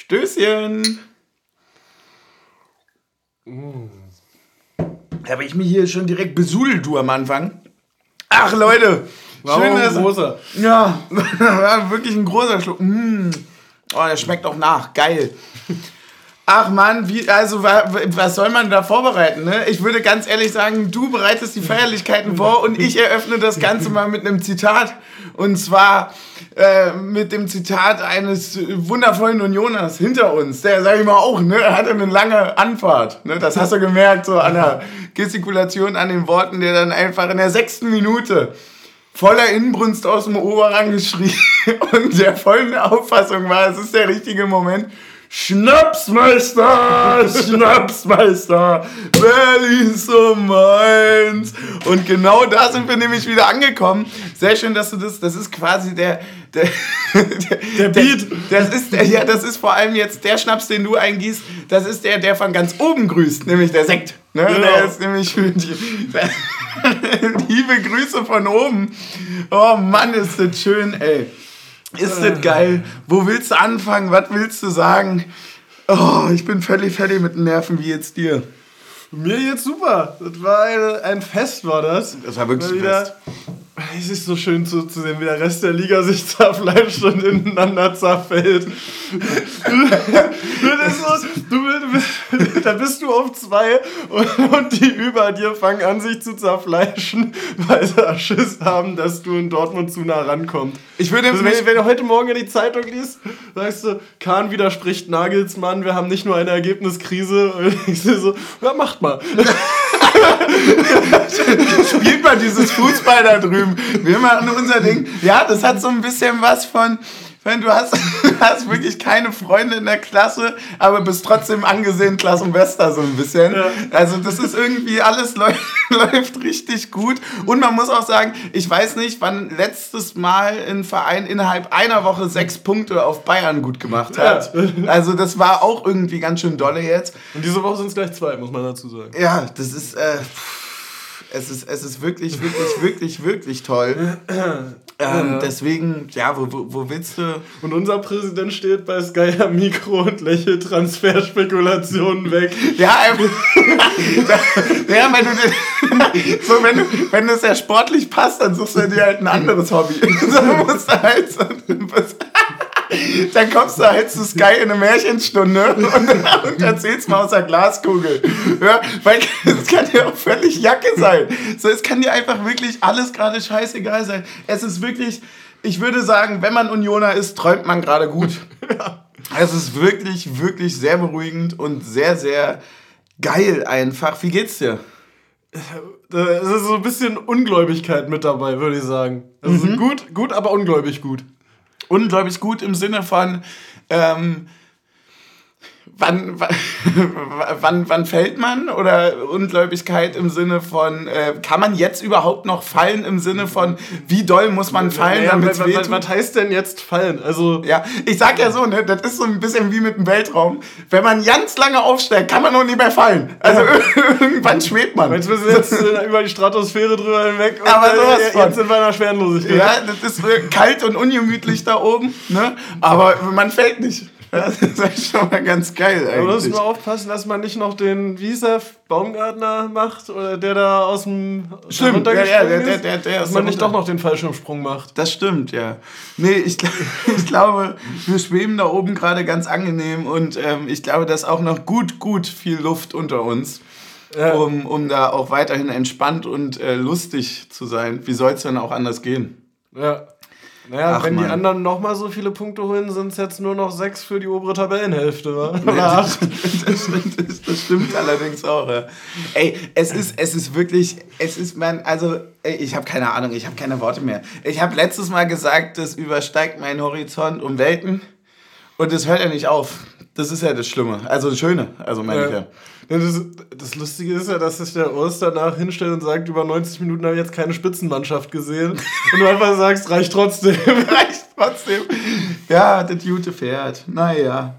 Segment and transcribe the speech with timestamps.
[0.00, 0.98] Stößchen.
[5.28, 7.60] Habe ich mich hier schon direkt besudelt, du am Anfang?
[8.30, 9.06] Ach, Leute.
[9.42, 10.38] War schön, auch ein dass- großer.
[10.58, 11.02] Ja,
[11.90, 12.80] wirklich ein großer Schluck.
[12.80, 13.30] Mm.
[13.94, 14.94] Oh, der schmeckt auch nach.
[14.94, 15.34] Geil.
[16.52, 19.44] Ach Mann, wie, also wa- was soll man da vorbereiten?
[19.44, 19.66] Ne?
[19.68, 23.88] Ich würde ganz ehrlich sagen, du bereitest die Feierlichkeiten vor und ich eröffne das Ganze
[23.88, 24.92] mal mit einem Zitat.
[25.34, 26.12] Und zwar
[26.56, 30.62] äh, mit dem Zitat eines wundervollen Unioners hinter uns.
[30.62, 33.24] Der, sag ich mal, auch, ne, hatte eine lange Anfahrt.
[33.24, 33.38] Ne?
[33.38, 34.82] Das hast du gemerkt, so an der
[35.14, 38.54] Gestikulation, an den Worten, der dann einfach in der sechsten Minute
[39.14, 41.32] voller Inbrunst aus dem Oberrang geschrien
[41.92, 44.86] und der vollen Auffassung war, es ist der richtige Moment.
[45.32, 51.52] Schnapsmeister, Schnapsmeister, Berlin so meins.
[51.84, 54.10] Und genau da sind wir nämlich wieder angekommen.
[54.36, 56.20] Sehr schön, dass du das, das ist quasi der,
[56.52, 56.68] der,
[57.78, 58.26] der, Beat.
[58.50, 61.86] Das ist, der, ja, das ist vor allem jetzt der Schnaps, den du eingießt, das
[61.86, 64.14] ist der, der von ganz oben grüßt, nämlich der Sekt.
[64.34, 64.46] Ne?
[64.46, 64.58] Genau.
[64.66, 65.68] Der ist nämlich für die,
[67.48, 68.96] liebe Grüße von oben.
[69.52, 71.28] Oh Mann, ist das schön, ey.
[71.98, 72.84] Ist das geil?
[73.06, 74.10] Wo willst du anfangen?
[74.10, 75.24] Was willst du sagen?
[75.88, 78.42] Oh, ich bin völlig fertig mit den Nerven, wie jetzt dir.
[79.10, 80.16] Mir jetzt super.
[80.20, 82.16] Das war ein, ein Fest, war das.
[82.24, 83.12] Das war wirklich ein Fest.
[83.98, 87.22] Es ist so schön zu, zu sehen, wie der Rest der Liga sich zerfleischt und
[87.22, 88.64] ineinander zerfällt.
[88.64, 88.70] so,
[91.50, 96.20] du, bist- da bist du auf zwei und, und die über dir fangen an, sich
[96.22, 100.78] zu zerfleischen, weil sie Schiss haben, dass du in Dortmund zu nah rankommst.
[100.98, 103.18] Ich würde Also wenn, wenn du heute Morgen in die Zeitung liest,
[103.54, 107.52] sagst du, Kahn widerspricht Nagelsmann, wir haben nicht nur eine Ergebniskrise.
[107.52, 109.20] Und ich so, ja, macht mal.
[111.88, 113.76] Spielt mal dieses Fußball da drüben.
[114.02, 115.06] Wir machen unser Ding.
[115.22, 116.98] Ja, das hat so ein bisschen was von,
[117.42, 117.94] wenn du hast,
[118.40, 123.54] hast wirklich keine Freunde in der Klasse, aber bist trotzdem angesehen Klassenbester so ein bisschen.
[123.54, 123.66] Ja.
[123.92, 127.16] Also das ist irgendwie, alles läuft, läuft richtig gut.
[127.46, 132.04] Und man muss auch sagen, ich weiß nicht, wann letztes Mal ein Verein innerhalb einer
[132.04, 134.52] Woche sechs Punkte auf Bayern gut gemacht hat.
[134.86, 137.14] Also das war auch irgendwie ganz schön dolle jetzt.
[137.34, 139.12] Und diese Woche sind es gleich zwei, muss man dazu sagen.
[139.18, 140.18] Ja, das ist, äh,
[141.32, 144.18] es ist, es ist wirklich, wirklich, wirklich, wirklich toll.
[145.02, 147.40] Ähm, deswegen, ja, wo, wo, wo willst du?
[147.62, 152.54] Und unser Präsident steht bei Sky am Mikro und lächelt Transferspekulationen weg.
[152.76, 153.30] Ja, einfach,
[154.88, 159.06] ja, wenn du, so, wenn du, wenn es ja sportlich passt, dann suchst du dir
[159.06, 159.94] halt ein anderes Hobby.
[160.20, 161.44] So musst du halt so,
[163.34, 167.42] dann kommst du halt zu Sky in eine Märchenstunde und, und erzählst mal aus der
[167.42, 168.22] Glaskugel.
[168.60, 171.26] Ja, weil es kann dir auch völlig Jacke sein.
[171.58, 174.24] So, es kann dir einfach wirklich alles gerade scheißegal sein.
[174.46, 175.22] Es ist wirklich,
[175.62, 178.30] ich würde sagen, wenn man Unioner ist, träumt man gerade gut.
[179.38, 182.60] Es ist wirklich, wirklich sehr beruhigend und sehr, sehr
[183.20, 184.22] geil einfach.
[184.22, 184.80] Wie geht's dir?
[186.10, 189.24] Da ist so ein bisschen Ungläubigkeit mit dabei, würde ich sagen.
[189.42, 189.76] Also Mhm.
[189.76, 191.24] gut, gut, aber ungläubig gut.
[191.90, 193.42] Unglaublich gut im Sinne von,
[193.88, 194.46] ähm,
[196.00, 196.40] wann,
[197.60, 198.68] wann, wann, fällt man?
[198.68, 203.76] Oder Ungläubigkeit im Sinne von, äh, kann man jetzt überhaupt noch fallen im Sinne von,
[204.08, 207.22] wie doll muss man fallen, Naja, damit was, was, heißt denn jetzt fallen?
[207.22, 210.06] Also, Ja, ich sag ja so, ne, das ist so ein bisschen wie mit dem
[210.06, 210.60] Weltraum.
[210.88, 213.36] Wenn man ganz lange aufsteigt, kann man noch nie mehr fallen.
[213.40, 213.62] Also
[214.20, 215.12] irgendwann schwebt man.
[215.12, 217.60] jetzt müssen wir jetzt äh, über die Stratosphäre drüber hinweg.
[217.60, 218.40] Und, Aber sowas äh, von.
[218.42, 219.58] jetzt sind wir in der Schwerenlosigkeit.
[219.58, 222.56] Ja, das ist äh, kalt und ungemütlich da oben, ne?
[222.80, 224.08] Aber man fällt nicht.
[224.30, 226.50] Das ist echt schon mal ganz geil Da muss eigentlich.
[226.54, 230.82] nur aufpassen, dass man nicht noch den, wie hieß er, Baumgartner macht, oder der da
[230.84, 233.98] aus dem Stimmt, ja, ja, der- ist, der- der dass man nicht doch noch den
[233.98, 234.96] Fallschirmsprung macht.
[234.98, 235.76] Das stimmt, ja.
[236.16, 236.58] Nee, ich,
[237.16, 237.76] ich glaube,
[238.06, 241.66] wir schweben da oben gerade ganz angenehm und ähm, ich glaube, da ist auch noch
[241.66, 243.60] gut, gut viel Luft unter uns,
[244.16, 244.34] Ja.
[244.34, 248.06] um, um da auch weiterhin entspannt und äh, lustig zu sein.
[248.06, 249.42] Wie soll es denn auch anders gehen?
[249.74, 250.06] Ja.
[250.70, 251.32] Naja, Ach, wenn die Mann.
[251.32, 254.52] anderen nochmal so viele Punkte holen, sind es jetzt nur noch sechs für die obere
[254.52, 255.52] Tabellenhälfte, wa?
[255.64, 256.18] Nee, Oder das,
[256.64, 258.68] das, stimmt, das, das stimmt allerdings auch.
[258.68, 258.86] Ja.
[259.34, 263.32] Ey, es ist, es ist wirklich, es ist man, also ey, ich habe keine Ahnung,
[263.32, 264.22] ich habe keine Worte mehr.
[264.44, 268.00] Ich habe letztes Mal gesagt, das übersteigt meinen Horizont um Welten
[268.76, 269.80] und es hört ja nicht auf.
[270.20, 272.46] Das ist ja das Schlimme, also das Schöne, also meine ich ja.
[272.90, 273.22] Ja, das,
[273.56, 277.06] das Lustige ist ja, dass sich der Urs danach hinstellt und sagt, über 90 Minuten
[277.06, 278.72] habe ich jetzt keine Spitzenmannschaft gesehen.
[279.12, 280.54] Und du einfach sagst, reicht trotzdem.
[280.66, 281.84] Reicht trotzdem.
[282.50, 283.84] Ja, das gute Pferd.
[283.86, 284.56] Naja.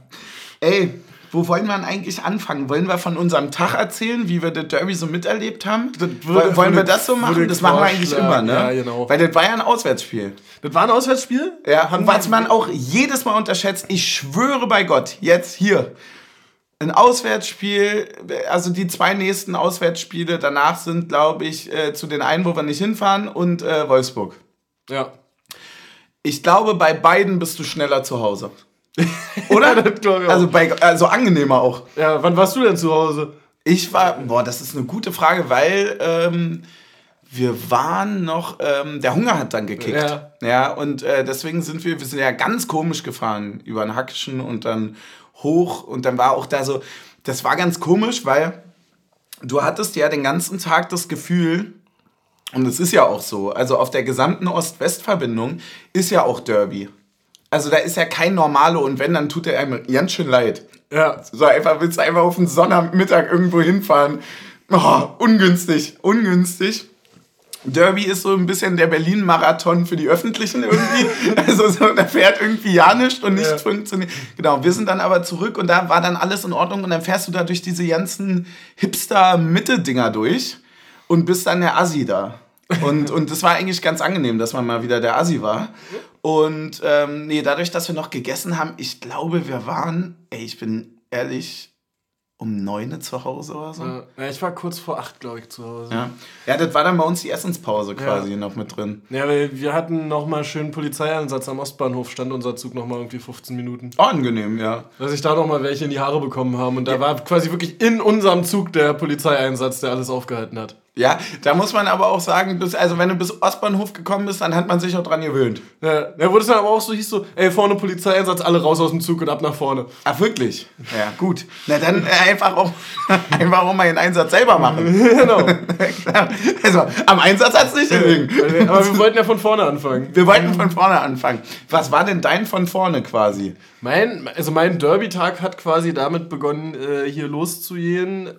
[0.61, 0.95] Ey,
[1.31, 2.69] wo wollen wir eigentlich anfangen?
[2.69, 5.91] Wollen wir von unserem Tag erzählen, wie wir das Derby so miterlebt haben?
[5.97, 7.47] würde- wollen wir das so machen?
[7.47, 8.53] Das machen wir eigentlich immer, ne?
[8.53, 9.09] Ja, genau.
[9.09, 10.33] Weil das war ja ein Auswärtsspiel.
[10.61, 11.53] Das war ein Auswärtsspiel?
[11.65, 15.93] Ja, und was man auch jedes Mal unterschätzt, ich schwöre bei Gott, jetzt hier,
[16.79, 18.09] ein Auswärtsspiel,
[18.49, 22.63] also die zwei nächsten Auswärtsspiele danach sind, glaube ich, äh, zu den einen, wo wir
[22.63, 24.35] nicht hinfahren, und äh, Wolfsburg.
[24.89, 25.11] Ja.
[26.23, 28.51] Ich glaube, bei beiden bist du schneller zu Hause.
[29.49, 29.77] Oder?
[29.77, 30.29] auch.
[30.29, 31.83] also, bei, also angenehmer auch.
[31.95, 33.33] Ja, wann warst du denn zu Hause?
[33.63, 36.63] Ich war, boah, das ist eine gute Frage, weil ähm,
[37.29, 39.97] wir waren noch, ähm, der Hunger hat dann gekickt.
[39.97, 40.31] Ja.
[40.41, 44.41] Ja, und äh, deswegen sind wir, wir sind ja ganz komisch gefahren über den Hackischen
[44.41, 44.97] und dann
[45.35, 46.81] hoch und dann war auch da so,
[47.23, 48.63] das war ganz komisch, weil
[49.41, 51.73] du hattest ja den ganzen Tag das Gefühl,
[52.53, 55.59] und es ist ja auch so, also auf der gesamten Ost-West-Verbindung
[55.93, 56.89] ist ja auch Derby.
[57.51, 60.63] Also da ist ja kein Normale und wenn, dann tut er einem ganz schön leid.
[60.91, 61.21] Ja.
[61.31, 64.19] So einfach, willst du einfach auf den Sonnabendmittag irgendwo hinfahren.
[64.71, 66.85] Oh, ungünstig, ungünstig.
[67.63, 71.35] Derby ist so ein bisschen der Berlin-Marathon für die Öffentlichen irgendwie.
[71.45, 73.57] Also so, da fährt irgendwie ja nichts und nicht Ja.
[73.57, 74.09] funktioniert.
[74.35, 77.01] Genau, wir sind dann aber zurück und da war dann alles in Ordnung und dann
[77.03, 78.47] fährst du da durch diese ganzen
[78.77, 80.57] Hipster-Mitte-Dinger durch
[81.07, 82.35] und bist dann der Assi da.
[82.81, 85.67] Und, und das war eigentlich ganz angenehm, dass man mal wieder der Assi war.
[86.21, 90.59] Und ähm, nee, dadurch, dass wir noch gegessen haben, ich glaube, wir waren, ey, ich
[90.59, 91.71] bin ehrlich,
[92.41, 93.83] um neun zu Hause oder so.
[93.83, 94.03] Ja.
[94.17, 95.93] Ja, ich war kurz vor acht, glaube ich, zu Hause.
[95.93, 96.57] Ja.
[96.57, 99.03] das war dann bei uns die Essenspause quasi noch mit drin.
[99.11, 103.55] Ja, weil wir hatten nochmal schön Polizeieinsatz am Ostbahnhof, stand unser Zug nochmal irgendwie 15
[103.55, 103.91] Minuten.
[103.97, 104.85] Angenehm, ja.
[104.97, 106.77] Dass sich da nochmal welche in die Haare bekommen haben.
[106.77, 110.75] Und da war quasi wirklich in unserem Zug der Polizeieinsatz, der alles aufgehalten hat.
[110.93, 114.41] Ja, da muss man aber auch sagen, bis, also wenn du bis Ostbahnhof gekommen bist,
[114.41, 115.61] dann hat man sich auch dran gewöhnt.
[115.81, 118.81] Ja, ja, wo das dann aber auch so hieß, so, ey, vorne Polizeieinsatz, alle raus
[118.81, 119.85] aus dem Zug und ab nach vorne.
[120.03, 120.67] Ach, wirklich?
[120.79, 121.45] Ja, gut.
[121.67, 122.73] Na dann äh, einfach auch,
[123.31, 124.85] einfach auch mal den Einsatz selber machen.
[125.17, 125.45] genau.
[126.61, 128.67] also, am Einsatz hat es nicht gelingen.
[128.67, 130.09] aber wir wollten ja von vorne anfangen.
[130.13, 131.41] Wir wollten von vorne anfangen.
[131.69, 133.55] Was war denn dein von vorne quasi?
[133.83, 138.31] Mein, also mein Derby-Tag hat quasi damit begonnen, äh, hier loszugehen äh,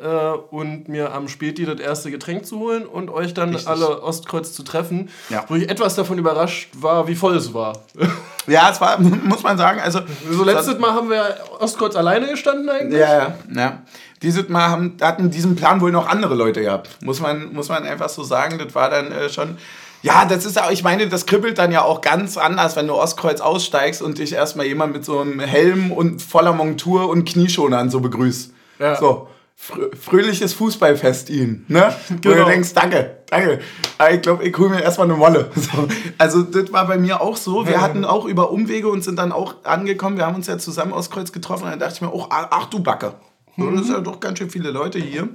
[0.51, 3.69] und mir am Späti das erste Getränk zu holen und euch dann Richtig.
[3.69, 5.11] alle Ostkreuz zu treffen.
[5.31, 5.45] Ja.
[5.49, 7.79] Wo ich etwas davon überrascht war, wie voll es war.
[8.49, 10.01] Ja, es war, muss man sagen, also.
[10.29, 12.99] So letztes Mal haben wir Ostkreuz alleine gestanden eigentlich.
[12.99, 13.83] Ja, ja, ja.
[14.21, 16.99] Dieses Mal haben, hatten diesen Plan wohl noch andere Leute gehabt.
[17.03, 18.59] Muss man, muss man einfach so sagen.
[18.59, 19.59] Das war dann äh, schon.
[20.03, 22.95] Ja, das ist auch, ich meine, das kribbelt dann ja auch ganz anders, wenn du
[22.95, 27.89] Ostkreuz aussteigst und dich erstmal jemand mit so einem Helm und voller Montur und Knieschonern
[27.91, 28.53] so begrüßt.
[28.81, 28.97] Ja.
[28.97, 29.29] So.
[29.55, 31.95] Frö fröhliches Fußballfest ihn, ne?
[32.09, 32.49] Wo du Genau.
[32.49, 33.61] denkst, danke, danke.
[33.97, 35.51] Aber ich glaube, ich hole mir erstmal eine Wolle.
[35.55, 35.87] So.
[36.19, 37.65] Also, das war bei mir auch so.
[37.69, 40.17] Wir hatten auch über Umwege und sind dann auch angekommen.
[40.17, 41.65] Wir haben uns ja zusammen aus Kreuz getroffen.
[41.65, 43.15] Und dann dachte ich mir, oh, ach du Backe.
[43.57, 45.29] So, Das sind ja doch ganz schön viele Leute hier.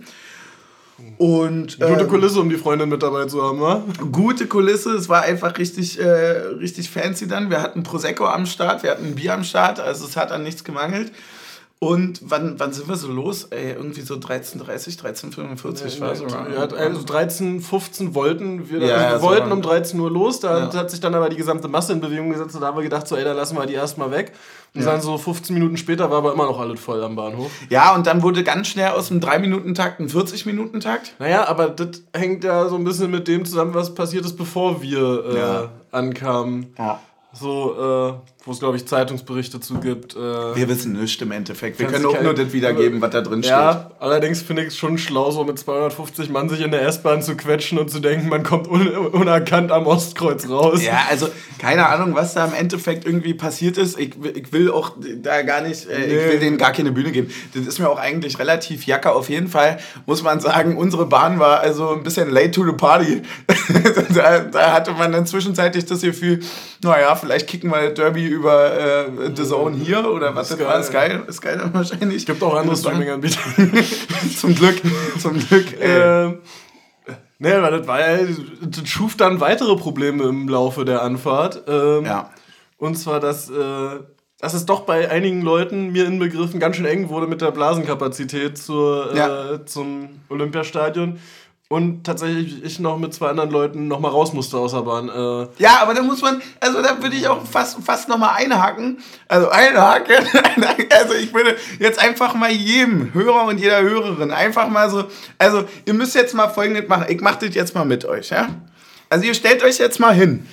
[1.18, 3.84] Und Gute ähm, Kulisse, um die Freundin mit dabei zu haben, wa?
[4.12, 4.92] gute Kulisse.
[4.96, 7.50] Es war einfach richtig, äh, richtig fancy dann.
[7.50, 9.80] Wir hatten Prosecco am Start, wir hatten ein Bier am Start.
[9.80, 11.12] Also, es hat an nichts gemangelt.
[11.80, 13.44] Und wann, wann sind wir so los?
[13.52, 16.26] Ey, irgendwie so 13.30, 13.45 war so.
[16.26, 20.00] Ja, also 13, 15 wollten wir, Ja, also wir ja, so wollten war- um 13
[20.00, 20.74] Uhr los, da Ja.
[20.74, 23.08] hat sich dann aber die gesamte Masse in Bewegung gesetzt und da haben wir gedacht,
[23.08, 24.32] so ey, dann lassen wir die erstmal weg.
[24.74, 27.52] Und dann so 15 Minuten später war aber immer noch alles voll am Bahnhof.
[27.70, 31.14] Ja, und dann wurde ganz schnell aus dem 3-Minuten-Takt ein 40-Minuten-Takt.
[31.20, 34.82] Naja, aber das hängt ja so ein bisschen mit dem zusammen, was passiert ist, bevor
[34.82, 35.70] wir äh, Ja.
[35.92, 36.74] ankamen.
[36.78, 37.00] Ja.
[37.34, 40.16] So, äh, wo es, glaube ich, Zeitungsberichte zu gibt.
[40.16, 40.20] Äh,
[40.56, 41.78] Wir wissen nichts im Endeffekt.
[41.80, 43.52] Wir können auch nur das wiedergeben, was da drin steht.
[43.52, 47.22] ja, allerdings finde ich es schon schlau, so mit 250 Mann sich in der S-Bahn
[47.22, 50.82] zu quetschen und zu denken, man kommt un unerkannt am Ostkreuz raus.
[50.84, 51.28] Ja, also
[51.60, 54.00] keine Ahnung, was da im Endeffekt irgendwie passiert ist.
[54.00, 56.32] Ich, ich will auch da gar nicht, äh, ich Nee.
[56.32, 57.30] will denen gar keine Bühne geben.
[57.54, 59.12] Das ist mir auch eigentlich relativ jacke.
[59.12, 62.72] Auf jeden Fall muss man sagen, unsere Bahn war also ein bisschen late to the
[62.72, 63.24] party.
[64.16, 66.40] da, da hatte man dann zwischenzeitlich das Gefühl,
[66.82, 70.64] naja, vielleicht kicken wir Derby über äh, The Zone hier oder was Sky.
[70.66, 70.84] war.
[70.84, 72.26] Sky, Sky dann wahrscheinlich.
[72.26, 73.40] Gibt auch andere Streaming-Anbieter.
[74.38, 74.82] Zum Glück,
[75.20, 75.80] zum Glück.
[75.80, 76.40] Äh, ähm,
[77.40, 78.18] ne, weil das war ja,
[78.62, 81.64] das schuf dann weitere Probleme im Laufe der Anfahrt.
[81.68, 82.30] Ähm, ja.
[82.78, 84.00] Und zwar, dass, äh,
[84.40, 88.58] dass es doch bei einigen Leuten, mir inbegriffen, ganz schön eng wurde mit der Blasenkapazität
[88.58, 89.54] zur, Ja.
[89.54, 91.20] äh, zum Olympiastadion.
[91.70, 95.10] Und tatsächlich ich noch mit zwei anderen Leuten noch mal raus musste aus der Bahn.
[95.10, 99.00] Äh, Ja, aber da muss man, also da würde ich auch fast, fast nochmal einhaken.
[99.28, 100.16] Also einhaken.
[100.90, 105.06] Also ich würde jetzt einfach mal jedem Hörer und jeder Hörerin einfach mal so,
[105.38, 107.06] also ihr müsst jetzt mal folgendes machen.
[107.10, 108.50] Ich mache das jetzt mal mit euch, ja?
[109.10, 110.48] Also ihr stellt euch jetzt mal hin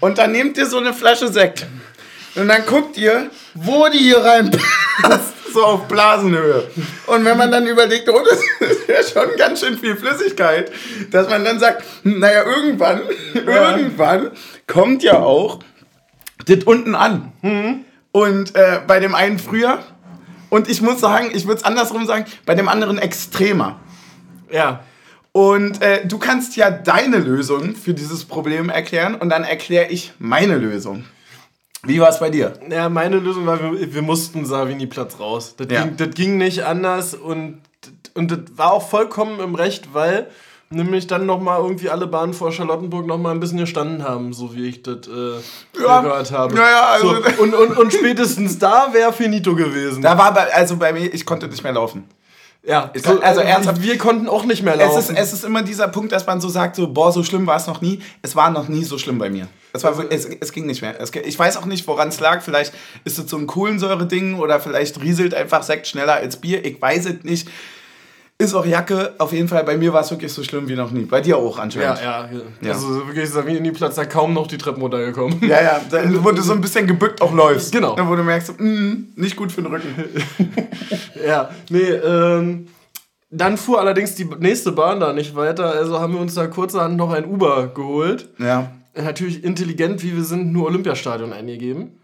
[0.00, 1.66] und dann nehmt ihr so eine Flasche Sekt
[2.34, 5.32] und dann guckt ihr, wo die hier reinpasst.
[5.56, 6.70] So auf Blasenhöhe.
[7.06, 10.70] Und wenn man dann überlegt, oh, das ist ja schon ganz schön viel Flüssigkeit,
[11.10, 13.00] dass man dann sagt, hm, naja, irgendwann,
[13.34, 13.76] ja.
[13.76, 14.30] irgendwann
[14.66, 15.60] kommt ja auch
[16.46, 17.32] das unten an.
[17.42, 17.84] Mhm.
[18.12, 19.82] Und äh, bei dem einen früher.
[20.48, 23.80] Und ich muss sagen, ich würde es andersrum sagen, bei dem anderen extremer.
[24.50, 24.84] Ja.
[25.32, 30.12] Und äh, du kannst ja deine Lösung für dieses Problem erklären und dann erkläre ich
[30.18, 31.04] meine Lösung.
[31.86, 32.54] Wie war es bei dir?
[32.70, 35.54] Ja, meine Lösung war, wir, wir mussten Savini-Platz raus.
[35.56, 35.84] Das, ja.
[35.84, 37.60] ging, das ging nicht anders und,
[38.14, 40.28] und das war auch vollkommen im Recht, weil
[40.70, 44.68] nämlich dann nochmal irgendwie alle Bahnen vor Charlottenburg nochmal ein bisschen gestanden haben, so wie
[44.68, 46.00] ich das äh, ja.
[46.00, 46.56] gehört habe.
[46.56, 50.02] Ja, ja, also so, und, und, und spätestens da wäre finito gewesen.
[50.02, 52.04] Da war bei, also bei mir, ich konnte nicht mehr laufen.
[52.66, 54.98] Ja, so, also ernsthaft, wir konnten auch nicht mehr laufen.
[54.98, 57.46] Es ist, es ist immer dieser Punkt, dass man so sagt, so, boah, so schlimm
[57.46, 58.02] war es noch nie.
[58.22, 59.46] Es war noch nie so schlimm bei mir.
[59.72, 61.00] Es, war, es, es ging nicht mehr.
[61.00, 62.42] Es, ich weiß auch nicht, woran es lag.
[62.42, 66.64] Vielleicht ist es so ein Kohlensäure-Ding oder vielleicht rieselt einfach Sekt schneller als Bier.
[66.64, 67.48] Ich weiß es nicht.
[68.38, 69.14] Ist auch Jacke.
[69.18, 71.04] Auf jeden Fall, bei mir war es wirklich so schlimm wie noch nie.
[71.04, 72.00] Bei dir auch anscheinend.
[72.02, 72.40] Ja, ja.
[72.60, 72.72] ja.
[72.72, 75.40] Also wirklich, Sabine Platz da kaum noch die Treppen runtergekommen.
[75.46, 75.80] Ja, ja.
[75.88, 77.72] Da, wo du so ein bisschen gebückt auch läufst.
[77.72, 77.96] Genau.
[77.98, 79.88] Wo du merkst, mm, nicht gut für den Rücken.
[81.26, 82.66] ja, nee, ähm
[83.30, 86.96] dann fuhr allerdings die nächste Bahn da nicht weiter, also haben wir uns da kurzerhand
[86.96, 88.28] noch ein Uber geholt.
[88.38, 88.70] Ja.
[88.94, 92.00] Natürlich intelligent, wie wir sind, nur Olympiastadion eingegeben.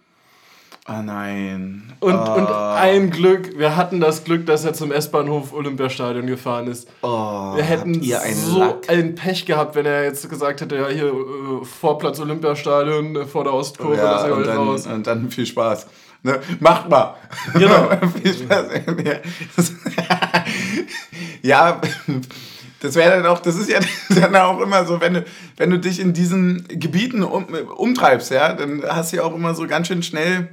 [0.85, 1.93] Ah oh nein.
[2.01, 2.33] Und, oh.
[2.33, 6.89] und ein Glück, wir hatten das Glück, dass er zum S-Bahnhof Olympiastadion gefahren ist.
[7.03, 8.03] Oh, wir hätten
[8.35, 8.91] so Lack.
[8.91, 13.45] ein Pech gehabt, wenn er jetzt gesagt hätte, ja hier äh, Vorplatz Olympiastadion äh, vor
[13.45, 14.87] der Ostkurve, ja, das und, dann, raus.
[14.89, 15.87] und dann viel Spaß.
[16.25, 16.41] Ne?
[16.59, 17.15] Macht mal.
[17.55, 17.89] Genau.
[18.23, 18.67] viel Spaß.
[21.43, 21.81] ja,
[22.83, 23.79] das wäre dann auch, das ist ja
[24.21, 25.25] dann auch immer so, wenn du,
[25.57, 29.55] wenn du dich in diesen Gebieten um, umtreibst, ja, dann hast du ja auch immer
[29.55, 30.49] so ganz schön schnell.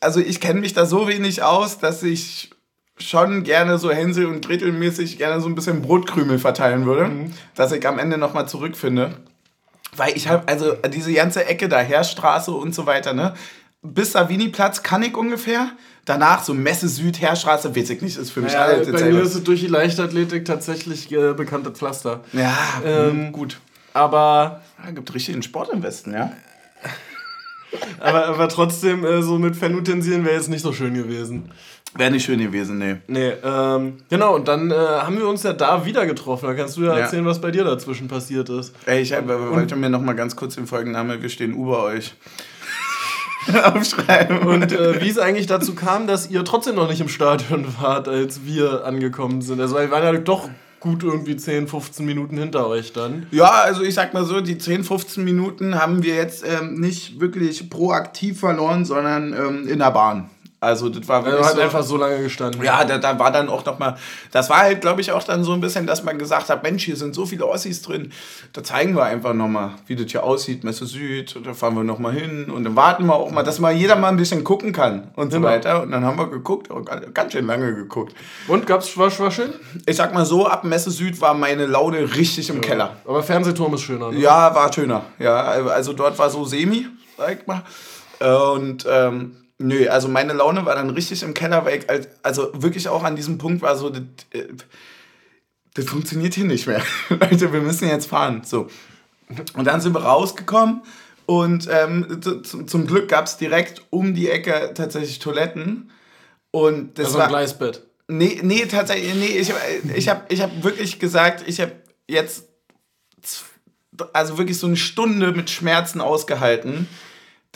[0.00, 2.50] Also ich kenne mich da so wenig aus, dass ich
[2.98, 7.32] schon gerne so Hänsel und Gretel mäßig gerne so ein bisschen Brotkrümel verteilen würde, mhm.
[7.54, 9.14] dass ich am Ende nochmal zurückfinde.
[9.96, 13.34] Weil ich habe, also diese ganze Ecke da, Heerstraße und so weiter, ne?
[13.82, 15.70] Bis Savini-Platz kann ich ungefähr
[16.04, 18.90] danach so Messe Süd, Herrstraße, weiß ich nicht, ist für mich ja, alles.
[18.90, 22.20] Bei mir ist es durch die Leichtathletik tatsächlich äh, bekannte Pflaster.
[22.32, 23.60] Ja, ähm, gut.
[23.92, 24.62] Aber.
[24.82, 26.32] Ja, gibt richtigen Sport im Westen, ja.
[28.00, 31.50] Aber, aber trotzdem, äh, so mit Fernutensilien wäre jetzt nicht so schön gewesen.
[31.94, 32.96] Wäre nicht schön gewesen, nee.
[33.06, 36.46] Nee, ähm, genau, und dann äh, haben wir uns ja da wieder getroffen.
[36.46, 36.98] Da kannst du ja, ja.
[37.04, 38.74] erzählen, was bei dir dazwischen passiert ist.
[38.84, 42.14] Ey, ich hab, wollte mir noch mal ganz kurz den Folgennamen, wir stehen über euch.
[43.64, 44.40] aufschreiben.
[44.40, 48.08] Und äh, wie es eigentlich dazu kam, dass ihr trotzdem noch nicht im Stadion wart,
[48.08, 49.60] als wir angekommen sind.
[49.60, 50.48] Also wir waren ja doch
[50.86, 53.26] gut irgendwie 10, 15 Minuten hinter euch dann.
[53.32, 57.20] Ja, also ich sag mal so, die 10, 15 Minuten haben wir jetzt ähm, nicht
[57.20, 60.30] wirklich proaktiv verloren, sondern ähm, in der Bahn.
[60.58, 61.42] Also das war wirklich.
[61.42, 62.62] Er hat so, einfach so lange gestanden.
[62.62, 63.96] Ja, da, da war dann auch nochmal.
[64.32, 66.84] Das war halt, glaube ich, auch dann so ein bisschen, dass man gesagt hat, Mensch,
[66.84, 68.10] hier sind so viele Ossis drin.
[68.54, 71.36] Da zeigen wir einfach nochmal, wie das hier aussieht, Messe Süd.
[71.36, 72.50] Und da fahren wir nochmal hin.
[72.50, 75.30] Und dann warten wir auch mal, dass mal jeder mal ein bisschen gucken kann und
[75.30, 75.50] so genau.
[75.50, 75.82] weiter.
[75.82, 76.70] Und dann haben wir geguckt,
[77.12, 78.14] ganz schön lange geguckt.
[78.48, 79.52] Und gab's was, was schön?
[79.84, 82.62] Ich sag mal so, ab Messe Süd war meine Laune richtig im ja.
[82.62, 82.96] Keller.
[83.04, 84.18] Aber Fernsehturm ist schöner, ne?
[84.18, 85.04] Ja, war schöner.
[85.18, 86.86] Ja, also dort war so semi,
[87.18, 87.62] sag ich mal.
[88.20, 92.88] Und ähm, Nö, also meine Laune war dann richtig im Keller, weil ich also wirklich
[92.88, 94.44] auch an diesem Punkt war so, das, äh,
[95.74, 96.82] das funktioniert hier nicht mehr.
[97.08, 98.42] Leute, wir müssen jetzt fahren.
[98.44, 98.68] So.
[99.54, 100.82] Und dann sind wir rausgekommen
[101.24, 105.90] und ähm, zum Glück gab es direkt um die Ecke tatsächlich Toiletten.
[106.50, 107.82] Und das also ein Gleisbett.
[108.08, 109.60] Nee, nee, tatsächlich, nee, ich habe
[109.94, 111.72] ich hab, ich hab wirklich gesagt, ich habe
[112.08, 112.46] jetzt
[114.12, 116.86] also wirklich so eine Stunde mit Schmerzen ausgehalten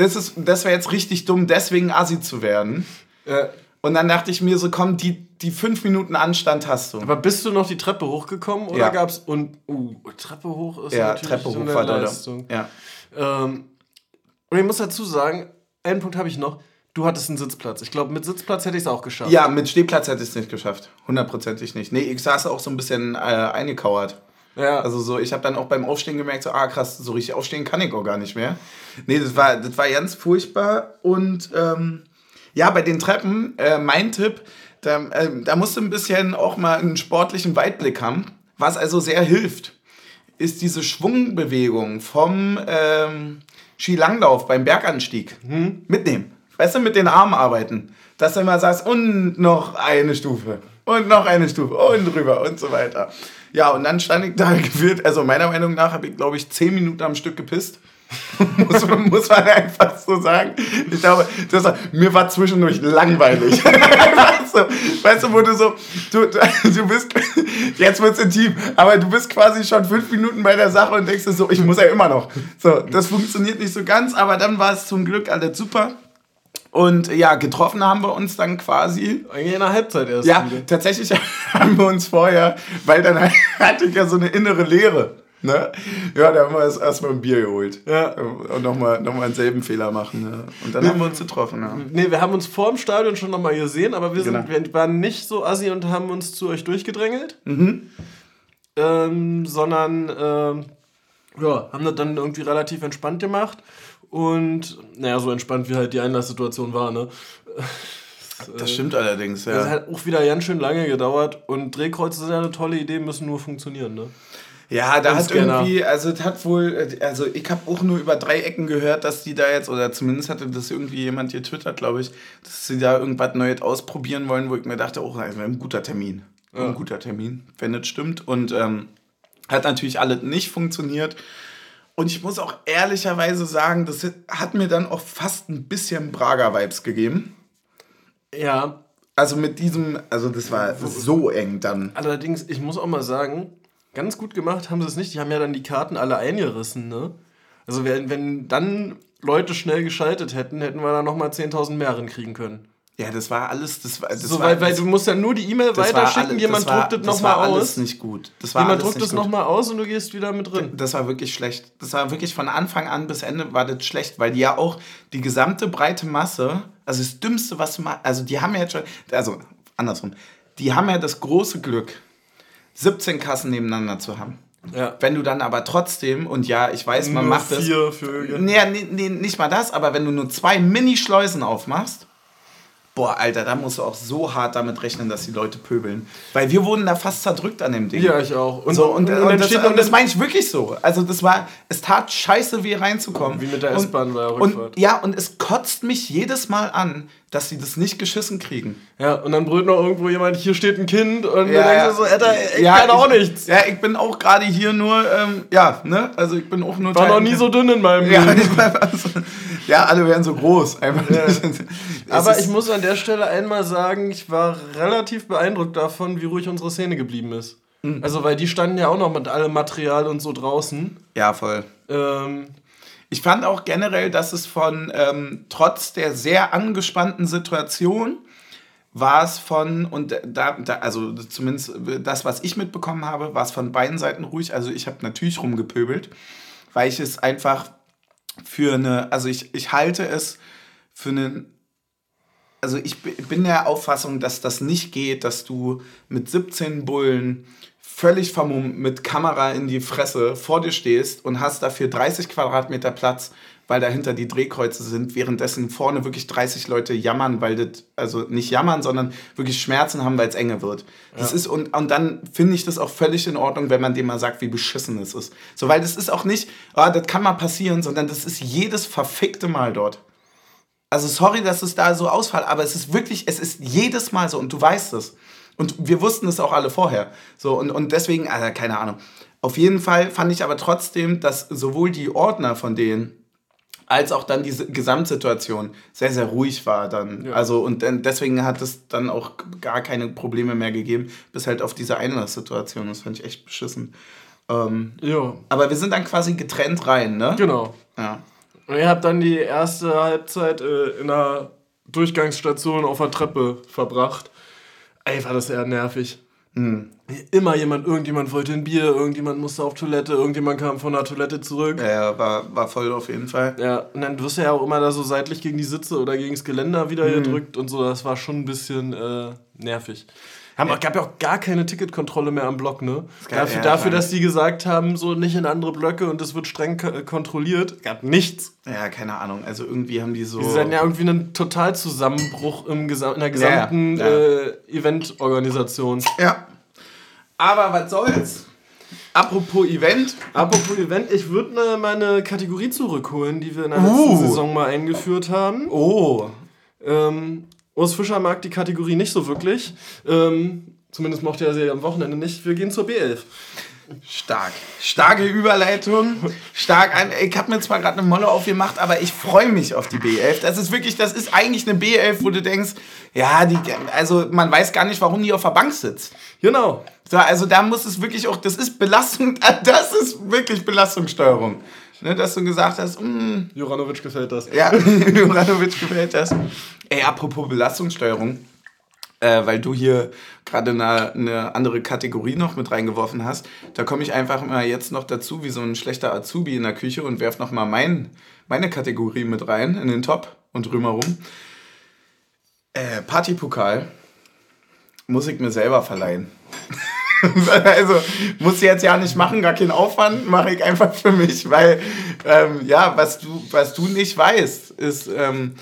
[0.01, 2.87] das, das wäre jetzt richtig dumm, deswegen Assi zu werden.
[3.27, 3.51] Ja.
[3.83, 7.01] Und dann dachte ich mir so, komm, die, die fünf Minuten Anstand hast du.
[7.01, 8.89] Aber bist du noch die Treppe hochgekommen oder ja.
[8.91, 12.47] gab's und uh, Treppe hoch ist ja natürlich Treppe hoch eine war Leistung.
[12.51, 12.69] Ja.
[13.17, 13.65] Ähm,
[14.51, 15.51] und ich muss dazu sagen,
[15.83, 16.61] einen Punkt habe ich noch.
[16.93, 17.83] Du hattest einen Sitzplatz.
[17.83, 19.31] Ich glaube, mit Sitzplatz hätte ich es auch geschafft.
[19.31, 20.91] Ja, mit Stehplatz hätte ich es nicht geschafft.
[21.07, 21.93] Hundertprozentig nicht.
[21.93, 24.21] Nee, ich saß auch so ein bisschen äh, eingekauert.
[24.57, 24.81] Ja.
[24.81, 27.65] Also so, ich habe dann auch beim Aufstehen gemerkt, so, ah krass, so richtig aufstehen
[27.65, 28.57] kann ich auch gar nicht mehr.
[29.07, 30.95] Nee, das war, das war ganz furchtbar.
[31.03, 32.03] Und ähm,
[32.55, 34.43] ja, bei den Treppen, äh, mein Tipp,
[34.81, 38.27] da, äh, da musst du ein bisschen auch mal einen sportlichen Weitblick haben.
[38.59, 39.75] Was also sehr hilft,
[40.39, 43.41] ist diese Schwungbewegung vom ähm,
[43.79, 45.85] Skilanglauf beim Berganstieg hm.
[45.87, 46.33] mitnehmen.
[46.57, 47.95] Weißt du, mit den Armen arbeiten.
[48.19, 50.59] Dass du immer sagst, und noch eine Stufe.
[50.91, 51.75] Und noch eine Stufe.
[51.75, 53.13] Und drüber und so weiter.
[53.53, 56.51] Ja, und dann stand ich da gefühlt, also meiner Meinung nach habe ich, glaube ich,
[56.51, 57.79] zehn Minuten am Stück gepisst.
[58.57, 60.57] muss, man, muss man einfach so sagen.
[60.91, 63.65] Ich glaube, das, mir war zwischendurch langweilig.
[63.65, 65.75] weißt, du, weißt du, wo du so,
[66.11, 67.15] du, du bist,
[67.79, 71.07] jetzt wird es intim, aber du bist quasi schon fünf Minuten bei der Sache und
[71.07, 72.33] denkst dir so, ich muss ja immer noch.
[72.59, 75.93] So, das funktioniert nicht so ganz, aber dann war es zum Glück alles super.
[76.71, 79.25] Und ja, getroffen haben wir uns dann quasi.
[79.33, 80.29] Eigentlich in der Halbzeit erst.
[80.29, 80.65] Ja, wieder.
[80.67, 81.11] tatsächlich
[81.53, 83.19] haben wir uns vorher, weil dann
[83.59, 85.17] hatte ich ja so eine innere Leere.
[85.43, 85.73] Ne?
[86.15, 87.81] Ja, da haben wir erstmal ein Bier geholt.
[87.87, 88.11] Ja.
[88.13, 90.23] Und nochmal noch mal denselben Fehler machen.
[90.23, 90.45] Ne?
[90.65, 91.63] Und dann nee, haben wir uns getroffen.
[91.63, 91.77] Ja.
[91.91, 94.49] Nee, wir haben uns vor dem Stadion schon nochmal gesehen, aber wir, sind, genau.
[94.49, 97.39] wir waren nicht so assi und haben uns zu euch durchgedrängelt.
[97.45, 97.91] Mhm.
[98.77, 100.65] Ähm, sondern ähm,
[101.41, 103.59] ja, haben das dann irgendwie relativ entspannt gemacht.
[104.11, 107.09] Und naja, so entspannt wie halt die Einlasssituation war, ne?
[108.59, 109.55] Das stimmt allerdings, ja.
[109.55, 112.99] Das hat auch wieder ganz schön lange gedauert und Drehkreuze sind ja eine tolle Idee,
[112.99, 114.09] müssen nur funktionieren, ne?
[114.71, 118.41] Ja, da hat irgendwie, also das hat wohl, also ich habe auch nur über drei
[118.41, 122.01] Ecken gehört, dass die da jetzt, oder zumindest hatte das irgendwie jemand hier twittert, glaube
[122.01, 122.13] ich,
[122.45, 125.59] dass sie da irgendwas Neues ausprobieren wollen, wo ich mir dachte, oh, das wäre ein
[125.59, 126.23] guter Termin.
[126.55, 126.67] Ja.
[126.67, 128.27] Ein guter Termin, wenn das stimmt.
[128.29, 128.89] Und ähm,
[129.49, 131.17] hat natürlich alles nicht funktioniert.
[132.01, 136.83] Und ich muss auch ehrlicherweise sagen, das hat mir dann auch fast ein bisschen Braga-Vibes
[136.83, 137.37] gegeben.
[138.35, 138.85] Ja.
[139.17, 141.93] Also mit diesem, also das war so eng dann.
[141.95, 143.61] Allerdings, ich muss auch mal sagen,
[143.93, 145.15] Ganz gut gemacht haben sie es nicht.
[145.15, 147.13] Die haben ja dann die Karten alle eingerissen, ne?
[147.67, 152.35] Also wenn, wenn dann Leute schnell geschaltet hätten, hätten wir da nochmal 10.000 mehr kriegen
[152.35, 152.69] können.
[153.01, 153.81] Ja, das war alles.
[153.81, 156.43] Das war, das so, war, weil, weil du musst ja nur die E-Mail weiterschicken, alles,
[156.43, 157.17] jemand druckt es nochmal aus.
[157.17, 158.31] Das war alles nicht gut.
[158.41, 160.73] Das war jemand druckt es nochmal aus und du gehst wieder mit drin.
[160.77, 161.73] Das war wirklich schlecht.
[161.79, 164.79] Das war wirklich von Anfang an bis Ende war das schlecht, weil die ja auch
[165.15, 168.73] die gesamte breite Masse, also das Dümmste, was du machst, also die haben ja jetzt
[168.73, 169.39] schon, also
[169.79, 170.13] andersrum,
[170.59, 171.95] die haben ja das große Glück,
[172.75, 174.39] 17 Kassen nebeneinander zu haben.
[174.75, 174.95] Ja.
[175.01, 177.65] Wenn du dann aber trotzdem, und ja, ich weiß, man nur macht das.
[177.65, 182.07] Vier für nee, nee, nee, nicht mal das, aber wenn du nur zwei Mini-Schleusen aufmachst,
[182.95, 186.07] boah, Alter, da musst du auch so hart damit rechnen, dass die Leute pöbeln.
[186.33, 188.03] Weil wir wurden da fast zerdrückt an dem Ding.
[188.03, 188.65] Ja, ich auch.
[188.65, 190.77] Und, so, und, und, und, das, das meine ich wirklich so.
[190.83, 193.41] Also das war, es tat scheiße, wie reinzukommen.
[193.41, 194.77] Wie mit der S-Bahn war Rückfahrt.
[194.77, 198.75] Und, ja, und es kotzt mich jedes Mal an, dass sie das nicht geschissen kriegen.
[198.99, 201.89] Ja, und dann brüllt noch irgendwo jemand, hier steht ein Kind und ja, dann denkst
[201.91, 203.47] du so, Alter, ich ja, kann auch ich, nichts.
[203.47, 206.93] Ja, ich bin auch gerade hier nur, ähm, ja, ne, also ich bin auch nur...
[206.95, 208.51] War noch nie so dünn in meinem ja, Leben.
[209.69, 210.83] ja, alle werden so groß.
[210.83, 211.23] Einfach ja.
[212.11, 216.49] Aber ich muss an der Stelle einmal sagen, ich war relativ beeindruckt davon, wie ruhig
[216.49, 217.59] unsere Szene geblieben ist.
[217.83, 218.01] Mhm.
[218.03, 220.97] Also, weil die standen ja auch noch mit allem Material und so draußen.
[221.17, 221.65] Ja, voll.
[221.89, 222.49] Ähm,
[223.11, 228.19] ich fand auch generell, dass es von, ähm, trotz der sehr angespannten Situation,
[228.93, 233.53] war es von, und da, da, also zumindest das, was ich mitbekommen habe, war es
[233.53, 234.53] von beiden Seiten ruhig.
[234.55, 236.11] Also ich habe natürlich rumgepöbelt,
[236.73, 237.71] weil ich es einfach
[238.45, 240.39] für eine, also ich, ich halte es
[240.93, 241.55] für einen,
[242.61, 247.47] also ich bin der Auffassung, dass das nicht geht, dass du mit 17 Bullen
[248.01, 252.93] völlig vermummt mit Kamera in die Fresse vor dir stehst und hast dafür 30 Quadratmeter
[252.93, 253.31] Platz,
[253.69, 258.49] weil dahinter die Drehkreuze sind, währenddessen vorne wirklich 30 Leute jammern, weil das, also nicht
[258.49, 260.87] jammern, sondern wirklich Schmerzen haben, weil es enge wird.
[261.15, 261.37] Das ja.
[261.37, 264.19] ist, und, und dann finde ich das auch völlig in Ordnung, wenn man dem mal
[264.19, 265.35] sagt, wie beschissen es ist.
[265.55, 268.87] So, weil das ist auch nicht, oh, das kann mal passieren, sondern das ist jedes
[268.87, 270.03] verfickte Mal dort.
[270.89, 274.31] Also sorry, dass es da so ausfällt, aber es ist wirklich, es ist jedes Mal
[274.31, 275.17] so und du weißt es.
[275.61, 277.11] Und wir wussten es auch alle vorher.
[277.37, 278.97] So, und, und deswegen, also keine Ahnung.
[279.43, 283.13] Auf jeden Fall fand ich aber trotzdem, dass sowohl die Ordner von denen
[283.85, 287.27] als auch dann diese Gesamtsituation sehr, sehr ruhig war dann.
[287.27, 287.33] Ja.
[287.33, 291.75] Also und deswegen hat es dann auch gar keine Probleme mehr gegeben, bis halt auf
[291.75, 292.89] diese Einlasssituation.
[292.89, 293.93] Das fand ich echt beschissen.
[294.49, 295.35] Ähm, ja.
[295.51, 297.35] Aber wir sind dann quasi getrennt rein, ne?
[297.37, 297.75] Genau.
[297.99, 298.21] Ja.
[298.67, 301.51] Und ihr habt dann die erste Halbzeit äh, in einer
[301.87, 304.31] Durchgangsstation auf der Treppe verbracht.
[305.11, 306.19] Ey, war das eher nervig.
[306.55, 306.91] Mhm.
[307.31, 311.41] Immer jemand, irgendjemand wollte ein Bier, irgendjemand musste auf Toilette, irgendjemand kam von der Toilette
[311.41, 311.79] zurück.
[311.81, 313.55] Ja, ja war, war voll auf jeden Fall.
[313.59, 316.17] Ja, und dann wirst du ja auch immer da so seitlich gegen die Sitze oder
[316.17, 317.23] gegen das Geländer wieder mhm.
[317.23, 317.85] gedrückt und so.
[317.85, 320.07] Das war schon ein bisschen äh, nervig.
[320.57, 320.77] Haben, ja.
[320.77, 323.05] gab ja auch gar keine Ticketkontrolle mehr am Block, ne?
[323.29, 326.47] Dafür, ja, dafür dass die gesagt haben, so nicht in andere Blöcke und es wird
[326.47, 328.55] streng kontrolliert, gab nichts.
[328.67, 329.45] Ja, keine Ahnung.
[329.45, 330.41] Also irgendwie haben die so.
[330.41, 336.03] Die sind ja irgendwie einen Totalzusammenbruch im Gesam in der gesamten ja, äh, Eventorganisation.
[336.19, 336.47] Ja.
[337.39, 338.47] Aber was soll's?
[339.13, 340.15] Apropos Event.
[340.33, 344.17] Apropos Event, ich würde ne, meine Kategorie zurückholen, die wir in der letzten uh.
[344.19, 345.69] Saison mal eingeführt haben.
[345.71, 346.31] Oh.
[346.85, 349.75] Ähm, Urs Fischer mag die Kategorie nicht so wirklich.
[350.07, 352.45] Ähm, zumindest mochte er sie am Wochenende nicht.
[352.45, 353.19] Wir gehen zur B11.
[354.09, 354.53] Stark.
[354.81, 356.17] Starke Überleitung.
[356.53, 356.95] Stark.
[356.95, 359.99] Ein, ich habe mir zwar gerade eine Molle aufgemacht, aber ich freue mich auf die
[359.99, 360.41] B11.
[360.43, 362.71] Das ist wirklich, das ist eigentlich eine B11, wo du denkst,
[363.15, 363.59] ja, die,
[363.93, 366.13] also man weiß gar nicht, warum die auf der Bank sitzt.
[366.41, 366.85] Genau.
[367.11, 371.61] So, also da muss es wirklich auch, das ist Belastung, das ist wirklich Belastungssteuerung.
[372.03, 374.49] Ne, dass du gesagt hast, mm, Juranovic gefällt das.
[374.53, 376.35] ja, Juranovic gefällt das.
[376.89, 378.39] Ey, apropos Belastungssteuerung,
[379.21, 380.11] äh, weil du hier
[380.47, 384.93] gerade eine, eine andere Kategorie noch mit reingeworfen hast, da komme ich einfach mal jetzt
[384.93, 388.11] noch dazu, wie so ein schlechter Azubi in der Küche und werf noch mal mein,
[388.49, 391.19] meine Kategorie mit rein in den Top und drumherum.
[392.73, 393.89] Äh, Partypokal
[395.07, 396.31] muss ich mir selber verleihen.
[397.65, 397.95] also
[398.39, 401.81] muss ich jetzt ja nicht machen, gar keinen Aufwand, mache ich einfach für mich, weil
[402.25, 405.55] ähm, ja, was du, was du nicht weißt, ist, ähm,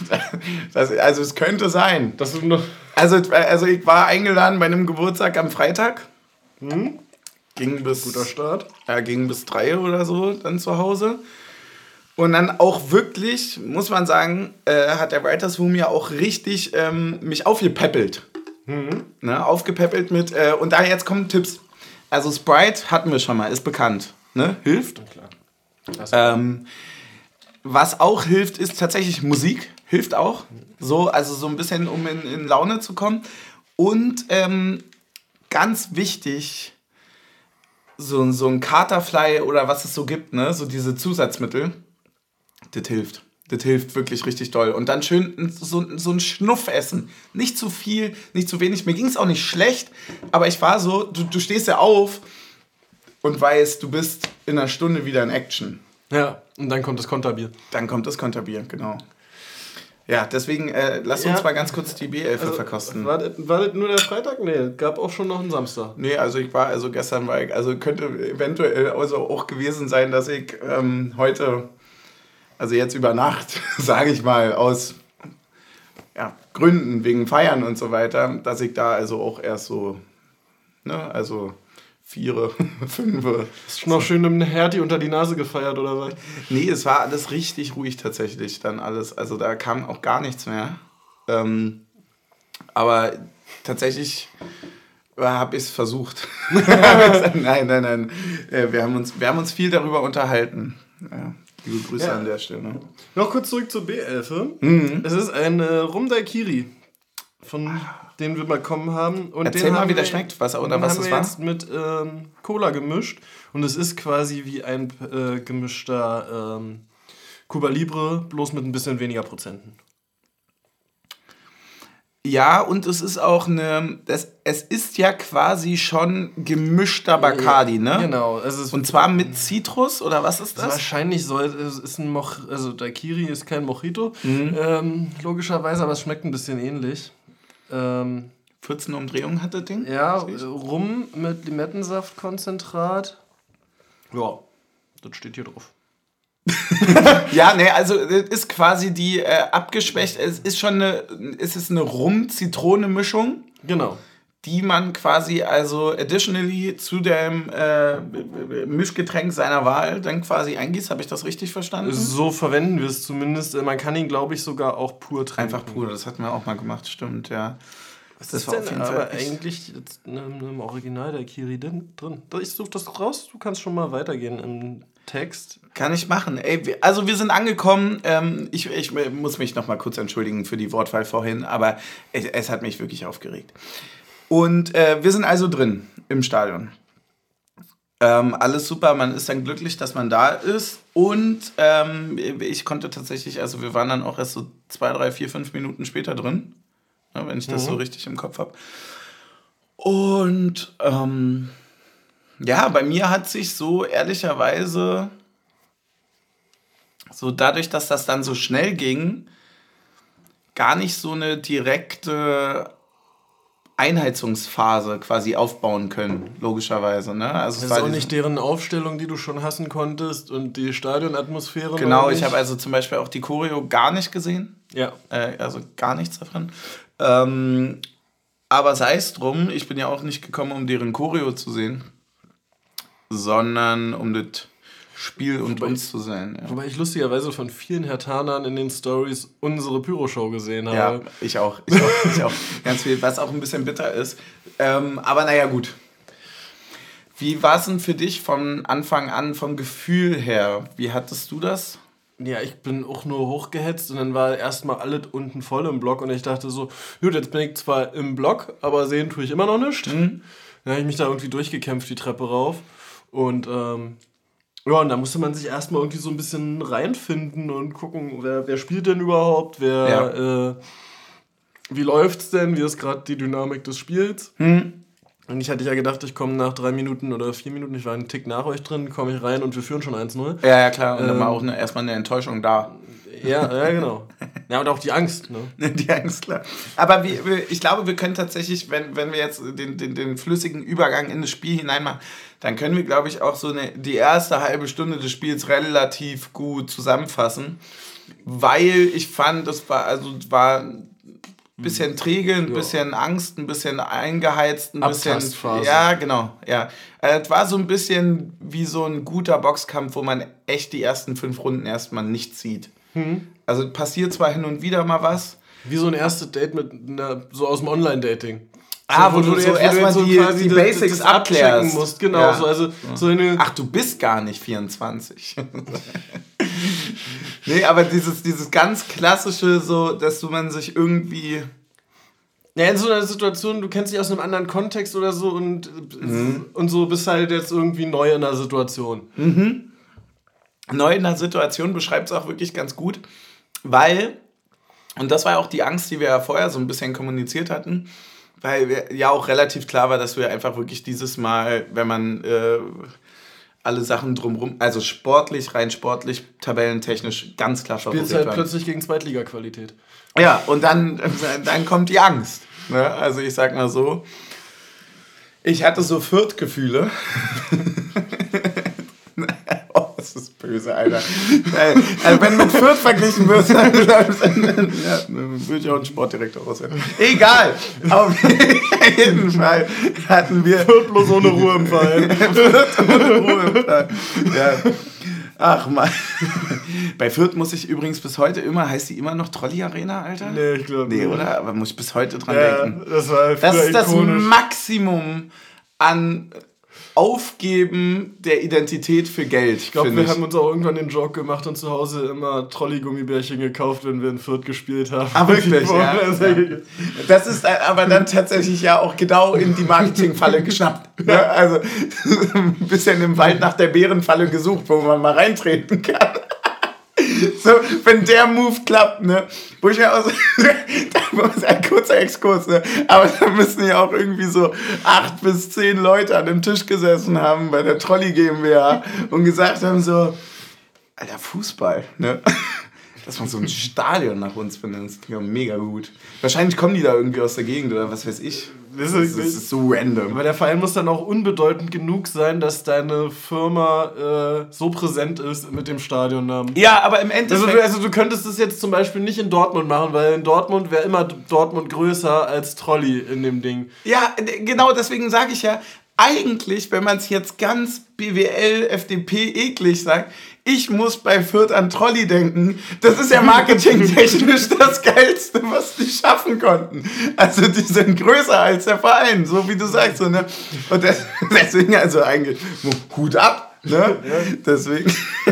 [0.72, 2.14] das, also es könnte sein.
[2.16, 2.62] Das ist noch.
[2.94, 6.06] Also, also ich war eingeladen bei einem Geburtstag am Freitag.
[7.54, 8.66] Ging bis, Guter Start.
[8.88, 11.18] ja, ging bis drei oder so dann zu Hause.
[12.16, 16.72] Und dann auch wirklich, muss man sagen, äh, hat der Writers Room ja auch richtig
[16.74, 18.29] ähm, mich aufgepäppelt.
[18.66, 21.60] Ne, aufgepäppelt mit, äh, und da jetzt kommen Tipps.
[22.08, 24.14] Also Sprite hatten wir schon mal, ist bekannt.
[24.34, 24.56] Ne?
[24.62, 25.00] Hilft.
[26.12, 26.66] Ähm,
[27.62, 29.70] was auch hilft, ist tatsächlich Musik.
[29.86, 30.44] Hilft auch.
[30.78, 33.22] So, also so ein bisschen, um in, in Laune zu kommen.
[33.76, 34.84] Und ähm,
[35.50, 36.72] ganz wichtig,
[37.98, 40.54] so, so ein Katerfly oder was es so gibt, ne?
[40.54, 41.72] So diese Zusatzmittel.
[42.70, 43.22] Das hilft.
[43.50, 44.70] Das hilft wirklich richtig doll.
[44.70, 47.08] Und dann schön so, so ein Schnuff essen.
[47.32, 48.86] Nicht zu viel, nicht zu wenig.
[48.86, 49.90] Mir ging es auch nicht schlecht,
[50.32, 52.20] aber ich war so, du, du stehst ja auf
[53.22, 55.80] und weißt, du bist in einer Stunde wieder in Action.
[56.12, 57.50] Ja, und dann kommt das Konterbier.
[57.72, 58.98] Dann kommt das Konterbier, genau.
[60.06, 61.42] Ja, deswegen äh, lass uns Ja.
[61.44, 63.04] mal ganz kurz die B11 verkosten.
[63.04, 64.42] War, das- war das nur der Freitag?
[64.42, 65.92] Nee, gab auch schon noch einen Samstag.
[65.98, 70.10] Nee, also ich war, also gestern war ich, also könnte eventuell also auch gewesen sein,
[70.10, 71.68] dass ich ähm, heute,
[72.60, 74.94] also jetzt über Nacht, sage ich mal, aus
[76.14, 79.98] ja, Gründen, wegen Feiern und so weiter, dass ich da also auch erst so,
[80.84, 81.54] ne, also
[82.04, 82.54] viere,
[82.86, 83.46] fünfe.
[83.66, 86.14] Hast du noch schön einem Herti unter die Nase gefeiert oder was?
[86.50, 90.44] Nee, es war alles richtig ruhig tatsächlich, dann alles, also da kam auch gar nichts
[90.44, 90.78] mehr.
[91.28, 91.86] Ähm,
[92.74, 93.12] aber
[93.64, 94.28] tatsächlich
[95.16, 96.28] habe ich es versucht.
[96.50, 98.10] nein, nein, nein.
[98.50, 100.76] Äh, Wir haben, uns, wir haben uns viel darüber unterhalten.
[101.10, 102.14] Ja, liebe Grüße Ja.
[102.18, 102.80] an der Stelle.
[103.14, 104.56] Noch kurz zurück zur B11.
[104.60, 105.02] Mhm.
[105.04, 106.66] Es ist ein äh, Rum Daikiri,
[107.42, 107.80] von
[108.18, 109.28] dem wir bekommen haben.
[109.30, 111.18] Und Erzähl den mal, haben wie der schmeckt, was- oder was das war.
[111.18, 113.20] jetzt mit ähm, Cola gemischt.
[113.52, 116.86] Und es ist quasi wie ein äh, gemischter ähm,
[117.48, 119.72] Cuba Libre, bloß mit ein bisschen weniger Prozenten.
[122.26, 127.96] Ja, und es ist auch eine, das, es ist ja quasi schon gemischter Bacardi, ne?
[127.98, 128.38] Genau.
[128.40, 130.68] Es ist Und zwar mit Zitrus, oder was ist das?
[130.68, 134.54] wahrscheinlich soll es ist ein Moch, also Daiquiri ist kein Mojito, Mhm.
[134.58, 137.10] ähm, logischerweise, aber es schmeckt ein bisschen ähnlich.
[137.72, 138.30] Ähm,
[138.62, 139.86] 14 Umdrehungen hat das Ding?
[139.90, 143.16] ja, Rum mit Limettensaftkonzentrat.
[144.12, 144.38] Ja,
[145.02, 145.72] das steht hier drauf.
[147.32, 151.04] Ja, ne, also es ist quasi die äh, abgeschwächt, es ist schon eine,
[151.38, 153.98] es ist eine Rum-Zitrone-Mischung, Genau.
[154.44, 158.00] die man quasi also additionally zu dem äh,
[158.66, 160.90] Mischgetränk seiner Wahl dann quasi eingießt.
[160.90, 161.92] Habe ich das richtig verstanden?
[161.92, 163.54] So verwenden wir es zumindest.
[163.54, 165.54] Äh, Man kann ihn, glaube ich, sogar auch pur trinken.
[165.54, 167.58] Einfach pur, das hatten wir auch mal gemacht, stimmt, ja.
[168.18, 169.72] Was Das ist war auf denn jeden aber Fall eigentlich
[170.06, 171.92] einem Original der Kiri drin?
[172.40, 175.59] Ich suche das raus, du kannst schon mal weitergehen im Text.
[175.74, 176.36] Kann ich machen.
[176.36, 178.00] Ey, also wir sind angekommen.
[178.04, 181.78] Ähm, ich, ich muss mich noch mal kurz entschuldigen für die Wortwahl vorhin, aber
[182.12, 183.52] es, es hat mich wirklich aufgeregt.
[184.28, 186.70] Und äh, wir sind also drin im Stadion.
[188.02, 190.80] Ähm, alles super, man ist dann glücklich, dass man da ist.
[190.94, 195.28] Und ähm, ich konnte tatsächlich, also wir waren dann auch erst so zwei, drei, vier,
[195.28, 196.54] fünf Minuten später drin,
[197.14, 198.52] ne, wenn ich das so richtig im Kopf habe.
[199.76, 201.50] Und ähm,
[202.38, 205.10] ja, bei mir hat sich so ehrlicherweise
[207.12, 209.26] so dadurch, dass das dann so schnell ging,
[210.54, 212.70] gar nicht so eine direkte
[213.80, 217.14] Einheizungsphase quasi aufbauen können, logischerweise.
[217.14, 217.32] Ne?
[217.32, 221.76] Also Das ist auch nicht deren Aufstellung, die du schon hassen konntest und die Stadionatmosphäre.
[221.76, 224.60] Genau, ich habe also zum Beispiel auch die Choreo gar nicht gesehen.
[224.74, 224.92] Ja.
[225.08, 226.52] Äh, also gar nichts davon.
[226.98, 227.80] Ähm,
[228.50, 231.82] aber sei es drum, ich bin ja auch nicht gekommen, um deren Choreo zu sehen,
[233.08, 234.46] sondern um das
[235.02, 236.36] Spiel und uns zu sehen.
[236.38, 236.50] Ja.
[236.50, 241.06] Wobei ich lustigerweise von vielen Hertanern in den Stories unsere Pyro-Show gesehen Ja, habe.
[241.22, 241.62] ich auch.
[241.64, 242.32] Ich auch, ich auch.
[242.64, 244.18] Ganz viel, was auch ein bisschen bitter ist.
[244.58, 245.72] Ähm, aber naja, gut.
[247.16, 250.64] Wie war es denn für dich von Anfang an, vom Gefühl her?
[250.76, 251.78] Wie hattest du das?
[252.18, 256.02] Ja, ich bin auch nur hochgehetzt und dann war erstmal alles unten voll im Block
[256.02, 256.68] und ich dachte so,
[257.00, 259.86] gut, jetzt bin ich zwar im Block, aber sehen tue ich immer noch nicht.
[259.86, 260.20] Mhm.
[260.64, 262.56] Dann habe ich mich da irgendwie durchgekämpft, die Treppe rauf.
[263.10, 263.96] Und ähm,
[264.66, 268.46] ja, und da musste man sich erstmal irgendwie so ein bisschen reinfinden und gucken, wer,
[268.46, 270.50] wer spielt denn überhaupt, wer, ja.
[270.50, 270.54] äh,
[271.70, 274.34] wie läuft's denn, wie ist gerade die Dynamik des Spiels.
[274.38, 274.84] Mhm.
[275.28, 277.94] Und ich hatte ja gedacht, ich komme nach drei Minuten oder vier Minuten, ich war
[277.94, 280.44] einen Tick nach euch drin, komme ich rein und wir führen schon 1-0.
[280.44, 280.96] Ja, ja, klar.
[280.96, 282.72] Und ähm, dann war auch eine, erstmal eine Enttäuschung da.
[283.22, 284.08] Ja, ja, genau.
[284.50, 285.30] Ja, und auch die Angst.
[285.30, 285.38] Ne?
[285.74, 286.42] Die Angst, klar.
[286.74, 290.62] Aber wie, ich glaube, wir können tatsächlich, wenn, wenn wir jetzt den, den, den flüssigen
[290.62, 292.00] Übergang in das Spiel hineinmachen,
[292.40, 296.32] dann können wir, glaube ich, auch so eine, die erste halbe Stunde des Spiels relativ
[296.32, 297.60] gut zusammenfassen.
[298.24, 300.64] Weil ich fand, das war, also war
[301.56, 302.54] bisschen träge, ein ja.
[302.54, 305.22] bisschen Angst, ein bisschen eingeheizt, ein bisschen.
[305.64, 306.70] Ja, genau, ja.
[307.02, 310.82] Äh, es war so ein bisschen wie so ein guter Boxkampf, wo man echt die
[310.82, 312.70] ersten fünf Runden erstmal nichts sieht.
[312.94, 313.28] Mhm.
[313.50, 315.38] Also passiert zwar hin und wieder mal was.
[315.64, 318.48] Wie so ein erstes Date mit einer, so aus dem Online-Dating.
[318.86, 321.74] Ah, so, wo, wo, du so erstmal so die, die, die Basics das, das abklärst.
[321.74, 321.98] musst.
[321.98, 322.34] Genau, ja.
[322.34, 325.36] so, also, so eine Ach, du bist gar nicht 24.
[327.46, 331.42] nee, aber dieses, dieses ganz klassische, so, dass du man sich irgendwie
[332.54, 335.70] ja, in so einer Situation, du kennst dich aus einem anderen Kontext oder so und,
[336.00, 336.46] mhm.
[336.52, 339.08] und so bist halt jetzt irgendwie neu in der Situation.
[339.16, 339.70] Mhm.
[340.72, 343.00] Neu in der Situation beschreibt es auch wirklich ganz gut,
[343.62, 344.18] weil,
[344.98, 347.88] und das war auch die Angst, die wir ja vorher so ein bisschen kommuniziert hatten,
[348.40, 352.58] weil ja auch relativ klar war, dass wir einfach wirklich dieses Mal, wenn man äh,
[353.62, 358.34] alle Sachen drumherum, also sportlich, rein sportlich, tabellentechnisch ganz klar Spielst Spielst halt waren.
[358.34, 359.74] plötzlich gegen Zweitliga-Qualität.
[360.18, 361.00] Ja, und dann,
[361.44, 362.42] dann kommt die Angst.
[362.68, 362.82] Ne?
[362.82, 364.04] Also ich sag mal so,
[365.42, 366.90] ich hatte so Fürth-Gefühle.
[370.14, 371.00] das ist böse, Alter.
[372.04, 373.72] also wenn mit Fürth verglichen wird, dann,
[374.84, 376.82] ja, würde ich auch einen Sportdirektor auswählen.
[376.98, 377.54] Egal.
[377.88, 378.14] Auf
[378.96, 379.68] jeden Fall
[380.08, 380.58] hatten wir...
[380.60, 382.10] Fürth bloß ohne Ruhe im Fall.
[382.10, 383.88] Fürth ohne Ruhe im Fall.
[384.36, 384.70] Ja.
[385.42, 385.90] Ach man.
[386.98, 390.30] Bei Fürth muss ich übrigens bis heute immer, heißt die immer noch Trolley Arena, Alter?
[390.30, 391.00] Nee, ich glaube nicht.
[391.00, 391.38] Nee, oder?
[391.38, 392.82] Aber muss ich bis heute dran ja, denken.
[392.88, 395.30] Das, war das ist das Maximum
[395.78, 396.30] an
[397.00, 399.56] Aufgeben der Identität für Geld.
[399.56, 400.10] Ich glaube, wir ich.
[400.10, 404.10] haben uns auch irgendwann den Joke gemacht und zu Hause immer Trolley-Gummibärchen gekauft, wenn wir
[404.10, 405.08] in Fürth gespielt haben.
[405.14, 405.66] Ah, wirklich?
[405.66, 406.56] ja, ja.
[407.08, 411.06] Das ist aber dann tatsächlich ja auch genau in die Marketingfalle geschnappt.
[411.06, 411.18] Ne?
[411.18, 411.60] Also
[412.34, 416.18] ein bisschen im Wald nach der Bärenfalle gesucht, wo man mal reintreten kann.
[417.42, 417.50] So,
[417.84, 419.26] wenn der Move klappt, ne?
[419.60, 420.10] Wo ich ja auch so,
[420.42, 422.62] das ist ein kurzer Exkurs, ne?
[422.88, 424.52] Aber da müssen ja auch irgendwie so
[424.84, 429.62] acht bis zehn Leute an dem Tisch gesessen haben bei der Trolley GmbH und gesagt
[429.62, 430.16] haben so,
[430.96, 432.20] Alter, Fußball, ne?
[433.06, 435.90] Dass man so ein Stadion nach uns benennt, das klingt mega gut.
[436.20, 438.48] Wahrscheinlich kommen die da irgendwie aus der Gegend oder was weiß ich.
[438.76, 440.12] Das ist, das ist so random.
[440.12, 445.18] Aber der Verein muss dann auch unbedeutend genug sein, dass deine Firma äh, so präsent
[445.18, 446.54] ist mit dem Stadionnamen.
[446.54, 447.32] Ja, aber im Endeffekt.
[447.32, 450.22] Also du, also du könntest es jetzt zum Beispiel nicht in Dortmund machen, weil in
[450.22, 453.70] Dortmund wäre immer Dortmund größer als Trolley in dem Ding.
[453.82, 455.60] Ja, genau deswegen sage ich ja,
[456.00, 460.12] eigentlich, wenn man es jetzt ganz BWL, FDP eklig sagt,
[460.44, 462.58] ich muss bei Fürth an Trolley denken.
[462.80, 466.88] Das ist ja marketingtechnisch das Geilste, was die schaffen konnten.
[467.16, 469.98] Also die sind größer als der Verein, so wie du sagst.
[469.98, 470.24] So, ne?
[470.70, 470.82] Und
[471.30, 472.38] deswegen also eigentlich
[472.96, 473.58] Hut ab.
[473.62, 473.98] Ne?
[474.46, 474.90] Deswegen.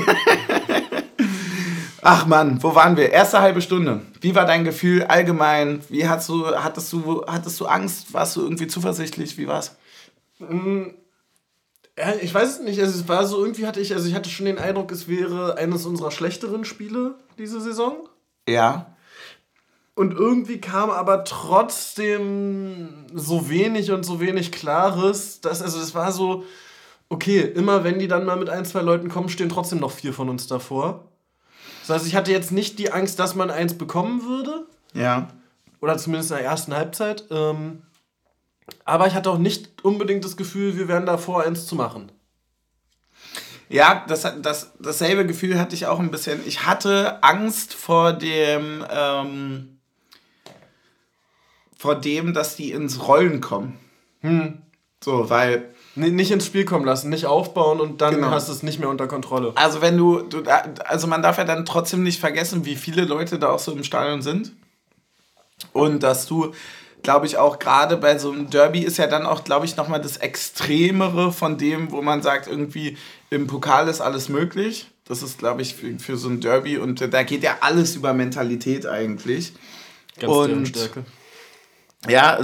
[2.02, 3.10] Ach Mann, wo waren wir?
[3.10, 4.02] Erste halbe Stunde.
[4.20, 5.80] Wie war dein Gefühl allgemein?
[5.88, 8.12] Wie hast du, hattest du, hattest du Angst?
[8.12, 9.38] Warst du irgendwie zuversichtlich?
[9.38, 9.74] Wie war's?
[10.40, 12.80] Ja, ich weiß es nicht.
[12.80, 15.56] Also es war so, irgendwie hatte ich, also ich hatte schon den Eindruck, es wäre
[15.56, 18.08] eines unserer schlechteren Spiele diese Saison.
[18.48, 18.94] Ja.
[19.94, 26.12] Und irgendwie kam aber trotzdem so wenig und so wenig Klares, dass, also es war
[26.12, 26.44] so,
[27.08, 30.12] okay, immer wenn die dann mal mit ein, zwei Leuten kommen, stehen trotzdem noch vier
[30.12, 31.08] von uns davor.
[31.80, 34.66] Das heißt, ich hatte jetzt nicht die Angst, dass man eins bekommen würde.
[34.92, 35.28] Ja.
[35.80, 37.24] Oder zumindest in der ersten Halbzeit.
[37.30, 37.82] Ähm,
[38.84, 42.12] aber ich hatte auch nicht unbedingt das Gefühl, wir wären davor, eins zu machen.
[43.68, 46.40] Ja, das, das, dasselbe Gefühl hatte ich auch ein bisschen.
[46.46, 49.78] Ich hatte Angst vor dem, ähm,
[51.76, 53.78] vor dem, dass die ins Rollen kommen.
[54.20, 54.62] Hm.
[55.04, 55.74] So, weil.
[55.94, 58.30] nicht ins Spiel kommen lassen, nicht aufbauen und dann genau.
[58.30, 59.52] hast du es nicht mehr unter Kontrolle.
[59.54, 60.42] Also wenn du, du,
[60.84, 63.84] also man darf ja dann trotzdem nicht vergessen, wie viele Leute da auch so im
[63.84, 64.52] Stadion sind.
[65.72, 66.52] Und dass du
[67.02, 70.00] glaube ich, auch gerade bei so einem Derby ist ja dann auch, glaube ich, nochmal
[70.00, 72.96] das Extremere von dem, wo man sagt, irgendwie
[73.30, 74.88] im Pokal ist alles möglich.
[75.04, 78.12] Das ist, glaube ich, für, für so ein Derby und da geht ja alles über
[78.12, 79.52] Mentalität eigentlich.
[80.18, 81.04] Ganz und Stärke.
[82.06, 82.38] Ja,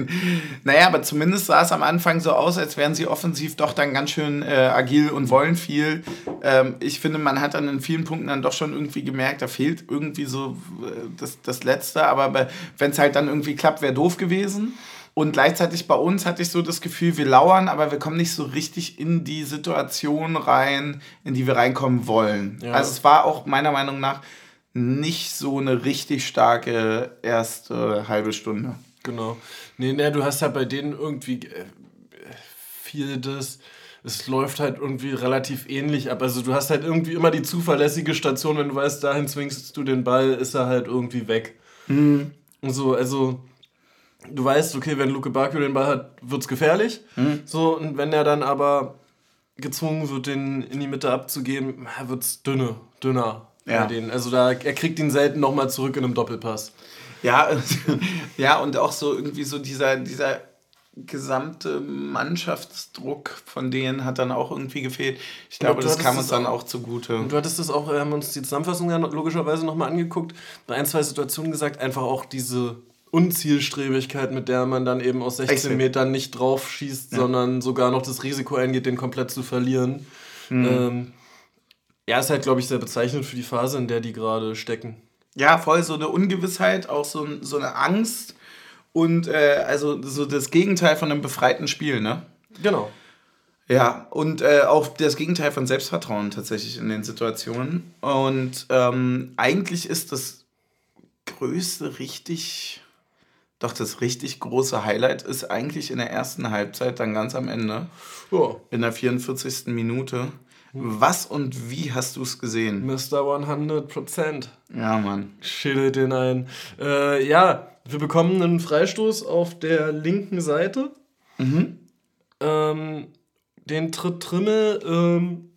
[0.64, 3.92] naja, aber zumindest sah es am Anfang so aus, als wären sie offensiv doch dann
[3.92, 6.02] ganz schön äh, agil und wollen viel.
[6.42, 9.48] Ähm, ich finde, man hat dann in vielen Punkten dann doch schon irgendwie gemerkt, da
[9.48, 12.06] fehlt irgendwie so äh, das, das Letzte.
[12.06, 14.72] Aber wenn es halt dann irgendwie klappt, wäre doof gewesen.
[15.12, 18.32] Und gleichzeitig bei uns hatte ich so das Gefühl, wir lauern, aber wir kommen nicht
[18.32, 22.58] so richtig in die Situation rein, in die wir reinkommen wollen.
[22.62, 22.72] Ja.
[22.72, 24.22] Also es war auch meiner Meinung nach
[24.74, 28.74] nicht so eine richtig starke erste halbe Stunde.
[29.06, 29.36] Genau.
[29.78, 31.64] Nee, nee, du hast ja bei denen irgendwie äh,
[32.82, 33.60] viel das.
[34.02, 36.22] Es läuft halt irgendwie relativ ähnlich ab.
[36.22, 39.82] Also du hast halt irgendwie immer die zuverlässige Station, wenn du weißt, dahin zwingst du
[39.82, 41.54] den Ball, ist er halt irgendwie weg.
[41.86, 42.32] Mhm.
[42.60, 43.40] Und so, also
[44.30, 47.00] du weißt, okay, wenn Luke Bakio den Ball hat, wird es gefährlich.
[47.16, 47.42] Mhm.
[47.46, 48.96] So, und wenn er dann aber
[49.56, 53.48] gezwungen wird, den in die Mitte abzugeben, wird es dünne, dünner.
[53.66, 53.88] Ja.
[54.12, 56.72] Also da, er kriegt ihn selten nochmal zurück in einem Doppelpass.
[57.22, 57.50] Ja,
[58.36, 60.40] ja, und auch so irgendwie so dieser, dieser
[60.96, 65.20] gesamte Mannschaftsdruck von denen hat dann auch irgendwie gefehlt.
[65.50, 67.16] Ich glaube, das kam uns dann auch, auch zugute.
[67.16, 70.34] Und du hattest das auch, wir haben uns die Zusammenfassung ja logischerweise nochmal angeguckt,
[70.66, 72.76] bei ein, zwei Situationen gesagt, einfach auch diese
[73.10, 75.76] Unzielstrebigkeit, mit der man dann eben aus 16 Exit.
[75.76, 77.18] Metern nicht drauf schießt, ja.
[77.18, 80.06] sondern sogar noch das Risiko eingeht, den komplett zu verlieren.
[80.48, 80.66] Mhm.
[80.66, 81.12] Ähm,
[82.08, 84.96] ja, ist halt, glaube ich, sehr bezeichnend für die Phase, in der die gerade stecken.
[85.36, 88.34] Ja, voll so eine Ungewissheit, auch so, so eine Angst
[88.92, 92.22] und äh, also so das Gegenteil von einem befreiten Spiel, ne?
[92.62, 92.90] Genau.
[93.68, 97.92] Ja, und äh, auch das Gegenteil von Selbstvertrauen tatsächlich in den Situationen.
[98.00, 100.46] Und ähm, eigentlich ist das
[101.26, 102.80] größte richtig,
[103.58, 107.88] doch das richtig große Highlight ist eigentlich in der ersten Halbzeit, dann ganz am Ende.
[108.30, 108.60] Oh.
[108.70, 109.66] In der 44.
[109.66, 110.28] Minute.
[110.72, 112.84] Was und wie hast du es gesehen?
[112.84, 113.20] Mr.
[113.20, 114.48] 100%.
[114.74, 115.32] Ja, Mann.
[115.40, 116.48] Schädel den ein.
[116.78, 120.90] Äh, ja, wir bekommen einen Freistoß auf der linken Seite.
[121.38, 121.78] Mhm.
[122.40, 123.06] Ähm,
[123.64, 124.80] den tritt Trimmel.
[124.84, 125.50] Ähm,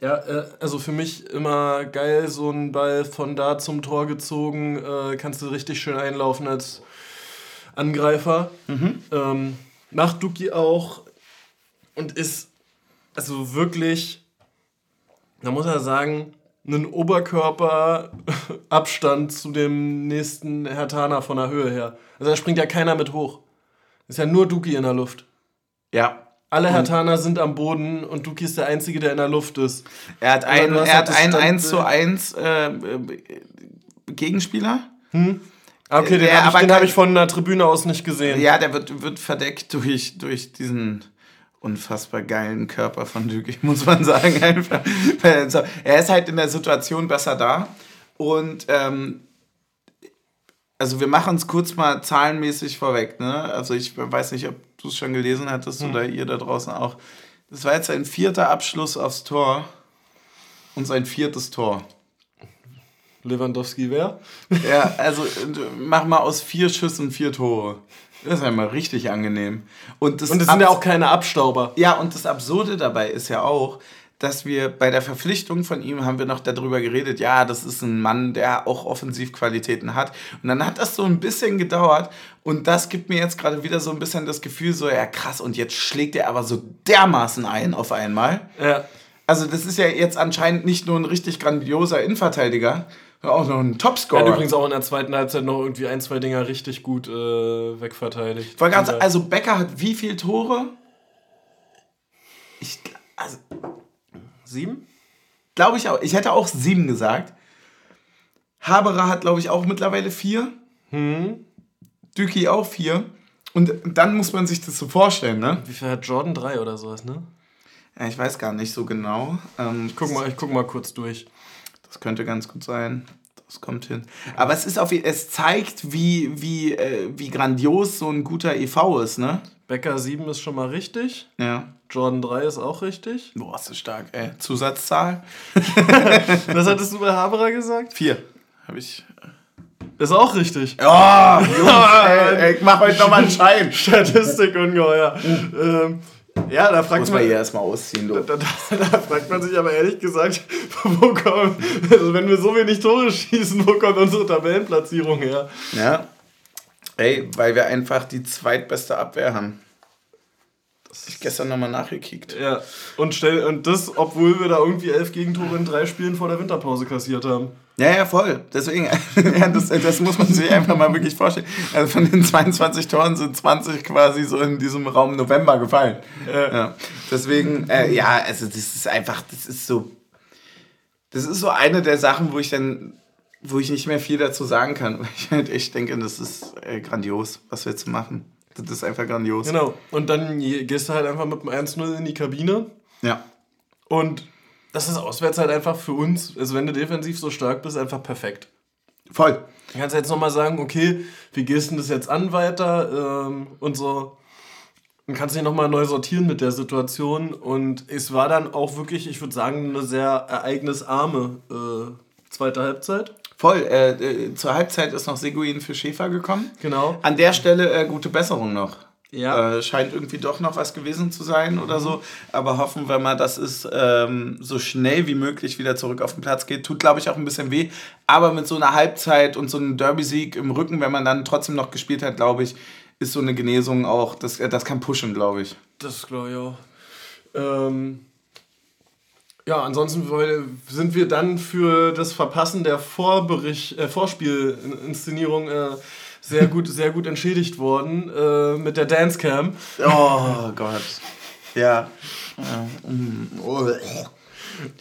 [0.00, 4.78] ja, äh, also für mich immer geil, so ein Ball von da zum Tor gezogen.
[4.78, 6.82] Äh, kannst du richtig schön einlaufen als
[7.74, 8.50] Angreifer.
[8.66, 9.02] Mhm.
[9.12, 9.58] Ähm,
[9.90, 11.04] macht Duki auch
[11.94, 12.50] und ist
[13.16, 14.24] also wirklich,
[15.42, 16.32] da muss er sagen,
[16.66, 21.96] einen Oberkörperabstand zu dem nächsten Hertaner von der Höhe her.
[22.18, 23.40] Also da springt ja keiner mit hoch.
[24.08, 25.24] Ist ja nur Duki in der Luft.
[25.92, 26.22] Ja.
[26.48, 29.84] Alle Hertaner sind am Boden und Duki ist der Einzige, der in der Luft ist.
[30.20, 32.70] Er hat ein, er hat ein 1 zu 1 äh,
[34.06, 34.88] Gegenspieler.
[35.10, 35.40] Hm?
[35.88, 38.40] Okay, den habe ich, hab ich von der Tribüne aus nicht gesehen.
[38.40, 41.04] Ja, der wird, wird verdeckt durch, durch diesen
[41.66, 44.42] unfassbar geilen Körper von Duke, muss man sagen.
[44.42, 44.80] Einfach.
[45.22, 47.68] Er ist halt in der Situation besser da.
[48.16, 49.20] Und ähm,
[50.78, 53.20] also wir machen es kurz mal zahlenmäßig vorweg.
[53.20, 53.34] Ne?
[53.34, 55.90] Also ich weiß nicht, ob du es schon gelesen hattest hm.
[55.90, 56.96] oder ihr da draußen auch.
[57.50, 59.68] Das war jetzt sein vierter Abschluss aufs Tor
[60.74, 61.82] und sein viertes Tor.
[63.22, 64.20] Lewandowski wer?
[64.68, 65.26] Ja, also
[65.78, 67.78] mach mal aus vier Schüssen vier Tore.
[68.24, 69.62] Das ist ja mal richtig angenehm.
[69.98, 71.72] Und das, und das sind ja auch keine Abstauber.
[71.76, 73.80] Ja, und das Absurde dabei ist ja auch,
[74.18, 77.82] dass wir bei der Verpflichtung von ihm haben wir noch darüber geredet, ja, das ist
[77.82, 80.12] ein Mann, der auch Offensivqualitäten hat.
[80.42, 82.10] Und dann hat das so ein bisschen gedauert
[82.42, 85.40] und das gibt mir jetzt gerade wieder so ein bisschen das Gefühl, so, ja krass,
[85.40, 88.48] und jetzt schlägt er aber so dermaßen ein auf einmal.
[88.58, 88.84] Ja.
[89.26, 92.86] Also das ist ja jetzt anscheinend nicht nur ein richtig grandioser Innenverteidiger,
[93.22, 94.22] auch noch ein Topscorer.
[94.22, 97.08] Er hat übrigens auch in der zweiten Halbzeit noch irgendwie ein, zwei Dinger richtig gut
[97.08, 97.12] äh,
[97.80, 98.60] wegverteidigt.
[98.60, 100.66] War ganz, also Becker hat wie viele Tore?
[102.60, 102.78] Ich,
[103.16, 103.38] also,
[104.44, 104.86] sieben?
[105.54, 106.00] Glaube ich auch.
[106.02, 107.32] Ich hätte auch sieben gesagt.
[108.60, 110.52] Haberer hat, glaube ich, auch mittlerweile vier.
[110.90, 111.44] Hm.
[112.16, 113.04] Düki auch vier.
[113.52, 115.62] Und dann muss man sich das so vorstellen, ne?
[115.64, 116.34] Wie viel hat Jordan?
[116.34, 117.22] Drei oder sowas, ne?
[117.98, 119.38] Ja, ich weiß gar nicht so genau.
[119.58, 121.26] Ähm, ich, guck mal, ich guck mal kurz durch.
[121.88, 123.06] Das könnte ganz gut sein.
[123.46, 124.02] Das kommt hin.
[124.36, 129.00] Aber es ist auf es zeigt, wie, wie, äh, wie grandios so ein guter EV
[129.02, 129.40] ist, ne?
[129.68, 131.28] Becker 7 ist schon mal richtig.
[131.38, 131.68] Ja.
[131.90, 133.32] Jordan 3 ist auch richtig.
[133.36, 134.30] Boah, ist das stark, ey.
[134.38, 135.22] Zusatzzahl.
[136.52, 137.92] Was hattest du bei Haberer gesagt?
[137.92, 138.18] Vier.
[138.66, 139.04] Habe ich.
[139.22, 140.76] Äh, ist auch richtig.
[140.80, 141.70] Oh, Jungs,
[142.08, 143.72] ey, ey, ich mach heute nochmal einen Schein.
[143.72, 145.16] Statistik ungeheuer.
[145.24, 146.00] ähm,
[146.50, 149.72] ja, da fragt Muss man, man erstmal ausziehen, da, da, da, fragt man sich aber
[149.72, 150.42] ehrlich gesagt,
[150.82, 151.56] wo kommen,
[151.90, 155.48] also wenn wir so wenig Tore schießen, wo kommt unsere Tabellenplatzierung her?
[155.72, 156.06] Ja.
[156.96, 159.60] Ey, weil wir einfach die zweitbeste Abwehr haben.
[160.88, 162.38] Das ich gestern nochmal nachgekickt.
[162.38, 162.62] Ja,
[162.96, 166.38] und, stell, und das, obwohl wir da irgendwie elf Gegentore in drei Spielen vor der
[166.38, 167.48] Winterpause kassiert haben.
[167.78, 168.42] Ja, ja, voll.
[168.54, 168.84] Deswegen,
[169.38, 171.46] ja, das, das muss man sich einfach mal wirklich vorstellen.
[171.74, 175.98] Also von den 22 Toren sind 20 quasi so in diesem Raum November gefallen.
[176.26, 176.52] Ja.
[176.52, 176.74] ja.
[177.10, 179.90] Deswegen, äh, ja, also das ist einfach, das ist so,
[181.10, 182.94] das ist so eine der Sachen, wo ich dann,
[183.42, 185.00] wo ich nicht mehr viel dazu sagen kann.
[185.00, 188.24] Weil ich halt echt denke, das ist äh, grandios, was wir jetzt machen.
[188.54, 189.48] Das ist einfach grandios.
[189.48, 189.74] Genau.
[189.90, 192.70] Und dann gehst du halt einfach mit dem 1-0 in die Kabine.
[193.02, 193.22] Ja.
[193.88, 194.24] Und
[194.76, 198.02] das ist auswärts halt einfach für uns, also wenn du defensiv so stark bist, einfach
[198.02, 198.48] perfekt.
[199.10, 199.42] Voll.
[199.72, 203.74] Du kannst jetzt nochmal sagen, okay, wie gehst du das jetzt an weiter ähm, und
[203.74, 204.18] so.
[205.06, 207.32] Dann kannst du dich nochmal neu sortieren mit der Situation.
[207.32, 213.14] Und es war dann auch wirklich, ich würde sagen, eine sehr ereignisarme äh, zweite Halbzeit.
[213.38, 213.62] Voll.
[213.62, 216.50] Äh, äh, zur Halbzeit ist noch Seguin für Schäfer gekommen.
[216.60, 216.98] Genau.
[217.00, 218.76] An der Stelle äh, gute Besserung noch.
[219.12, 219.58] Ja.
[219.58, 222.02] Äh, scheint irgendwie doch noch was gewesen zu sein oder so.
[222.32, 226.22] Aber hoffen wir mal, dass es ähm, so schnell wie möglich wieder zurück auf den
[226.22, 226.66] Platz geht.
[226.66, 227.70] Tut, glaube ich, auch ein bisschen weh.
[228.06, 231.54] Aber mit so einer Halbzeit und so einem Derby-Sieg im Rücken, wenn man dann trotzdem
[231.54, 232.56] noch gespielt hat, glaube ich,
[232.98, 235.54] ist so eine Genesung auch, das, das kann pushen, glaube ich.
[235.78, 236.56] Das glaube ich auch.
[237.34, 238.06] Ähm,
[239.46, 240.08] ja, ansonsten
[240.68, 245.68] sind wir dann für das Verpassen der Vorbericht, äh, Vorspielinszenierung äh,
[246.28, 249.52] sehr gut, sehr gut entschädigt worden äh, mit der Dancecam.
[249.78, 250.82] Oh Gott.
[251.54, 251.88] Ja.
[253.42, 253.68] Oh.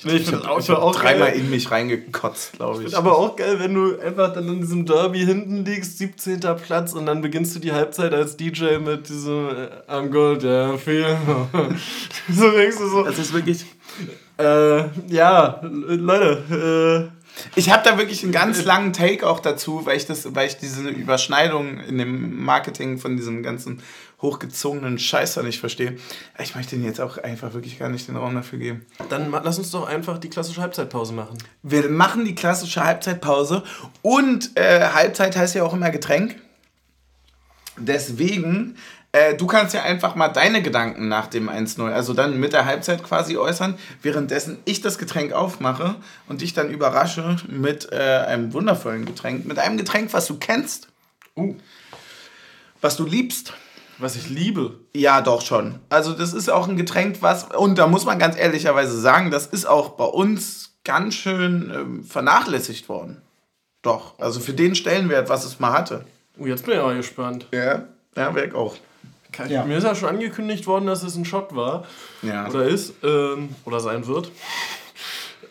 [0.04, 1.40] Nee, ich finde auch, find auch dreimal geil.
[1.40, 2.90] in mich reingekotzt, glaube ich.
[2.90, 6.40] ich aber auch geil, wenn du einfach dann in diesem Derby hinten liegst, 17.
[6.66, 10.78] Platz und dann beginnst du die Halbzeit als DJ mit diesem äh, I'm good, yeah,
[10.78, 11.18] feel.
[12.30, 13.04] so denkst du so.
[13.04, 13.66] Das ist wirklich.
[14.38, 17.25] Äh, ja, Leute, äh,
[17.56, 20.58] ich habe da wirklich einen ganz langen Take auch dazu, weil ich, das, weil ich
[20.58, 23.82] diese Überschneidung in dem Marketing von diesem ganzen
[24.22, 25.98] hochgezogenen Scheißer nicht verstehe.
[26.42, 28.86] Ich möchte Ihnen jetzt auch einfach wirklich gar nicht den Raum dafür geben.
[29.10, 31.38] Dann lass uns doch einfach die klassische Halbzeitpause machen.
[31.64, 33.64] Wir machen die klassische Halbzeitpause
[34.02, 36.38] und äh, Halbzeit heißt ja auch immer Getränk.
[37.78, 38.78] Deswegen
[39.16, 42.66] äh, du kannst ja einfach mal deine Gedanken nach dem 1-0, also dann mit der
[42.66, 45.96] Halbzeit quasi äußern, währenddessen ich das Getränk aufmache
[46.28, 50.90] und dich dann überrasche mit äh, einem wundervollen Getränk, mit einem Getränk, was du kennst,
[51.38, 51.56] uh.
[52.82, 53.54] was du liebst.
[54.00, 54.82] Was ich liebe?
[54.94, 55.80] Ja, doch schon.
[55.88, 59.48] Also das ist auch ein Getränk, was, und da muss man ganz ehrlicherweise sagen, das
[59.48, 63.22] ist auch bei uns ganz schön ähm, vernachlässigt worden.
[63.82, 66.04] Doch, also für den Stellenwert, was es mal hatte.
[66.38, 67.48] Oh, jetzt bin ich auch gespannt.
[67.54, 67.86] Ja,
[68.18, 68.76] ja, wäre auch.
[69.50, 69.66] Ja.
[69.66, 71.86] Mir ist ja schon angekündigt worden, dass es ein Shot war.
[72.22, 72.48] Ja.
[72.48, 72.94] Oder ist.
[73.04, 74.32] Ähm, oder sein wird.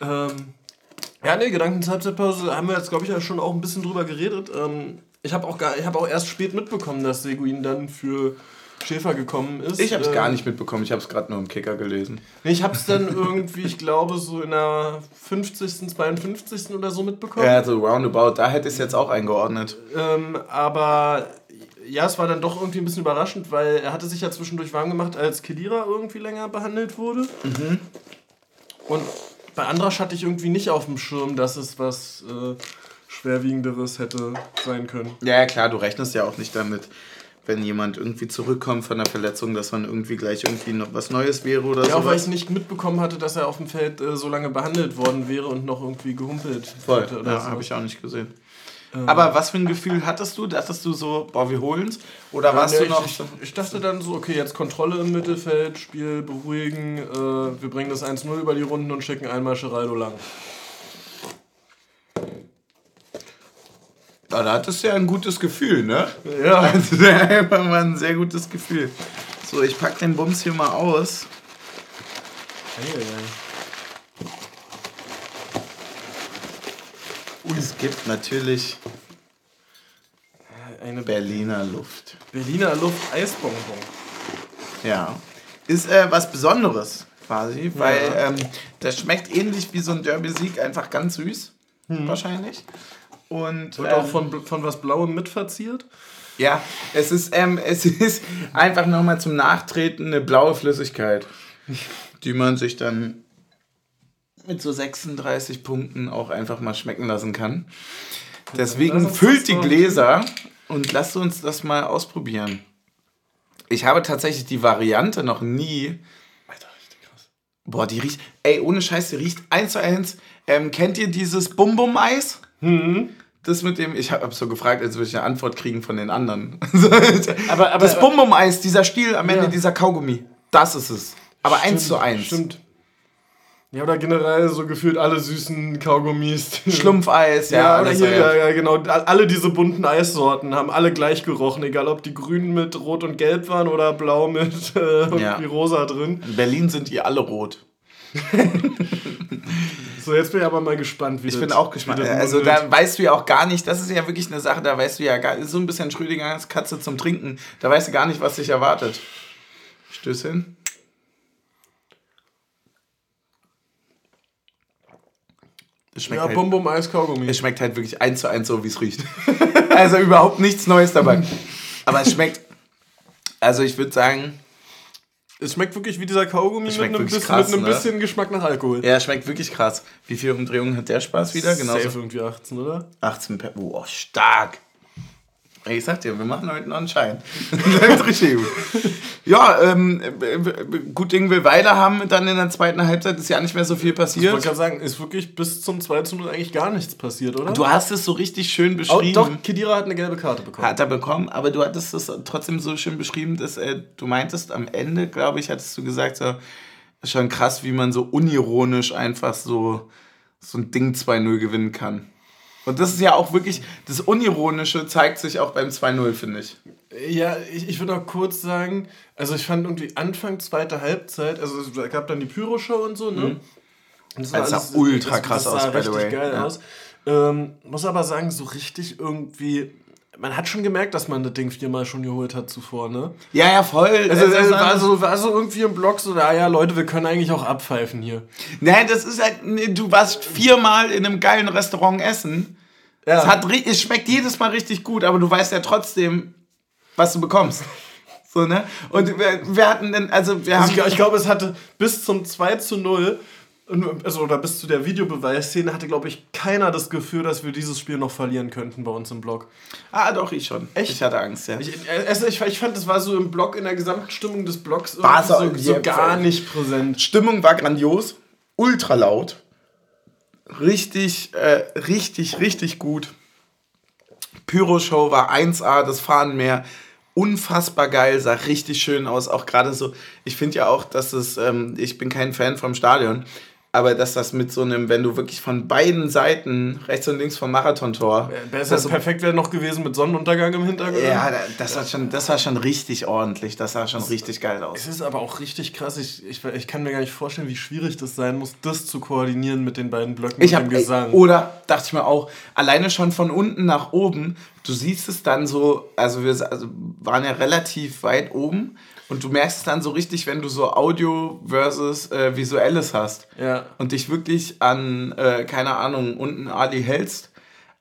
[0.01, 0.31] Ähm,
[1.23, 3.83] ja, ne, Gedanken zur Halbzeitpause haben wir jetzt, glaube ich, ja schon auch ein bisschen
[3.83, 4.51] drüber geredet.
[4.55, 8.35] Ähm, ich habe auch, hab auch erst spät mitbekommen, dass Seguin dann für
[8.85, 9.79] Schäfer gekommen ist.
[9.79, 12.21] Ich habe es ähm, gar nicht mitbekommen, ich habe es gerade nur im Kicker gelesen.
[12.43, 16.75] Ich habe es dann irgendwie, ich glaube, so in der 50., 52.
[16.75, 17.45] oder so mitbekommen.
[17.45, 19.77] Ja, so roundabout, da hätte ich es jetzt auch eingeordnet.
[19.95, 21.27] Ähm, aber
[21.87, 24.73] ja, es war dann doch irgendwie ein bisschen überraschend, weil er hatte sich ja zwischendurch
[24.73, 27.27] warm gemacht, als Kedira irgendwie länger behandelt wurde.
[27.43, 27.79] Mhm.
[28.87, 29.03] Und
[29.55, 32.55] bei Andrasch hatte ich irgendwie nicht auf dem Schirm, dass es was äh,
[33.07, 34.33] Schwerwiegenderes hätte
[34.63, 35.11] sein können.
[35.21, 36.87] Ja, klar, du rechnest ja auch nicht damit,
[37.45, 41.45] wenn jemand irgendwie zurückkommt von der Verletzung, dass man irgendwie gleich irgendwie noch was Neues
[41.45, 41.89] wäre oder so.
[41.89, 44.49] Ja, auch weil ich nicht mitbekommen hatte, dass er auf dem Feld äh, so lange
[44.49, 47.47] behandelt worden wäre und noch irgendwie gehumpelt Voll, ja, so.
[47.47, 48.33] habe ich auch nicht gesehen.
[48.95, 49.09] Ähm.
[49.09, 50.47] Aber was für ein Gefühl hattest du?
[50.47, 51.99] Dachtest du so, boah, wir holen's?
[52.31, 53.05] Oder ja, warst nee, du noch.
[53.05, 57.89] Ich, ich, dachte dann so, okay, jetzt Kontrolle im Mittelfeld, Spiel beruhigen, äh, wir bringen
[57.89, 60.13] das 1-0 über die Runden und schicken einmal Geraldo lang.
[64.31, 66.07] Ja, da hattest du ja ein gutes Gefühl, ne?
[66.43, 66.61] Ja.
[66.73, 68.89] Also, einfach mal ein sehr gutes Gefühl.
[69.49, 71.27] So, ich pack den Bums hier mal aus.
[72.77, 73.45] Hey, hey.
[77.57, 78.77] Es gibt natürlich
[80.81, 82.17] eine Berliner Luft.
[82.31, 83.77] Berliner Luft Eisbonbon.
[84.83, 85.15] Ja.
[85.67, 88.29] Ist äh, was Besonderes quasi, weil ja.
[88.29, 88.37] ähm,
[88.79, 91.53] das schmeckt ähnlich wie so ein Derby-Sieg, einfach ganz süß.
[91.89, 92.07] Hm.
[92.07, 92.63] Wahrscheinlich.
[93.29, 95.85] Und, Wird ähm, auch von, von was Blauem mitverziert?
[96.39, 96.63] Ja,
[96.95, 98.23] es ist, ähm, es ist
[98.53, 101.27] einfach nochmal zum Nachtreten eine blaue Flüssigkeit,
[102.23, 103.24] die man sich dann
[104.47, 107.65] mit so 36 Punkten auch einfach mal schmecken lassen kann.
[108.57, 110.23] Deswegen füllt die Gläser
[110.67, 112.59] und lasst uns das mal ausprobieren.
[113.69, 115.99] Ich habe tatsächlich die Variante noch nie.
[116.47, 117.29] Alter, richtig krass.
[117.65, 118.19] Boah, die riecht.
[118.43, 120.17] Ey, ohne Scheiß, die riecht eins zu eins.
[120.47, 122.41] Ähm, kennt ihr dieses Bum-Bum-Eis?
[122.61, 123.09] Mhm.
[123.43, 126.09] das mit dem, ich habe so gefragt, als würde ich eine Antwort kriegen von den
[126.09, 126.59] anderen.
[127.47, 129.49] Aber, aber, das Bum-Bum-Eis, dieser Stiel am Ende, ja.
[129.49, 131.15] dieser Kaugummi, das ist es.
[131.43, 132.25] Aber stimmt, eins zu eins.
[132.25, 132.59] Stimmt.
[133.75, 136.61] Ja, oder generell so gefühlt alle süßen Kaugummis.
[136.65, 137.57] Schlumpfeis, ja.
[137.57, 138.77] Ja, oder hier, ja, ja, genau.
[138.77, 143.17] Alle diese bunten Eissorten haben alle gleich gerochen, egal ob die grün mit rot und
[143.17, 145.41] gelb waren oder blau mit äh, ja.
[145.49, 146.23] rosa drin.
[146.25, 147.65] In Berlin sind die alle rot.
[150.05, 151.99] so, jetzt bin ich aber mal gespannt, wie Ich das, bin auch gespannt.
[151.99, 154.77] Also, da weißt du ja auch gar nicht, das ist ja wirklich eine Sache, da
[154.77, 157.39] weißt du ja gar so ein bisschen Schrödingers Katze zum Trinken.
[157.59, 159.01] Da weißt du gar nicht, was dich erwartet.
[159.91, 160.55] Stößchen.
[165.95, 167.27] Es schmeckt ja, halt, Bum Eis Kaugummi.
[167.29, 169.01] Es schmeckt halt wirklich eins zu eins so, wie es riecht.
[169.69, 171.23] also überhaupt nichts Neues dabei.
[171.85, 172.41] Aber es schmeckt,
[173.39, 174.39] also ich würde sagen...
[175.39, 177.69] Es schmeckt wirklich wie dieser Kaugummi mit einem, bisschen, krass, mit einem ne?
[177.69, 178.85] bisschen Geschmack nach Alkohol.
[178.85, 179.83] Ja, schmeckt wirklich krass.
[180.07, 181.55] Wie viele Umdrehungen hat der Spaß wieder?
[181.55, 181.73] Genau.
[181.73, 182.89] Safe irgendwie 18, oder?
[183.01, 184.59] 18, boah, stark.
[185.67, 187.17] Ich sag dir, wir machen heute noch einen Schein.
[187.51, 188.45] Läuft richtig gut.
[189.25, 189.99] Ja, ähm,
[190.93, 193.75] gut Ding will weiter haben, dann in der zweiten Halbzeit ist ja nicht mehr so
[193.75, 194.25] viel passiert.
[194.25, 197.39] Ich wollte gerade sagen, ist wirklich bis zum 2 zu 0 eigentlich gar nichts passiert,
[197.39, 197.51] oder?
[197.51, 199.17] Du hast es so richtig schön beschrieben.
[199.17, 200.67] Oh, doch, Kedira hat eine gelbe Karte bekommen.
[200.67, 204.51] Hat er bekommen, aber du hattest es trotzdem so schön beschrieben, dass äh, du meintest,
[204.51, 206.35] am Ende, glaube ich, hattest du gesagt, so,
[207.03, 209.89] schon krass, wie man so unironisch einfach so,
[210.39, 212.07] so ein Ding 2-0 gewinnen kann.
[212.65, 216.57] Und das ist ja auch wirklich, das Unironische zeigt sich auch beim 2-0, finde ich.
[217.09, 221.59] Ja, ich, ich würde auch kurz sagen, also ich fand irgendwie Anfang zweite Halbzeit, also
[221.59, 223.21] es gab dann die Pyro-Show und so, ne?
[223.21, 223.39] Mhm.
[224.17, 226.45] Das sah, das sah alles, ultra krass das sah aus, richtig geil ja.
[226.45, 226.59] aus.
[227.05, 229.71] Ähm, muss aber sagen, so richtig irgendwie
[230.17, 233.13] man hat schon gemerkt, dass man das Ding viermal schon geholt hat zuvor, ne?
[233.33, 233.89] Ja, ja, voll.
[234.09, 237.05] Also, also, war, so, war so irgendwie im Blog so, ja, ja, Leute, wir können
[237.05, 238.23] eigentlich auch abpfeifen hier.
[238.61, 239.39] Nein, das ist halt,
[239.77, 242.57] du warst viermal in einem geilen Restaurant essen.
[243.05, 243.19] Ja.
[243.19, 246.33] Es, hat, es schmeckt jedes Mal richtig gut, aber du weißt ja trotzdem,
[246.95, 247.63] was du bekommst.
[248.33, 248.63] So, ne?
[248.89, 250.79] Und wir, wir hatten dann, also wir also haben.
[250.79, 253.19] Ich, ich glaube, es hatte bis zum 2 zu 0
[254.03, 257.79] also, oder bis zu der Videobeweisszene hatte, glaube ich, keiner das Gefühl, dass wir dieses
[257.79, 259.47] Spiel noch verlieren könnten bei uns im Blog.
[259.91, 260.67] Ah, doch, ich schon.
[260.75, 260.91] Echt?
[260.91, 261.59] Ich hatte Angst, ja.
[261.59, 261.73] Ich,
[262.07, 265.01] also ich, ich fand, das war so im Blog, in der gesamten Stimmung des Blogs
[265.01, 267.01] war so, so gar nicht präsent.
[267.01, 268.15] Stimmung war grandios,
[268.55, 269.43] ultra laut,
[270.59, 273.13] richtig, äh, richtig, richtig gut.
[274.45, 276.65] Pyro-Show war 1A, das Fahren mehr
[277.15, 279.27] unfassbar geil, sah richtig schön aus.
[279.27, 279.93] Auch gerade so,
[280.23, 283.25] ich finde ja auch, dass es, ähm, ich bin kein Fan vom Stadion,
[283.75, 287.37] aber dass das mit so einem, wenn du wirklich von beiden Seiten, rechts und links
[287.37, 288.31] vom Marathontor.
[288.49, 291.03] Besser so, perfekt wäre noch gewesen mit Sonnenuntergang im Hintergrund.
[291.03, 293.57] Ja, das war schon, das war schon richtig ordentlich.
[293.57, 294.79] Das sah schon das, richtig geil aus.
[294.79, 295.97] Es ist aber auch richtig krass.
[295.97, 298.99] Ich, ich, ich kann mir gar nicht vorstellen, wie schwierig das sein muss, das zu
[298.99, 301.11] koordinieren mit den beiden Blöcken ich hab, dem Gesang.
[301.11, 305.47] Oder dachte ich mir auch, alleine schon von unten nach oben, du siehst es dann
[305.47, 306.67] so, also wir also
[307.01, 308.77] waren ja relativ weit oben
[309.09, 313.27] und du merkst es dann so richtig, wenn du so Audio versus äh, Visuelles hast.
[313.39, 313.65] Ja.
[313.77, 317.31] Und dich wirklich an, äh, keine Ahnung, unten Ali hältst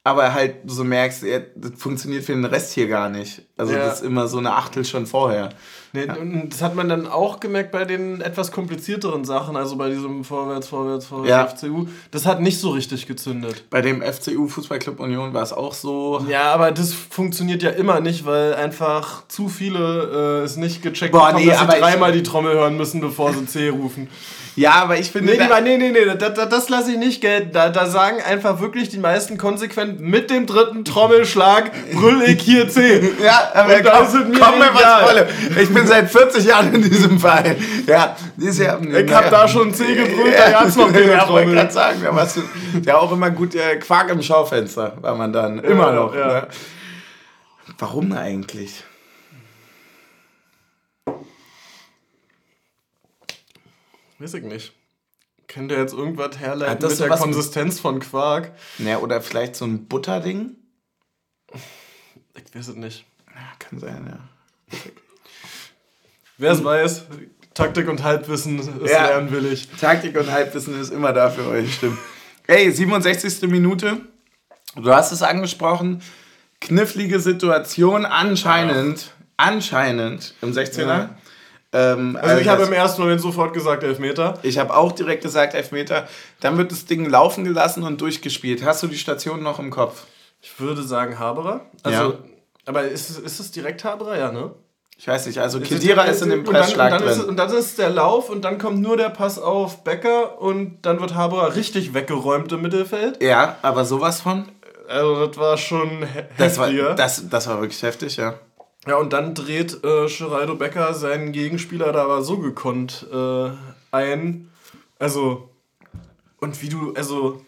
[0.04, 3.42] aber halt so merkst, ja, das funktioniert für den Rest hier gar nicht.
[3.56, 3.78] Also ja.
[3.78, 5.48] das ist immer so eine Achtel schon vorher.
[5.94, 6.14] Nee, ja.
[6.14, 10.24] Und das hat man dann auch gemerkt bei den etwas komplizierteren Sachen, also bei diesem
[10.24, 11.46] Vorwärts, Vorwärts, Vorwärts ja.
[11.46, 11.86] FCU.
[12.10, 13.62] Das hat nicht so richtig gezündet.
[13.70, 16.26] Bei dem FCU Fußballclub Union war es auch so.
[16.28, 21.12] Ja, aber das funktioniert ja immer nicht, weil einfach zu viele äh, es nicht gecheckt
[21.12, 24.08] Boah, haben, nee, dass sie dreimal die Trommel hören müssen, bevor sie C rufen.
[24.56, 25.32] Ja, aber ich finde.
[25.32, 27.50] Nee, da, nee, nee, nee, das, das, lasse ich nicht gelten.
[27.52, 32.68] Da, da sagen einfach wirklich die meisten konsequent mit dem dritten Trommelschlag brüll ich hier
[32.68, 33.02] C.
[33.22, 35.28] ja, aber Und komm, komm mir was wolle.
[35.60, 37.56] Ich bin seit 40 Jahren in diesem Verein.
[37.86, 38.80] Ja, dieses Jahr.
[38.82, 41.64] Ich hab da schon C gebrüllt, da noch keine ja, Trommel.
[41.64, 42.38] Ich sagen, ja, was,
[42.84, 45.58] ja, auch immer gut äh, Quark im Schaufenster war man dann.
[45.58, 46.14] Immer noch.
[46.14, 46.26] Ja.
[46.26, 46.48] Ne?
[47.78, 48.84] Warum eigentlich?
[54.18, 54.72] Weiß ich nicht.
[55.48, 58.52] Könnt ihr jetzt irgendwas herleiten mit der Konsistenz von Quark?
[58.78, 60.56] Naja, oder vielleicht so ein Butterding?
[62.34, 63.04] Ich weiß es nicht.
[63.34, 64.78] Ja, kann sein, ja.
[66.38, 67.04] Wer es weiß,
[67.54, 69.68] Taktik und Halbwissen ist ja, lernwillig.
[69.80, 71.98] Taktik und Halbwissen ist immer da für euch, stimmt.
[72.46, 73.48] Ey, 67.
[73.48, 73.98] Minute.
[74.76, 76.02] Du hast es angesprochen.
[76.60, 80.86] Knifflige Situation anscheinend, anscheinend im 16er.
[80.86, 81.10] Ja.
[81.72, 84.38] Ähm, also, also, ich habe im ersten Moment sofort gesagt Elfmeter.
[84.42, 86.08] Ich habe auch direkt gesagt Elfmeter.
[86.40, 88.64] Dann wird das Ding laufen gelassen und durchgespielt.
[88.64, 90.04] Hast du die Station noch im Kopf?
[90.40, 91.66] Ich würde sagen Haberer.
[91.82, 92.18] Also, ja.
[92.66, 94.18] Aber ist es, ist es direkt Haberer?
[94.18, 94.54] Ja, ne?
[94.96, 97.20] Ich weiß nicht, also Kedira ist in dem Pressschlag und dann, drin.
[97.20, 100.78] Ist, und dann ist der Lauf und dann kommt nur der Pass auf Becker und
[100.82, 103.22] dann wird Haberer richtig weggeräumt im Mittelfeld.
[103.22, 104.48] Ja, aber sowas von?
[104.88, 108.34] Also das war schon he Das war, das, das war wirklich heftig, ja.
[108.86, 113.50] Ja, und dann dreht äh, Geraldo Becker seinen Gegenspieler da aber so gekonnt äh,
[113.90, 114.50] ein.
[114.98, 115.48] Also,
[116.38, 117.42] und wie du, also,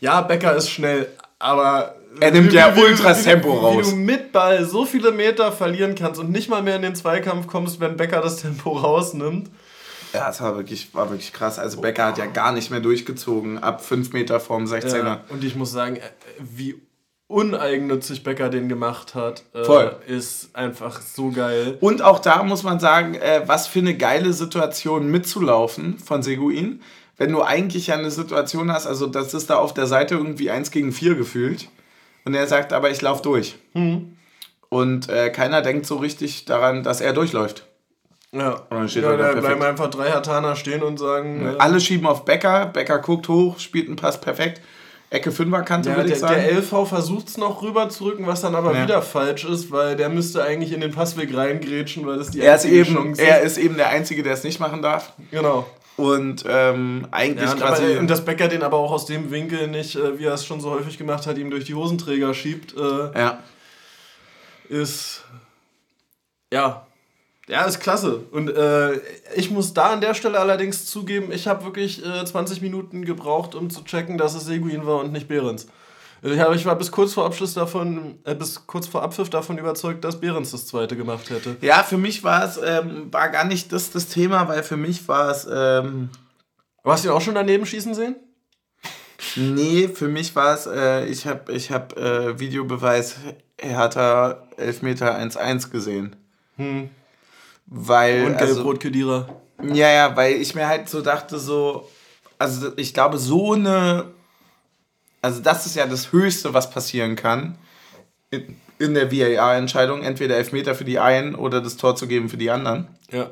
[0.00, 1.08] ja, Becker ist schnell,
[1.38, 1.96] aber.
[2.20, 3.86] Er nimmt wie- ja wie- ultras wie- Tempo raus.
[3.86, 6.94] Wie du mit Ball so viele Meter verlieren kannst und nicht mal mehr in den
[6.94, 9.50] Zweikampf kommst, wenn Becker das Tempo rausnimmt.
[10.12, 11.58] Ja, es war wirklich, war wirklich krass.
[11.58, 15.04] Also Becker hat ja gar nicht mehr durchgezogen, ab 5 Meter vorm 16er.
[15.04, 16.00] Ja, und ich muss sagen, äh,
[16.38, 16.80] wie
[17.26, 21.78] uneigennützig Becker den gemacht hat, äh, ist einfach so geil.
[21.80, 26.80] Und auch da muss man sagen, äh, was für eine geile Situation mitzulaufen von Seguin.
[27.16, 30.50] Wenn du eigentlich ja eine Situation hast, also das ist da auf der Seite irgendwie
[30.50, 31.68] 1 gegen 4 gefühlt.
[32.24, 33.56] Und er sagt, aber ich laufe durch.
[34.68, 37.66] Und äh, keiner denkt so richtig daran, dass er durchläuft.
[38.32, 41.58] Ja, Und dann steht ja er da bleiben einfach drei Hatana stehen und sagen, äh,
[41.58, 44.60] Alle schieben auf Becker, Becker guckt hoch, spielt einen Pass perfekt.
[45.10, 46.34] Ecke Fünferkante, Ja, würde der, ich sagen.
[46.42, 48.82] der LV versucht es noch rüber zu rücken, was dann aber Ja.
[48.82, 52.56] wieder falsch ist, weil der müsste eigentlich in den Passweg reingrätschen, weil das die er,
[52.56, 55.12] ist einzige eben, Chance er ist eben der Einzige, der es nicht machen darf.
[55.30, 55.66] Genau.
[55.96, 57.84] Und ähm, eigentlich Ja, und, quasi.
[57.84, 60.44] aber, und dass Becker den aber auch aus dem Winkel nicht, äh, wie er es
[60.44, 63.38] schon so häufig gemacht hat, ihm durch die Hosenträger schiebt, äh, ja.
[64.68, 65.24] ist.
[66.52, 66.86] Ja.
[67.46, 68.20] Ja, ist klasse.
[68.30, 68.94] Und äh,
[69.36, 73.54] ich muss da an der Stelle allerdings zugeben, ich habe wirklich äh, 20 Minuten gebraucht,
[73.54, 75.66] um zu checken, dass es Seguin war und nicht Behrens.
[76.26, 80.20] Ich, war bis kurz vor Abschluss davon, äh, bis kurz vor Abpfiff davon überzeugt, dass
[80.20, 81.56] Behrens das zweite gemacht hätte.
[81.60, 85.06] Ja, für mich war es ähm, war gar nicht das, das Thema, weil für mich
[85.06, 85.46] war es.
[85.50, 86.08] Ähm,
[86.82, 88.16] Aber hast du ihn auch schon daneben schießen sehen?
[89.36, 90.66] nee, für mich war es.
[90.66, 93.16] Äh, ich habe ich hab, äh, Videobeweis
[93.60, 96.16] Hertha Elfmeter 1-1 gesehen.
[96.56, 96.88] Hm.
[97.66, 98.24] Weil.
[98.24, 99.28] Und also, Gelb-Rot-Kedira.
[99.62, 101.88] Ja, ja, weil ich mir halt so dachte, so,
[102.38, 104.06] also ich glaube, so eine,
[105.24, 107.56] also das ist ja das Höchste, was passieren kann
[108.28, 112.36] in, in der VAR-Entscheidung, entweder Elfmeter für die einen oder das Tor zu geben für
[112.36, 112.88] die anderen.
[113.10, 113.30] Ja.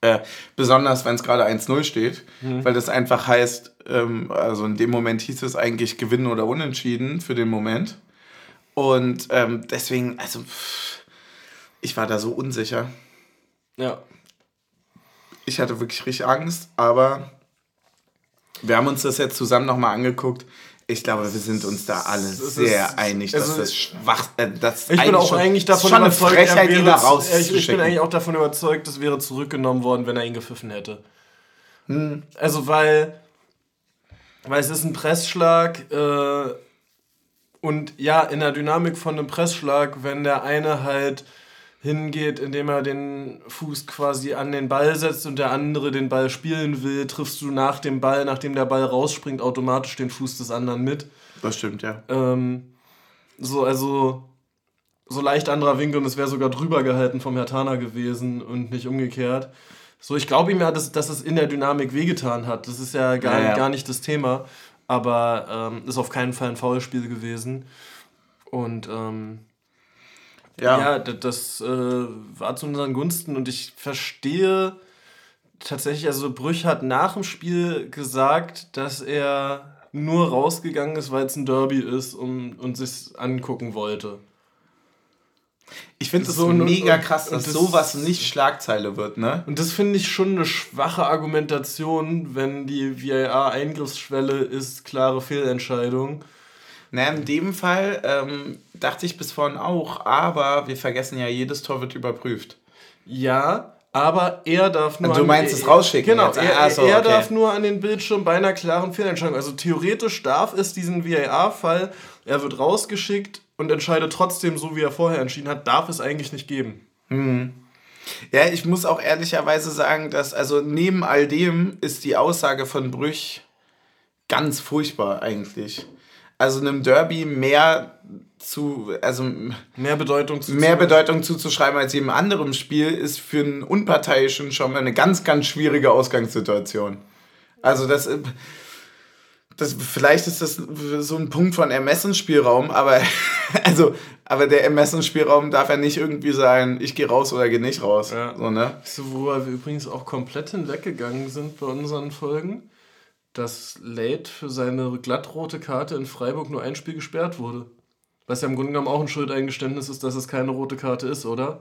[0.00, 0.20] Äh,
[0.56, 5.20] besonders, wenn es gerade 1-0 steht, weil das einfach heißt, ähm, also in dem Moment
[5.20, 7.98] hieß es eigentlich gewinnen oder unentschieden für den Moment.
[8.72, 11.02] Und ähm, deswegen, also pff,
[11.82, 12.88] ich war da so unsicher.
[13.76, 13.98] Ja.
[15.44, 17.32] Ich hatte wirklich richtig Angst, aber
[18.62, 20.46] wir haben uns das jetzt zusammen nochmal angeguckt.
[20.90, 24.48] Ich glaube, wir sind uns da alle Es ist- sehr einig, dass das schwach äh,
[24.58, 26.96] das Ich bin auch eigentlich davon schon eine überzeugt, Frechheit, er ihn wäre, da ich,
[26.96, 27.80] ich bin rauszuschicken.
[27.82, 31.04] eigentlich auch davon überzeugt, es wäre zurückgenommen worden, wenn er ihn gepfiffen hätte.
[31.88, 32.22] Hm.
[32.40, 33.20] Also weil,
[34.44, 36.54] weil es ist ein Pressschlag äh,
[37.60, 41.24] und ja, in der Dynamik von einem Pressschlag, wenn der eine halt
[41.88, 46.28] hingeht, indem er den Fuß quasi an den Ball setzt und der andere den Ball
[46.28, 50.50] spielen will, triffst du nach dem Ball, nachdem der Ball rausspringt, automatisch den Fuß des
[50.50, 51.06] anderen mit.
[51.42, 52.02] Das stimmt, ja.
[52.08, 52.74] Ähm,
[53.38, 54.24] so, also
[55.06, 58.86] so leicht anderer Winkel und es wäre sogar drüber gehalten vom Hertaner gewesen und nicht
[58.86, 59.48] umgekehrt.
[59.98, 62.68] So, ich glaube ihm ja, dass, dass es in der Dynamik wehgetan hat.
[62.68, 63.56] Das ist ja gar, Ja, ja.
[63.56, 64.44] gar nicht das Thema.
[64.86, 67.64] Aber ähm, ist auf keinen Fall ein Foulspiel gewesen.
[68.50, 69.40] Und ähm,
[70.60, 70.78] Ja.
[70.78, 74.76] ja, d- das äh, war zu unseren Gunsten und ich verstehe
[75.60, 81.36] tatsächlich, also Brüch hat nach dem Spiel gesagt, dass er nur rausgegangen ist, weil es
[81.36, 84.18] ein Derby ist und, und sich angucken wollte.
[85.98, 89.44] Ich finde es So, mega und- krass, dass das- sowas nicht Schlagzeile wird, ne?
[89.46, 96.24] Und das finde ich schon eine schwache Argumentation, wenn die VAR-Eingriffsschwelle ist, klare Fehlentscheidung.
[96.90, 101.62] Na, in dem Fall ähm, dachte ich bis vorhin auch, aber wir vergessen ja, jedes
[101.62, 102.56] Tor wird überprüft.
[103.04, 105.12] Ja, aber er darf nur.
[105.14, 106.36] Du an- meinst es rausschicken Genau, jetzt?
[106.38, 107.08] er, Ah, so, er okay.
[107.08, 109.34] darf nur an den Bildschirm bei einer klaren Fehlentscheidung.
[109.36, 111.92] Also theoretisch darf es diesen VAR-Fall,
[112.24, 116.32] er wird rausgeschickt und entscheidet trotzdem so, wie er vorher entschieden hat, darf es eigentlich
[116.32, 116.86] nicht geben.
[118.30, 122.90] Ja, ich muss auch ehrlicherweise sagen, dass, also neben all dem ist die Aussage von
[122.90, 123.40] Brüch
[124.28, 125.86] ganz furchtbar eigentlich.
[126.38, 127.98] Also einem Derby mehr
[128.38, 129.24] zu, also
[129.76, 134.72] Mehr Bedeutung zu mehr Bedeutung zuzuschreiben als jedem anderen Spiel ist für einen Unparteiischen schon
[134.72, 136.98] mal eine ganz, ganz schwierige Ausgangssituation.
[137.60, 138.08] Also das,
[139.56, 143.00] das vielleicht ist das so ein Punkt von Ermessensspielraum, aber
[143.64, 147.82] also, aber der Ermessensspielraum darf ja nicht irgendwie sein, ich gehe raus oder gehe nicht
[147.82, 148.12] raus.
[148.12, 148.36] Ja.
[148.38, 148.80] So, ne?
[148.84, 152.70] So, worüber wir übrigens auch komplett hinweggegangen sind bei unseren Folgen,
[153.32, 157.66] dass Late für seine glattrote Karte in Freiburg nur ein Spiel gesperrt wurde.
[158.26, 161.24] Was ja im Grunde genommen auch ein Schuldeingeständnis ist, dass es keine rote Karte ist,
[161.24, 161.60] oder?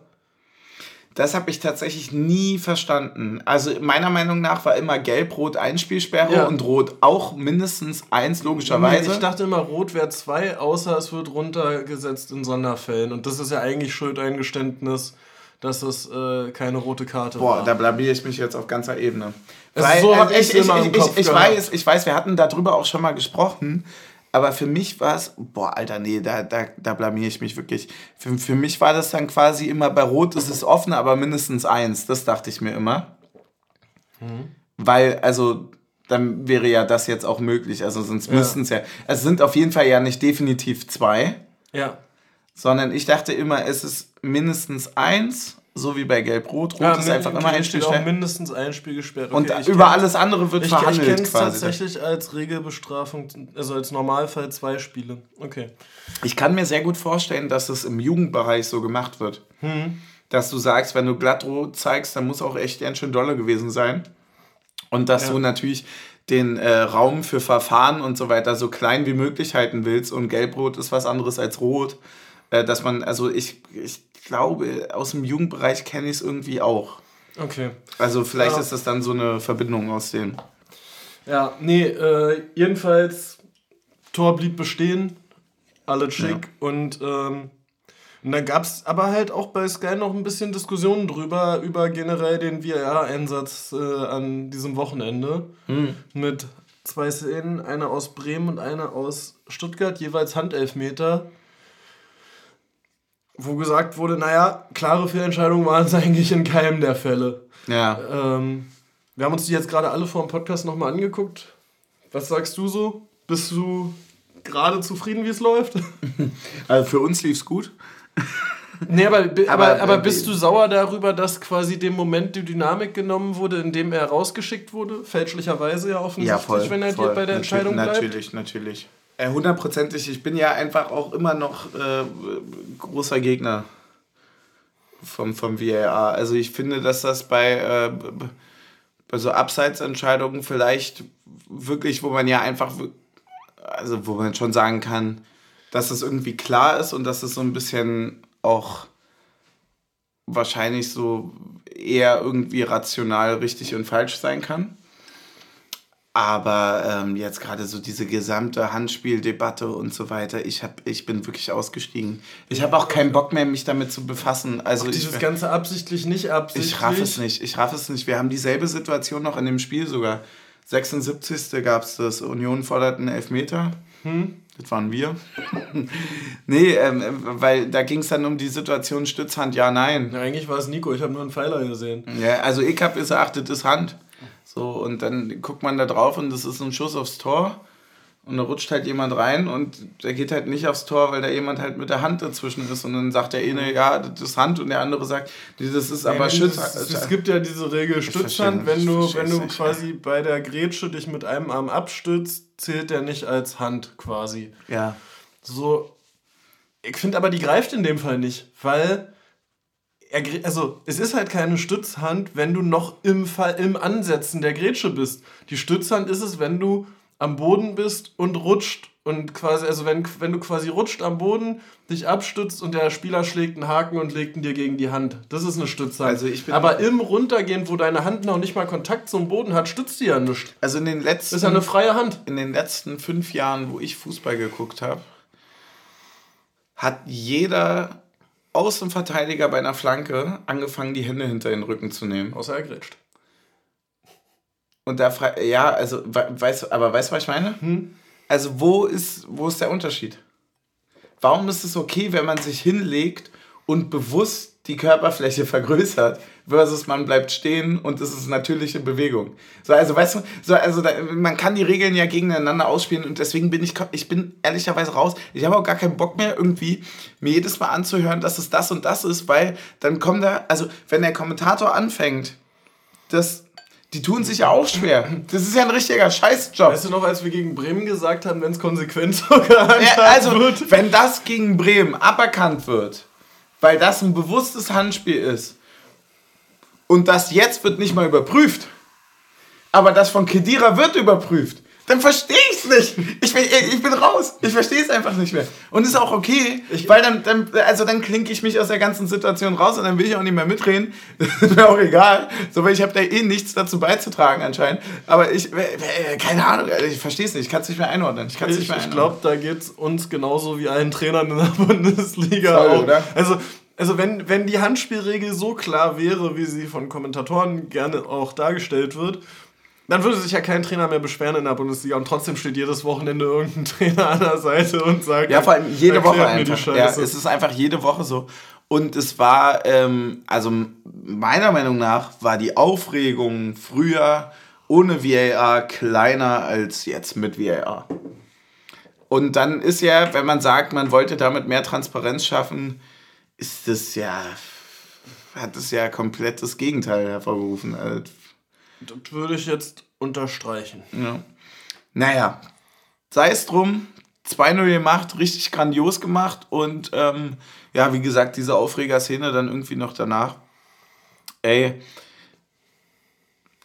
[1.15, 3.41] Das habe ich tatsächlich nie verstanden.
[3.45, 6.47] Also meiner Meinung nach war immer Gelb-Rot Einspielsperre Ja.
[6.47, 9.13] und Rot auch mindestens eins, logischerweise.
[9.13, 13.11] Ich dachte immer, Rot wäre zwei, außer es wird runtergesetzt in Sonderfällen.
[13.11, 15.15] Und das ist ja eigentlich Schuldeingeständnis,
[15.59, 17.63] dass es äh, keine rote Karte Boah, war.
[17.63, 19.33] da blamier ich mich jetzt auf ganzer Ebene.
[19.73, 22.05] Also so hab ich, ich's ich, immer ich, im ich, Kopf ich, weiß, ich weiß,
[22.05, 23.83] wir hatten darüber auch schon mal gesprochen,
[24.31, 27.87] aber für mich war es, boah, Alter, nee, da, da, da blamier ich mich wirklich.
[28.17, 31.65] Für, für mich war das dann quasi immer, bei Rot ist es offen, aber mindestens
[31.65, 33.17] eins, das dachte ich mir immer.
[34.19, 34.55] Mhm.
[34.77, 35.71] Weil, also,
[36.07, 39.55] dann wäre ja das jetzt auch möglich, also sonst müssten es ja, es sind auf
[39.55, 41.35] jeden Fall ja nicht definitiv zwei,
[41.73, 41.97] ja.
[42.53, 46.73] sondern ich dachte immer, es ist mindestens eins, so wie bei Gelb-Rot.
[46.73, 49.31] Rot ja ist einfach immer ein Spiel auch mindestens ein Spiel gesperrt.
[49.31, 53.27] Und Okay, ich über alles andere wird Ich, ich verhandelt kenne es tatsächlich als Regelbestrafung,
[53.55, 55.17] also als Normalfall zwei Spiele.
[55.39, 55.69] Okay.
[56.23, 59.43] Ich kann mir sehr gut vorstellen, dass es im Jugendbereich so gemacht wird.
[59.59, 60.01] Hm.
[60.29, 63.69] Dass du sagst, wenn du glattrot zeigst, dann muss auch echt ganz schön dolle gewesen
[63.69, 64.03] sein.
[64.89, 65.33] Und dass Ja.
[65.33, 65.85] du natürlich
[66.29, 70.11] den äh, Raum für Verfahren und so weiter so klein wie möglich halten willst.
[70.11, 71.97] Und gelbrot ist was anderes als rot.
[72.49, 76.99] Äh, dass man, also ich, ich glaube, aus dem Jugendbereich kenne ich es irgendwie auch.
[77.39, 77.71] Okay.
[77.97, 78.61] Also vielleicht Ja.
[78.61, 80.35] ist das dann so eine Verbindung aus dem.
[81.25, 83.37] Ja, nee, äh, jedenfalls,
[84.13, 85.17] Tor blieb bestehen,
[85.85, 87.49] alle schick und, ähm,
[88.23, 91.89] und dann gab es aber halt auch bei Sky noch ein bisschen Diskussionen drüber, über
[91.89, 95.49] generell den VAR-Einsatz äh, an diesem Wochenende
[96.13, 96.47] mit
[96.83, 101.29] zwei Szenen, eine aus Bremen und eine aus Stuttgart, jeweils Handelfmeter.
[103.37, 107.41] Wo gesagt wurde, naja, klare Fehlentscheidungen waren es eigentlich in keinem der Fälle.
[107.67, 107.99] Ja.
[108.11, 108.67] Ähm,
[109.15, 111.53] wir haben uns die jetzt gerade alle vor dem Podcast nochmal angeguckt.
[112.11, 113.07] Was sagst du so?
[113.27, 113.93] Bist du
[114.43, 115.73] gerade zufrieden, wie es läuft?
[116.67, 117.71] Also für uns lief es gut.
[118.89, 122.43] nee, aber, aber, Aber, aber, äh, bist du sauer darüber, dass quasi dem Moment die
[122.43, 125.03] Dynamik genommen wurde, in dem er rausgeschickt wurde?
[125.03, 126.69] Fälschlicherweise ja offensichtlich, Ja, voll.
[126.69, 127.09] wenn er voll.
[127.09, 127.93] dir bei der Entscheidung bleibt.
[127.93, 128.87] Natürlich, natürlich.
[129.17, 130.07] Äh, Hundertprozentig.
[130.09, 132.05] Ich bin ja einfach auch immer noch äh,
[132.77, 133.65] großer Gegner
[135.03, 136.13] vom, vom VAR.
[136.13, 137.91] Also ich finde, dass das bei, äh,
[139.07, 141.03] bei so Abseitsentscheidungen vielleicht
[141.49, 142.73] wirklich, wo man ja einfach,
[143.63, 145.25] also wo man schon sagen kann,
[145.71, 148.85] dass es irgendwie klar ist und dass es so ein bisschen auch
[150.27, 151.31] wahrscheinlich so
[151.73, 154.77] eher irgendwie rational richtig und falsch sein kann.
[156.17, 161.27] Aber ähm, jetzt gerade so diese gesamte Handspieldebatte und so weiter, ich, hab, ich bin
[161.27, 162.23] wirklich ausgestiegen.
[162.49, 164.59] Ich habe auch keinen Bock mehr, mich damit zu befassen.
[164.61, 166.73] Also Dieses ich, Ganze absichtlich, nicht absichtlich.
[166.73, 167.43] ich raff es nicht.
[167.43, 168.07] Ich raff es nicht.
[168.07, 170.21] Wir haben dieselbe Situation noch in dem Spiel sogar.
[170.65, 171.63] 76.
[171.63, 172.21] gab es das.
[172.21, 173.73] Union fordert einen Elfmeter.
[174.57, 175.15] Das waren wir.
[176.47, 180.09] nee, ähm, weil da ging es dann um die Situation Stützhand, ja, nein.
[180.11, 182.05] Ja, eigentlich war es Nico, ich habe nur einen Pfeiler gesehen.
[182.19, 183.97] Ja, also ich habe gesagt, das ist Hand.
[184.57, 187.61] So, und dann guckt man da drauf und das ist ein Schuss aufs Tor.
[188.25, 191.29] Und da rutscht halt jemand rein und der geht halt nicht aufs Tor, weil da
[191.29, 192.83] jemand halt mit der Hand dazwischen ist.
[192.83, 194.59] Und dann sagt der eine, ja, das ist Hand.
[194.59, 195.29] Und der andere sagt,
[195.59, 196.57] das ist aber Schütz.
[196.57, 200.41] Es, gibt ja diese Regel Stützhand, wenn du, wenn du es nicht, quasi bei der
[200.41, 204.51] Grätsche dich mit einem Arm abstützt, zählt der nicht als Hand quasi.
[204.67, 204.95] Ja.
[205.43, 205.95] So,
[206.81, 209.13] ich finde aber, die greift in dem Fall nicht, weil
[210.43, 214.89] also es ist halt keine Stützhand, wenn du noch im Fall im Ansetzen der Grätsche
[214.89, 215.23] bist.
[215.49, 216.87] Die Stützhand ist es, wenn du
[217.19, 221.61] am Boden bist und rutscht und quasi, also wenn, wenn du quasi rutscht am Boden,
[221.89, 225.17] dich abstützt und der Spieler schlägt einen Haken und legt ihn dir gegen die Hand.
[225.29, 226.09] Das ist eine Stützhand.
[226.09, 229.53] Also ich bin- aber im Runtergehen, wo deine Hand noch nicht mal Kontakt zum Boden
[229.53, 230.55] hat, stützt die ja nicht.
[230.61, 232.19] Also in den letzten, Das ist ja eine freie Hand.
[232.25, 235.01] in den letzten fünf Jahren, wo ich Fußball geguckt habe,
[236.75, 238.03] hat jeder
[238.57, 242.33] Außenverteidiger bei einer Flanke angefangen, die Hände hinter den Rücken zu nehmen.
[242.33, 242.97] Außer er grätscht.
[244.83, 247.55] Und da frage ja, also, we- weißt, aber weißt du, was ich meine?
[248.27, 250.17] Also, wo ist, wo ist der Unterschied?
[251.21, 253.31] Warum ist es okay, wenn man sich hinlegt
[253.67, 259.35] und bewusst die Körperfläche vergrößert, versus man bleibt stehen und es ist natürliche Bewegung?
[259.63, 263.19] So, also, weißt du, so, also, da, man kann die Regeln ja gegeneinander ausspielen und
[263.19, 265.13] deswegen bin ich, ich bin ehrlicherweise raus.
[265.33, 266.83] Ich habe auch gar keinen Bock mehr, irgendwie
[267.19, 270.67] mir jedes Mal anzuhören, dass es das und das ist, weil dann kommt da, also,
[270.89, 272.33] wenn der Kommentator anfängt,
[273.09, 273.43] das
[273.93, 275.07] die tun sich ja auch schwer.
[275.31, 276.73] Das ist ja ein richtiger Scheißjob.
[276.73, 280.37] Weißt du noch, als wir gegen Bremen gesagt haben, wenn es konsequent sogar Ja, also,
[280.37, 280.69] wird?
[280.71, 283.05] wenn das gegen Bremen aberkannt wird,
[283.61, 285.55] weil das ein bewusstes Handspiel ist.
[286.87, 288.67] Und das jetzt wird nicht mal überprüft,
[289.71, 293.17] aber das von Kedira wird überprüft, dann verstehe ich es nicht.
[293.23, 294.35] Ich bin, ich bin raus.
[294.41, 295.47] Ich verstehe es einfach nicht mehr.
[295.71, 298.77] Und ist auch okay, ich, weil dann, dann, also dann klinke ich mich aus der
[298.77, 300.93] ganzen Situation raus und dann will ich auch nicht mehr mitreden.
[301.41, 302.27] ist mir auch egal.
[302.51, 304.81] So, weil ich habe da eh nichts dazu beizutragen anscheinend.
[305.05, 305.49] Aber ich,
[306.19, 307.45] keine Ahnung, ich verstehe es nicht.
[307.45, 308.27] Ich kann es nicht mehr einordnen.
[308.27, 312.57] Ich, ich, ich glaube, da geht es uns genauso wie allen Trainern in der Bundesliga
[312.57, 312.83] Voll, auch.
[312.83, 313.03] Oder?
[313.15, 313.37] Also
[313.79, 318.95] also wenn, wenn die Handspielregel so klar wäre, wie sie von Kommentatoren gerne auch dargestellt
[318.95, 319.19] wird,
[319.87, 322.83] dann würde sich ja kein Trainer mehr beschweren in der Bundesliga und trotzdem steht jedes
[322.83, 326.75] Wochenende irgendein Trainer an der Seite und sagt, ja, vor allem jede Woche einfach.
[326.75, 328.27] Ja, es ist einfach jede Woche so.
[328.67, 330.51] Und es war, ähm, also
[330.83, 334.31] meiner Meinung nach, war die Aufregung früher
[334.67, 337.87] ohne VAR kleiner als jetzt mit VAR.
[339.07, 342.81] Und dann ist ja, wenn man sagt, man wollte damit mehr Transparenz schaffen,
[343.37, 344.21] ist das ja,
[345.33, 348.03] hat es ja komplett das Gegenteil hervorgerufen.
[348.81, 350.83] Das würde ich jetzt unterstreichen.
[350.91, 351.19] Ja.
[351.93, 352.41] Naja,
[353.11, 353.87] sei es drum,
[354.27, 357.37] 2-0 gemacht, richtig grandios gemacht und ähm,
[357.73, 360.35] ja, wie gesagt, diese Aufreger-Szene dann irgendwie noch danach.
[361.41, 361.81] Ey,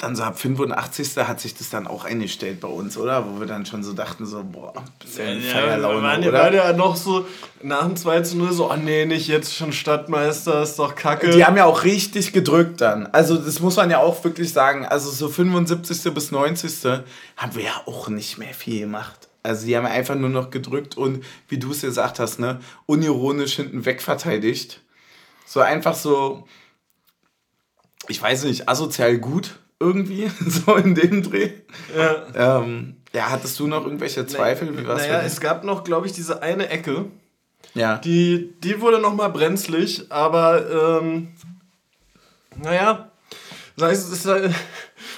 [0.03, 1.17] dann so ab 85.
[1.29, 3.25] hat sich das dann auch eingestellt bei uns, oder?
[3.25, 6.39] Wo wir dann schon so dachten, so, boah, bisschen ja, Feierlaune, wir waren, oder?
[6.41, 7.25] waren ja noch so
[7.63, 11.31] nach dem 2 zu 0 so, oh nee, nicht jetzt schon Stadtmeister, ist doch kacke.
[11.31, 13.07] Die haben ja auch richtig gedrückt dann.
[13.07, 14.87] Also das muss man ja auch wirklich sagen.
[14.87, 16.13] Also so 75.
[16.13, 16.85] bis 90.
[17.37, 19.29] haben wir ja auch nicht mehr viel gemacht.
[19.45, 23.55] Also die haben einfach nur noch gedrückt und, wie du es gesagt hast, ne, unironisch
[23.55, 24.81] hinten wegverteidigt.
[25.47, 26.49] So einfach so,
[28.09, 31.51] ich weiß nicht, asozial gut irgendwie, so in dem Dreh.
[31.97, 32.61] Ja.
[32.61, 34.77] Ähm, ja, hattest du noch irgendwelche Zweifel?
[34.79, 37.07] Wie war's naja, es gab noch, glaube ich, diese eine Ecke.
[37.75, 37.99] Ja.
[37.99, 41.29] Die, die wurde noch mal brenzlig, aber ähm,
[42.57, 43.11] naja,
[43.77, 44.51] das heißt, ist, äh,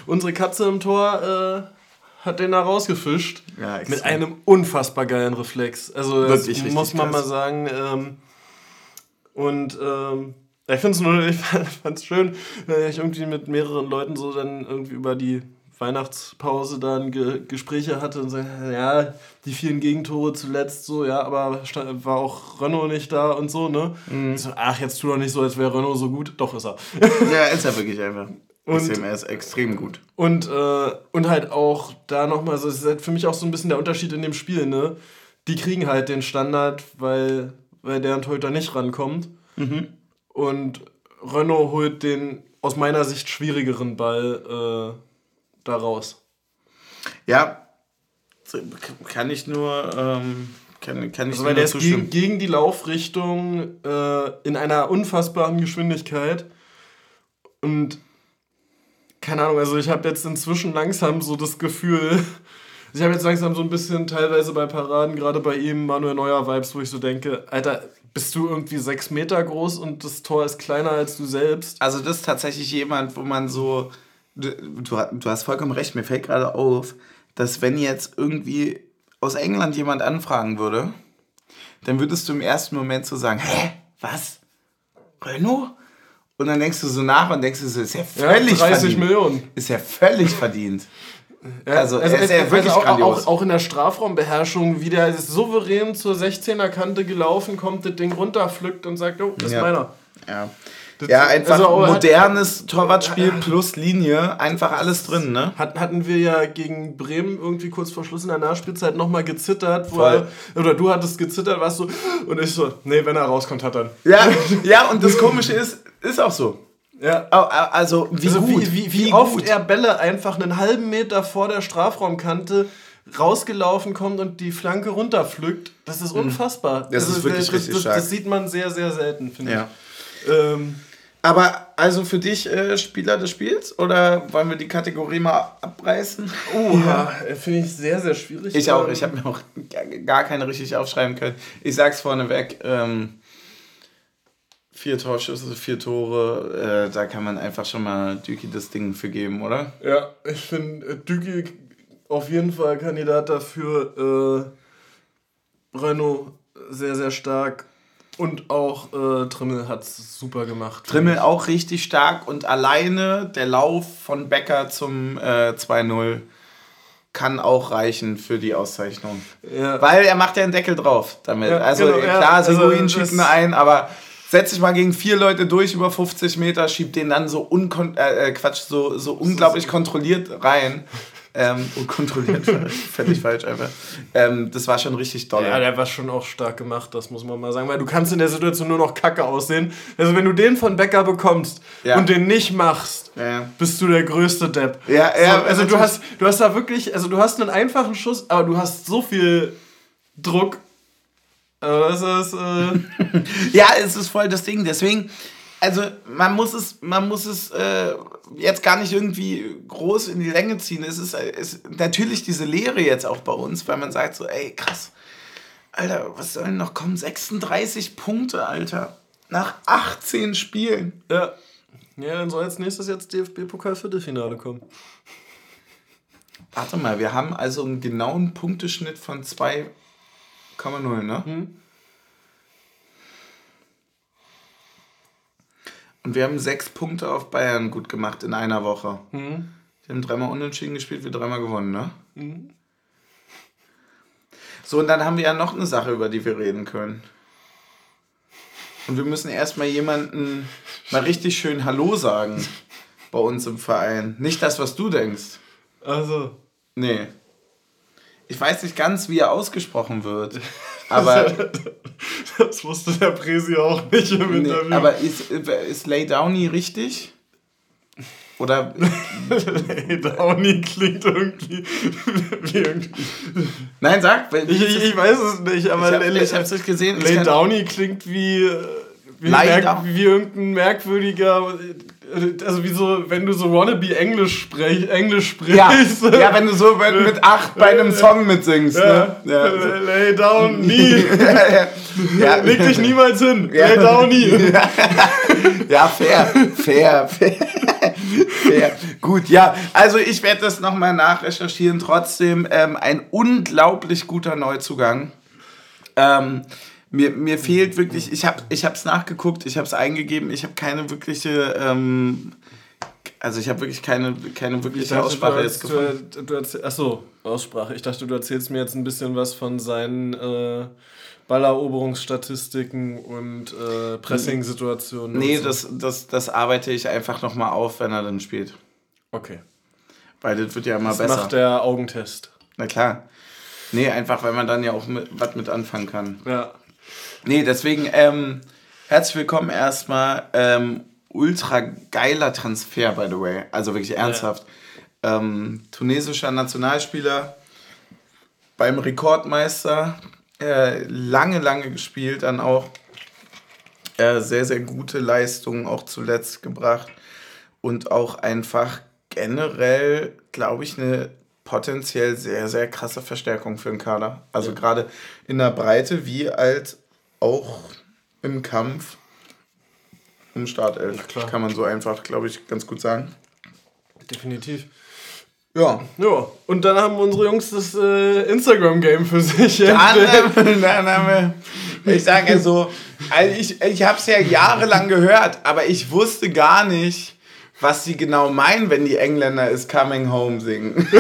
[0.07, 3.43] unsere Katze im Tor äh, hat den da rausgefischt.
[3.61, 5.91] Ja, mit einem unfassbar geilen Reflex.
[5.91, 7.23] Also das Wirklich, muss man krass.
[7.23, 7.69] mal sagen.
[7.73, 8.17] Ähm,
[9.35, 10.35] und ähm,
[10.67, 12.35] ich finde es nur, ich fand es schön,
[12.67, 15.43] wenn ich irgendwie mit mehreren Leuten so dann irgendwie über die
[15.79, 21.61] Weihnachtspause dann Ge Gespräche hatte und so, ja, die vielen Gegentore zuletzt so, ja, aber
[22.05, 23.95] war auch Renault nicht da und so, ne?
[24.07, 24.37] Mhm.
[24.37, 26.35] So, ach, jetzt tu doch nicht so, als wäre Renault so gut.
[26.37, 26.77] Doch ist er.
[27.33, 28.29] Ja, ist er wirklich einfach.
[28.67, 30.01] Und, er ist extrem gut.
[30.17, 33.45] Und, äh, und halt auch da nochmal, so, das ist halt für mich auch so
[33.45, 34.97] ein bisschen der Unterschied in dem Spiel, ne?
[35.49, 37.53] Die kriegen halt den Standard, weil,
[37.83, 39.29] weil deren Torhüter nicht rankommt.
[39.57, 39.89] Mhm.
[40.35, 40.83] Und
[41.23, 45.01] Renault holt den aus meiner Sicht schwierigeren Ball äh,
[45.65, 46.23] da raus.
[47.27, 47.67] Ja,
[49.07, 49.91] kann ich nur.
[49.97, 54.91] Ähm, kann, kann ich also, weil der ist gegen, gegen, die Laufrichtung äh, in einer
[54.91, 56.45] unfassbaren Geschwindigkeit.
[57.63, 57.99] Und
[59.21, 62.23] keine Ahnung, also ich habe jetzt inzwischen langsam so das Gefühl,
[62.93, 66.47] ich habe jetzt langsam so ein bisschen teilweise bei Paraden, gerade bei ihm, Manuel Neuer
[66.47, 70.45] Vibes, wo ich so denke, Alter, bist du irgendwie sechs Meter groß und das Tor
[70.45, 71.83] ist kleiner als du selbst?
[71.83, 73.91] Also das ist tatsächlich jemand, wo man so,
[74.37, 76.95] du, du hast vollkommen recht, mir fällt gerade auf,
[77.35, 78.81] dass wenn jetzt irgendwie
[79.21, 80.95] aus England jemand anfragen würde,
[81.85, 84.39] dann würdest du im ersten Moment so sagen, hä, was?
[85.23, 85.71] Renault?
[86.37, 88.81] Und dann denkst du so nach und denkst du so, ist ja völlig ja, 30
[88.81, 88.99] verdient.
[88.99, 89.51] Millionen.
[89.55, 90.87] Ist ja völlig verdient.
[91.67, 93.27] Also, also, er ist ja also wirklich auch, grandios.
[93.27, 97.97] Auch, auch in der Strafraumbeherrschung, wie der ist souverän zur 16er Kante gelaufen, kommt das
[97.97, 99.91] Ding runter, pflückt und sagt, oh, das ist meiner.
[100.27, 100.49] Ja.
[100.99, 105.53] Das ja, einfach also, modernes Torwartspiel plus Linie, einfach alles drin, ne?
[105.59, 110.03] hatten wir ja gegen Bremen irgendwie kurz vor Schluss in der Nachspielzeit nochmal gezittert, wo
[110.03, 111.89] er, oder du hattest gezittert, warst so,
[112.27, 113.91] und ich so, nee, wenn er rauskommt, hat er.
[114.05, 114.29] Ja,
[114.63, 116.59] ja, und das Komische ist, ist auch so.
[117.05, 117.29] Ja.
[117.29, 119.47] Also, wie, also gut, wie, wie, wie, wie oft gut.
[119.47, 122.67] er Bälle einfach einen halben Meter vor der Strafraumkante
[123.19, 125.73] rausgelaufen kommt und die Flanke runterpflückt.
[125.85, 126.23] Das ist mhm.
[126.23, 126.89] unfassbar.
[126.91, 127.97] Das, das ist wirklich das, richtig das, stark.
[127.97, 129.69] Das sieht man sehr, sehr selten, finde ja.
[130.25, 130.33] ich.
[130.33, 130.77] Ähm,
[131.21, 136.31] aber also für dich äh, Spieler des Spiels oder wollen wir die Kategorie mal abreißen?
[136.55, 137.13] Oh, ja.
[137.35, 138.55] finde ich sehr, sehr schwierig.
[138.55, 138.89] Ich auch.
[138.89, 139.41] Ich habe mir auch
[140.07, 141.35] gar keine richtig aufschreiben können.
[141.63, 142.61] Ich sag's vorneweg.
[142.63, 143.15] Ähm,
[144.85, 149.09] vier Torschüsse, vier Tore, äh, da kann man einfach schon mal Düki das Ding für
[149.09, 149.73] geben, oder?
[149.83, 151.45] Ja, ich finde äh, Düki
[152.11, 154.53] auf jeden Fall Kandidat dafür.
[155.73, 156.33] Äh, Renault
[156.69, 157.65] sehr, sehr stark.
[158.19, 160.87] Und auch äh, Trimmel hat es super gemacht.
[160.87, 166.21] Trimmel auch richtig stark und alleine der Lauf von Becker zum äh, 2-0
[167.15, 169.23] kann auch reichen für die Auszeichnung.
[169.43, 169.81] Ja.
[169.81, 171.49] Weil er macht ja einen Deckel drauf damit.
[171.49, 173.89] Ja, also genau, klar, ja, Seguin also, schiebt mir ein, aber
[174.35, 177.97] setzt sich mal gegen vier Leute durch über 50 Meter, schiebt den dann so unkon
[177.97, 180.85] äh, äh, Quatsch, so, so unglaublich kontrolliert rein.
[181.37, 182.47] Ähm, unkontrolliert,
[182.93, 183.69] völlig falsch einfach.
[184.15, 185.43] Ähm, das war schon richtig doll.
[185.43, 187.67] Ja, der war schon auch stark gemacht, das muss man mal sagen.
[187.67, 189.73] Weil du kannst in der Situation nur noch kacke aussehen.
[189.99, 191.99] Also wenn du den von Becker bekommst ja.
[191.99, 193.51] und den nicht machst, ja.
[193.59, 194.79] bist du der größte Depp.
[194.87, 195.41] Ja, ja.
[195.41, 198.45] So, also du hast, du hast da wirklich, also du hast einen einfachen Schuss, aber
[198.45, 199.57] du hast so viel
[200.17, 200.59] Druck.
[201.65, 202.35] Also das ist.
[202.35, 203.21] Äh
[203.53, 204.65] ja, es ist voll das Ding.
[204.65, 205.11] Deswegen
[205.65, 207.95] also man muss es, man muss es äh,
[208.37, 210.85] jetzt gar nicht irgendwie groß in die Länge ziehen.
[210.85, 214.51] Es ist, ist natürlich diese Lehre jetzt auch bei uns, weil man sagt so, ey,
[214.55, 214.93] krass,
[215.73, 216.99] Alter, was soll denn noch kommen?
[216.99, 218.99] 36 Punkte, Alter.
[219.31, 221.03] Nach 18 Spielen.
[221.11, 221.33] Ja.
[221.97, 224.61] Ja, dann soll als nächstes jetzt DFB-Pokal Viertelfinale kommen.
[226.53, 229.25] Warte mal, wir haben also einen genauen Punkteschnitt von
[230.59, 231.25] 2,0, ne?
[231.25, 231.57] Hm.
[236.05, 238.99] Und wir haben sechs Punkte auf Bayern gut gemacht in einer Woche.
[239.13, 239.49] Mhm.
[239.85, 241.91] Die haben dreimal unentschieden gespielt, wir dreimal gewonnen, ne?
[242.15, 242.51] Mhm.
[244.63, 247.03] So, und dann haben wir ja noch eine Sache, über die wir reden können.
[248.87, 250.49] Und wir müssen erstmal jemanden
[250.91, 252.47] mal richtig schön Hallo sagen
[253.11, 254.17] bei uns im Verein.
[254.19, 255.39] Nicht das, was du denkst.
[255.83, 256.37] Also.
[256.75, 257.09] Nee.
[258.29, 260.41] Ich weiß nicht ganz, wie er ausgesprochen wird.
[260.89, 261.33] Aber.
[262.39, 264.75] das wusste der Presi auch nicht im nee, Interview.
[264.75, 267.13] Aber ist, ist Lay Downey richtig?
[268.39, 268.75] Oder.
[269.69, 271.65] Lay Downey klingt irgendwie.
[272.43, 273.05] wie irgendwie.
[273.81, 274.33] Nein, sag.
[274.33, 275.89] Ich, ich, ich, weiß es nicht, aber.
[275.89, 277.01] Ich, hab, Lay, ich nicht gesehen.
[277.01, 278.51] Lay Downey klingt wie.
[279.21, 281.55] Wie, merk, wie irgendein merkwürdiger
[282.45, 285.57] also wie so, wenn du so wannabe Englisch, sprech, Englisch sprichst.
[285.57, 285.73] Ja,
[286.13, 288.79] ja wenn du so mit acht bei einem Song mitsingst.
[288.79, 289.17] Ja.
[289.25, 289.33] Ne?
[289.33, 289.69] Ja, so.
[289.85, 291.05] Lay down, nie.
[292.19, 292.37] ja.
[292.37, 293.51] Leg dich niemals hin.
[293.53, 294.31] Lay down, nie.
[295.69, 296.27] ja, fair,
[296.57, 297.37] fair, fair.
[298.43, 298.73] fair.
[299.01, 301.79] Gut, ja, also ich werde das nochmal nachrecherchieren.
[301.79, 305.13] Trotzdem ähm, ein unglaublich guter Neuzugang.
[305.97, 306.43] Ähm,
[306.95, 310.89] mir, mir fehlt wirklich, ich habe es nachgeguckt, ich habe es eingegeben, ich habe keine
[310.91, 312.33] wirkliche, ähm,
[313.19, 316.09] also ich habe wirklich keine, keine wirkliche dachte, Aussprache jetzt gefunden.
[316.11, 317.75] Du, du erzähl, achso, Aussprache.
[317.75, 320.67] Ich dachte, du erzählst mir jetzt ein bisschen was von seinen äh,
[321.27, 325.19] Balleroberungsstatistiken und äh, Pressing-Situationen.
[325.19, 325.45] Nee, so.
[325.45, 328.55] das, das, das arbeite ich einfach nochmal auf, wenn er dann spielt.
[329.11, 329.41] Okay.
[330.21, 331.17] Weil das wird ja immer das besser.
[331.17, 332.31] macht der Augentest.
[332.57, 333.09] Na klar.
[333.73, 336.21] Nee, einfach, weil man dann ja auch mit, was mit anfangen kann.
[336.25, 336.53] Ja.
[337.27, 338.43] Nee, deswegen ähm,
[338.89, 340.29] herzlich willkommen erstmal.
[340.35, 341.61] Ähm, ultra
[341.91, 343.45] geiler Transfer, by the way.
[343.51, 344.45] Also wirklich ernsthaft.
[345.03, 345.17] Ja.
[345.17, 347.37] Ähm, tunesischer Nationalspieler
[348.59, 349.99] beim Rekordmeister.
[350.39, 352.69] Äh, lange, lange gespielt, dann auch
[353.97, 356.89] äh, sehr, sehr gute Leistungen auch zuletzt gebracht.
[357.63, 361.11] Und auch einfach generell, glaube ich, eine
[361.45, 364.27] potenziell sehr, sehr krasse Verstärkung für den Kader.
[364.33, 364.57] Also ja.
[364.57, 364.91] gerade
[365.27, 366.84] in der Breite wie als
[367.25, 367.61] auch
[368.23, 368.99] im Kampf
[370.35, 370.99] um Startelf.
[371.15, 373.15] Ja, Kann man so einfach, glaube ich, ganz gut sagen.
[374.11, 374.67] Definitiv.
[375.57, 375.81] Ja.
[375.97, 376.27] Ja.
[376.47, 379.59] Und dann haben unsere Jungs das äh, Instagram-Game für sich.
[379.59, 379.77] Dann,
[380.61, 381.35] dann haben
[381.85, 382.71] wir, ich sage so,
[383.11, 387.17] also ich, ich habe es ja jahrelang gehört, aber ich wusste gar nicht,
[387.61, 390.89] was sie genau meinen, wenn die Engländer Is Coming Home singen.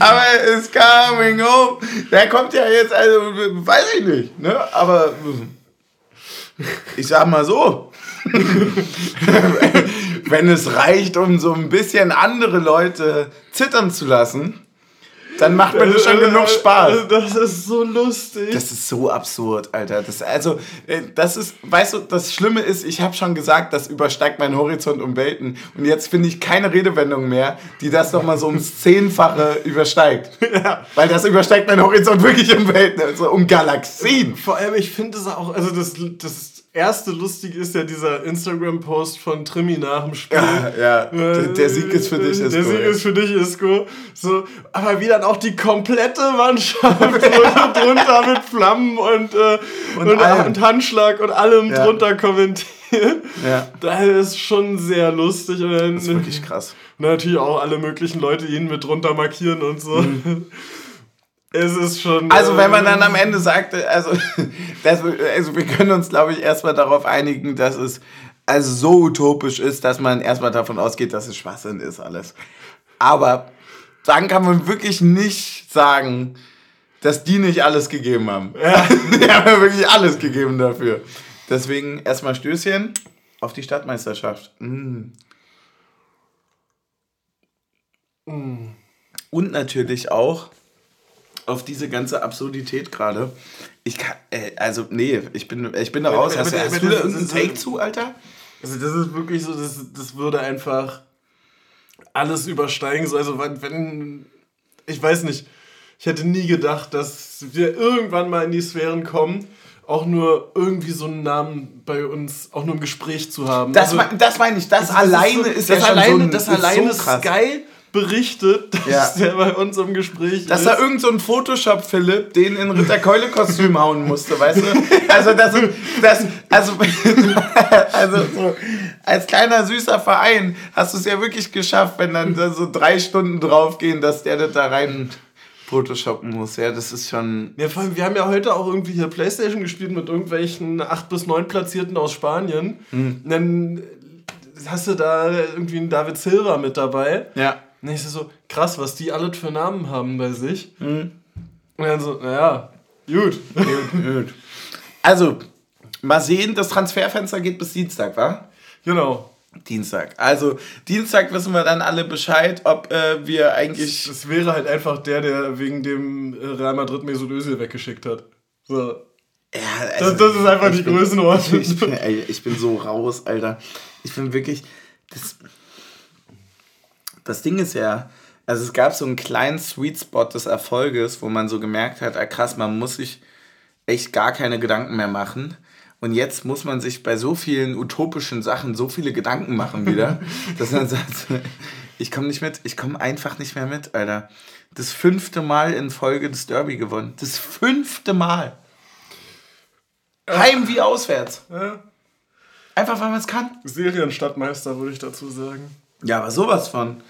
[0.00, 0.22] aber
[0.56, 1.78] it's coming home.
[2.10, 3.20] Der kommt ja jetzt, also
[3.66, 4.74] weiß ich nicht, ne?
[4.74, 5.12] Aber
[6.96, 7.92] ich sag mal so.
[10.26, 14.66] wenn es reicht, um so ein bisschen andere Leute zittern zu lassen,
[15.40, 17.08] dann macht mir das schon genug Spaß.
[17.08, 18.50] Das ist so lustig.
[18.52, 20.02] Das ist so absurd, Alter.
[20.02, 23.88] Das, also, äh, das ist, weißt du, das Schlimme ist, ich habe schon gesagt, das
[23.88, 25.56] übersteigt meinen Horizont um Welten.
[25.76, 30.30] Und jetzt finde ich keine Redewendung mehr, die das nochmal so ums Zehnfache übersteigt.
[30.60, 30.84] Ja.
[30.94, 34.36] Weil das übersteigt meinen Horizont wirklich um Welten, also um Galaxien.
[34.36, 39.18] Vor allem, ich finde es auch, also das, das erste Lustige ist ja dieser Instagram-Post
[39.18, 40.38] von Trimi nach dem Spiel.
[40.38, 41.04] Ja, ja.
[41.06, 42.48] Der, der, Sieg ist für dich, Isco.
[42.50, 43.86] Der Sieg ist für dich, Isco.
[44.14, 49.58] So, aber wie dann auch die komplette Mannschaft drunter mit Flammen und, äh,
[49.98, 51.84] und, und, und, Handschlag und allem ja.
[51.84, 52.66] drunter kommentiert.
[53.44, 53.68] Ja.
[53.80, 55.62] Das ist schon sehr lustig.
[55.62, 56.74] Und dann, das ist wirklich krass.
[56.98, 60.02] Natürlich auch alle möglichen Leute ihn mit drunter markieren und so.
[60.02, 60.46] Mhm.
[61.52, 62.30] Es ist schon.
[62.30, 64.12] Also, wenn man dann am Ende sagt, also,
[64.84, 68.00] das, also wir können uns, glaube ich, erstmal darauf einigen, dass es
[68.46, 72.34] also so utopisch ist, dass man erstmal davon ausgeht, dass es Schwachsinn ist, alles.
[72.98, 73.50] Aber
[74.04, 76.34] dann kann man wirklich nicht sagen,
[77.00, 78.54] dass die nicht alles gegeben haben.
[78.60, 78.86] Ja.
[79.20, 81.00] die haben ja wirklich alles gegeben dafür.
[81.48, 82.94] Deswegen erstmal Stößchen
[83.40, 84.52] auf die Stadtmeisterschaft.
[84.60, 85.12] Mm.
[88.26, 88.74] Mm.
[89.30, 90.50] Und natürlich auch
[91.46, 93.32] auf diese ganze Absurdität gerade.
[93.84, 96.36] Ich kann, äh, also, nee, ich bin, ich bin da raus.
[96.36, 98.14] Hast, hast, hast du da irgendeinen Take zu, Alter?
[98.62, 101.02] Also, das ist wirklich so, das, das würde einfach
[102.12, 103.06] alles übersteigen.
[103.06, 104.26] So, also, wenn, wenn,
[104.86, 105.46] ich weiß nicht,
[105.98, 109.46] ich hätte nie gedacht, dass wir irgendwann mal in die Sphären kommen,
[109.86, 113.72] auch nur irgendwie so einen Namen bei uns, auch nur im Gespräch zu haben.
[113.72, 116.18] Das, also, das meine ich, das, das alleine ist, so, ist das ja alleine, schon
[116.18, 119.26] so ein, Das alleine so Sky berichtet, dass ja.
[119.26, 120.66] der bei uns im Gespräch dass ist.
[120.66, 124.66] Dass da irgend so ein Photoshop-Philipp den in Ritterkeule-Kostüm hauen musste, weißt du?
[125.08, 125.54] Also das,
[126.00, 126.72] das also,
[127.92, 128.56] also so,
[129.04, 133.40] als kleiner süßer Verein hast du es ja wirklich geschafft, wenn dann so drei Stunden
[133.40, 135.10] draufgehen, dass der das da rein
[135.66, 136.56] Photoshoppen muss.
[136.56, 137.54] Ja, das ist schon.
[137.56, 141.08] Ja, vor allem, wir haben ja heute auch irgendwie hier Playstation gespielt mit irgendwelchen 8
[141.08, 142.78] bis 9 Platzierten aus Spanien.
[142.90, 143.82] Und dann
[144.66, 147.26] hast du da irgendwie einen David Silva mit dabei.
[147.34, 147.58] Ja.
[147.82, 150.74] Und ich so, krass, was die alle für Namen haben bei sich.
[150.78, 151.12] Mhm.
[151.76, 152.72] Und dann so, naja,
[153.06, 153.38] gut.
[153.54, 154.34] gut, gut.
[155.02, 155.38] Also,
[156.02, 158.48] mal sehen, das Transferfenster geht bis Dienstag, wa?
[158.84, 159.30] Genau.
[159.68, 160.14] Dienstag.
[160.16, 164.06] Also Dienstag wissen wir dann alle Bescheid, ob äh, wir eigentlich.
[164.06, 168.24] Es wäre halt einfach der, der wegen dem äh, Real Madrid Mesut Özil weggeschickt hat.
[168.64, 168.94] So.
[169.52, 169.60] Ja,
[169.98, 171.60] also, das, das, ist einfach die Größenordnung.
[171.60, 173.58] Ich bin, ich bin so raus, Alter.
[174.04, 174.62] Ich bin wirklich.
[175.10, 175.36] Das,
[177.24, 178.10] das Ding ist ja,
[178.46, 182.16] also es gab so einen kleinen Sweet Spot des Erfolges, wo man so gemerkt hat,
[182.16, 183.22] ah krass, man muss sich
[183.86, 185.56] echt gar keine Gedanken mehr machen.
[186.00, 190.20] Und jetzt muss man sich bei so vielen utopischen Sachen so viele Gedanken machen wieder,
[190.58, 191.26] dass man sagt,
[191.98, 194.28] ich komme nicht mit, ich komme einfach nicht mehr mit, Alter.
[194.74, 197.14] Das fünfte Mal in Folge des Derby gewonnen.
[197.20, 198.56] Das fünfte Mal.
[200.28, 201.42] Heim wie auswärts.
[201.50, 201.82] Ja.
[202.74, 203.58] Einfach weil man es kann.
[203.64, 205.70] Serienstadtmeister, würde ich dazu sagen.
[206.02, 207.02] Ja, aber sowas von.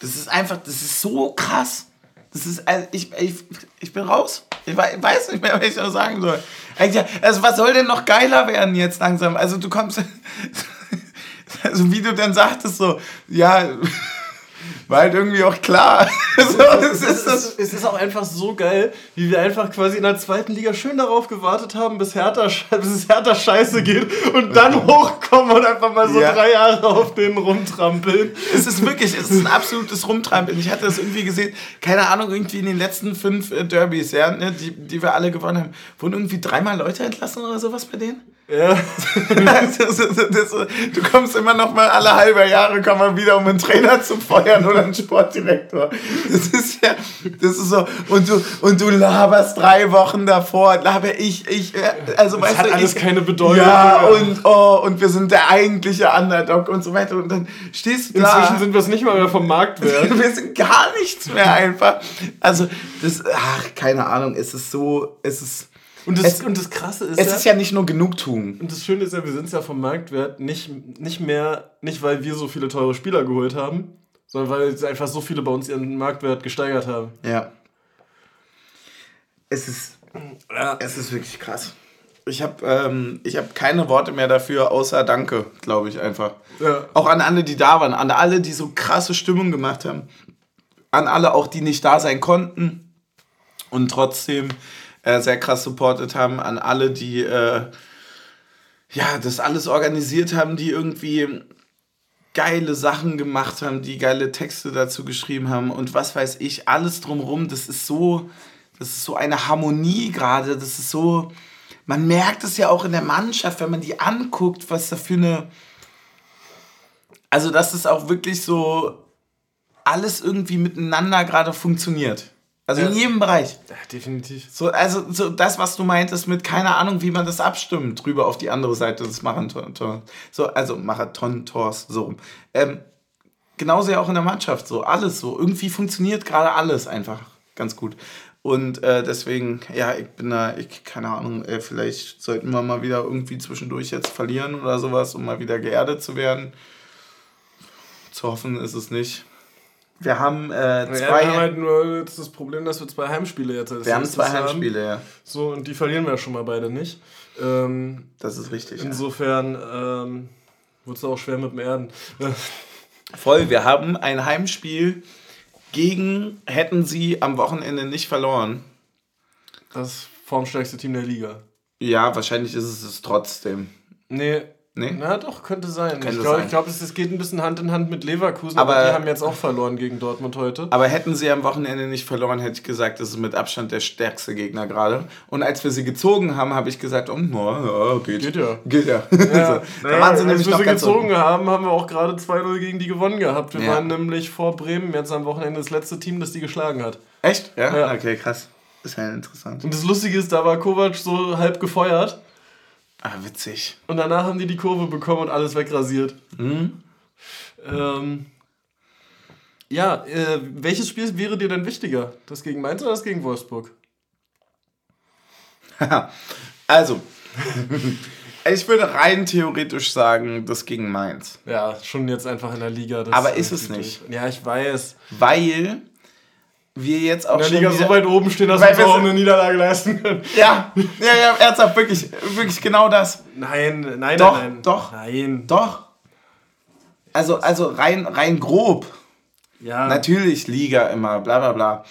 [0.00, 1.86] Das ist einfach, das ist so krass.
[2.32, 3.34] Das ist, also ich, ich,
[3.80, 4.46] ich bin raus.
[4.66, 6.42] Ich weiß nicht mehr, was ich noch sagen soll.
[7.22, 9.36] Also, was soll denn noch geiler werden jetzt langsam?
[9.36, 10.00] Also, du kommst.
[11.62, 13.66] Also, wie du dann sagtest, so, ja
[14.88, 16.08] war halt irgendwie auch klar.
[16.36, 17.54] so, es, ist das.
[17.58, 20.96] es ist auch einfach so geil, wie wir einfach quasi in der zweiten Liga schön
[20.96, 25.92] darauf gewartet haben, bis, Hertha, bis es Hertha scheiße geht und dann hochkommen und einfach
[25.92, 26.32] mal so ja.
[26.32, 28.32] drei Jahre auf den rumtrampeln.
[28.54, 30.58] Es ist wirklich, es ist ein absolutes Rumtrampeln.
[30.58, 34.30] Ich hatte das irgendwie gesehen, keine Ahnung, irgendwie in den letzten fünf äh, Derbys, ja,
[34.30, 37.98] ne, die, die wir alle gewonnen haben, wurden irgendwie dreimal Leute entlassen oder sowas bei
[37.98, 38.37] denen?
[38.50, 38.70] Ja.
[38.70, 43.46] das, das, das, du kommst immer noch mal alle halbe Jahre komm mal wieder, um
[43.46, 45.90] einen Trainer zu feuern oder einen Sportdirektor.
[46.24, 46.94] Das ist ja,
[47.42, 47.86] das ist so.
[48.08, 51.80] Und du, und du laberst drei Wochen davor, laber ich, ich, äh,
[52.16, 53.58] also das weißt hat du, alles ich, keine Bedeutung.
[53.58, 57.16] Ja, und, oh, und wir sind der eigentliche Underdog und so weiter.
[57.16, 58.32] Und dann stehst du da.
[58.34, 60.08] Inzwischen sind wir es nicht mal mehr vom Markt wert.
[60.18, 62.00] wir sind gar nichts mehr einfach.
[62.40, 62.66] Also,
[63.02, 65.68] das, ach, keine Ahnung, es ist so, es ist,
[66.08, 67.20] und das, es, und das Krasse ist.
[67.20, 68.58] Es ja, ist ja nicht nur Genugtuung.
[68.60, 72.24] Und das Schöne ist ja, wir sind ja vom Marktwert nicht, nicht mehr, nicht weil
[72.24, 73.92] wir so viele teure Spieler geholt haben,
[74.26, 77.10] sondern weil einfach so viele bei uns ihren Marktwert gesteigert haben.
[77.22, 77.52] Ja.
[79.50, 79.98] Es ist,
[80.50, 80.78] ja.
[80.80, 81.74] es ist wirklich krass.
[82.26, 86.32] Ich habe ähm, hab keine Worte mehr dafür, außer Danke, glaube ich einfach.
[86.58, 86.86] Ja.
[86.94, 90.08] Auch an alle, die da waren, an alle, die so krasse Stimmung gemacht haben.
[90.90, 92.94] An alle auch, die nicht da sein konnten
[93.68, 94.48] und trotzdem
[95.02, 97.66] äh, sehr krass supportet haben, an alle, die äh,
[98.90, 101.42] ja, das alles organisiert haben, die irgendwie
[102.34, 107.00] geile Sachen gemacht haben, die geile Texte dazu geschrieben haben und was weiß ich, alles
[107.00, 108.30] drumrum, das ist so,
[108.78, 111.32] das ist so eine Harmonie gerade, das ist so,
[111.86, 115.14] man merkt es ja auch in der Mannschaft, wenn man die anguckt, was da für
[115.14, 115.48] eine,
[117.30, 119.04] also dass es auch wirklich so
[119.84, 122.30] alles irgendwie miteinander gerade funktioniert.
[122.68, 122.88] Also ja.
[122.88, 123.58] in jedem Bereich.
[123.70, 124.46] Ja, definitiv.
[124.50, 128.26] So, also so das, was du meintest mit keine Ahnung, wie man das abstimmt, drüber
[128.26, 130.02] auf die andere Seite des Marathon-Tors.
[130.30, 132.14] So, also Marathon-Tors, so.
[132.52, 132.80] Ähm,
[133.56, 135.38] genauso ja auch in der Mannschaft, so alles so.
[135.38, 137.22] Irgendwie funktioniert gerade alles einfach
[137.54, 137.96] ganz gut.
[138.42, 142.82] Und äh, deswegen, ja, ich bin da, ich, keine Ahnung, äh, vielleicht sollten wir mal
[142.82, 146.52] wieder irgendwie zwischendurch jetzt verlieren oder sowas, um mal wieder geerdet zu werden.
[148.12, 149.24] Zu hoffen ist es nicht.
[150.00, 150.98] Wir haben äh, zwei.
[150.98, 154.04] Ja, wir haben halt nur das Problem, dass wir zwei Heimspiele jetzt als Wir haben
[154.04, 155.00] zwei Heimspiele, haben.
[155.00, 155.02] ja.
[155.24, 157.00] So, und die verlieren wir ja schon mal beide nicht.
[157.40, 158.84] Ähm, das ist richtig.
[158.84, 160.28] Insofern ähm,
[160.84, 161.90] wird es auch schwer mit dem Erden.
[163.14, 165.02] Voll, wir haben ein Heimspiel
[165.72, 168.64] gegen, hätten sie am Wochenende nicht verloren.
[169.72, 171.40] Das formstärkste Team der Liga.
[171.80, 173.68] Ja, wahrscheinlich ist es es trotzdem.
[174.08, 174.42] Nee,
[174.78, 174.94] Nee?
[174.96, 175.98] Na doch, könnte sein.
[175.98, 178.76] Könnte ich glaube, glaub, es, es geht ein bisschen Hand in Hand mit Leverkusen, aber,
[178.76, 180.68] aber, die haben jetzt auch verloren gegen Dortmund heute.
[180.70, 183.80] Aber hätten sie am Wochenende nicht verloren, hätte ich gesagt, das ist mit Abstand der
[183.80, 185.04] stärkste Gegner gerade.
[185.26, 188.20] Und als wir sie gezogen haben, habe ich gesagt, oh, no, geht.
[188.20, 188.58] geht ja.
[188.66, 189.02] Geht ja.
[189.10, 189.60] ja.
[189.82, 189.88] so.
[189.88, 192.78] Da waren sie nämlich als wir sie gezogen haben, haben wir auch gerade 2-0 gegen
[192.78, 193.54] die gewonnen gehabt.
[193.54, 193.74] Wir ja.
[193.74, 196.98] waren nämlich vor Bremen jetzt am Wochenende das letzte Team, das die geschlagen hat.
[197.22, 197.50] Echt?
[197.56, 197.76] Ja?
[197.76, 197.92] ja.
[197.92, 198.48] Okay, krass.
[198.84, 199.64] Das ist ja interessant.
[199.64, 202.20] Und das Lustige ist, da war Kovac so halb gefeuert.
[203.02, 203.76] Ah, witzig.
[203.86, 206.14] Und danach haben die die Kurve bekommen und alles wegrasiert.
[206.36, 206.82] Mhm.
[207.64, 208.26] Ähm,
[209.68, 212.14] ja, äh, welches Spiel wäre dir denn wichtiger?
[212.26, 213.70] Das gegen Mainz oder das gegen Wolfsburg?
[216.66, 217.00] also,
[218.50, 221.38] ich würde rein theoretisch sagen, das gegen Mainz.
[221.44, 223.04] Ja, schon jetzt einfach in der Liga.
[223.10, 224.00] Aber ist es nicht.
[224.10, 224.96] Ja, ich weiß.
[225.10, 225.82] Weil
[226.82, 229.14] wir jetzt auch in der Liga so weit oben stehen, dass wir uns auch eine
[229.14, 230.22] Niederlage leisten können.
[230.36, 233.24] Ja, ja, ja, ernsthaft, wirklich, wirklich genau das.
[233.34, 234.62] Nein, nein, doch, nein.
[234.62, 235.46] Doch, nein.
[235.46, 235.86] Doch.
[237.12, 238.86] Also, also rein, rein grob.
[239.60, 239.86] Ja.
[239.86, 241.84] Natürlich Liga immer, bla bla bla.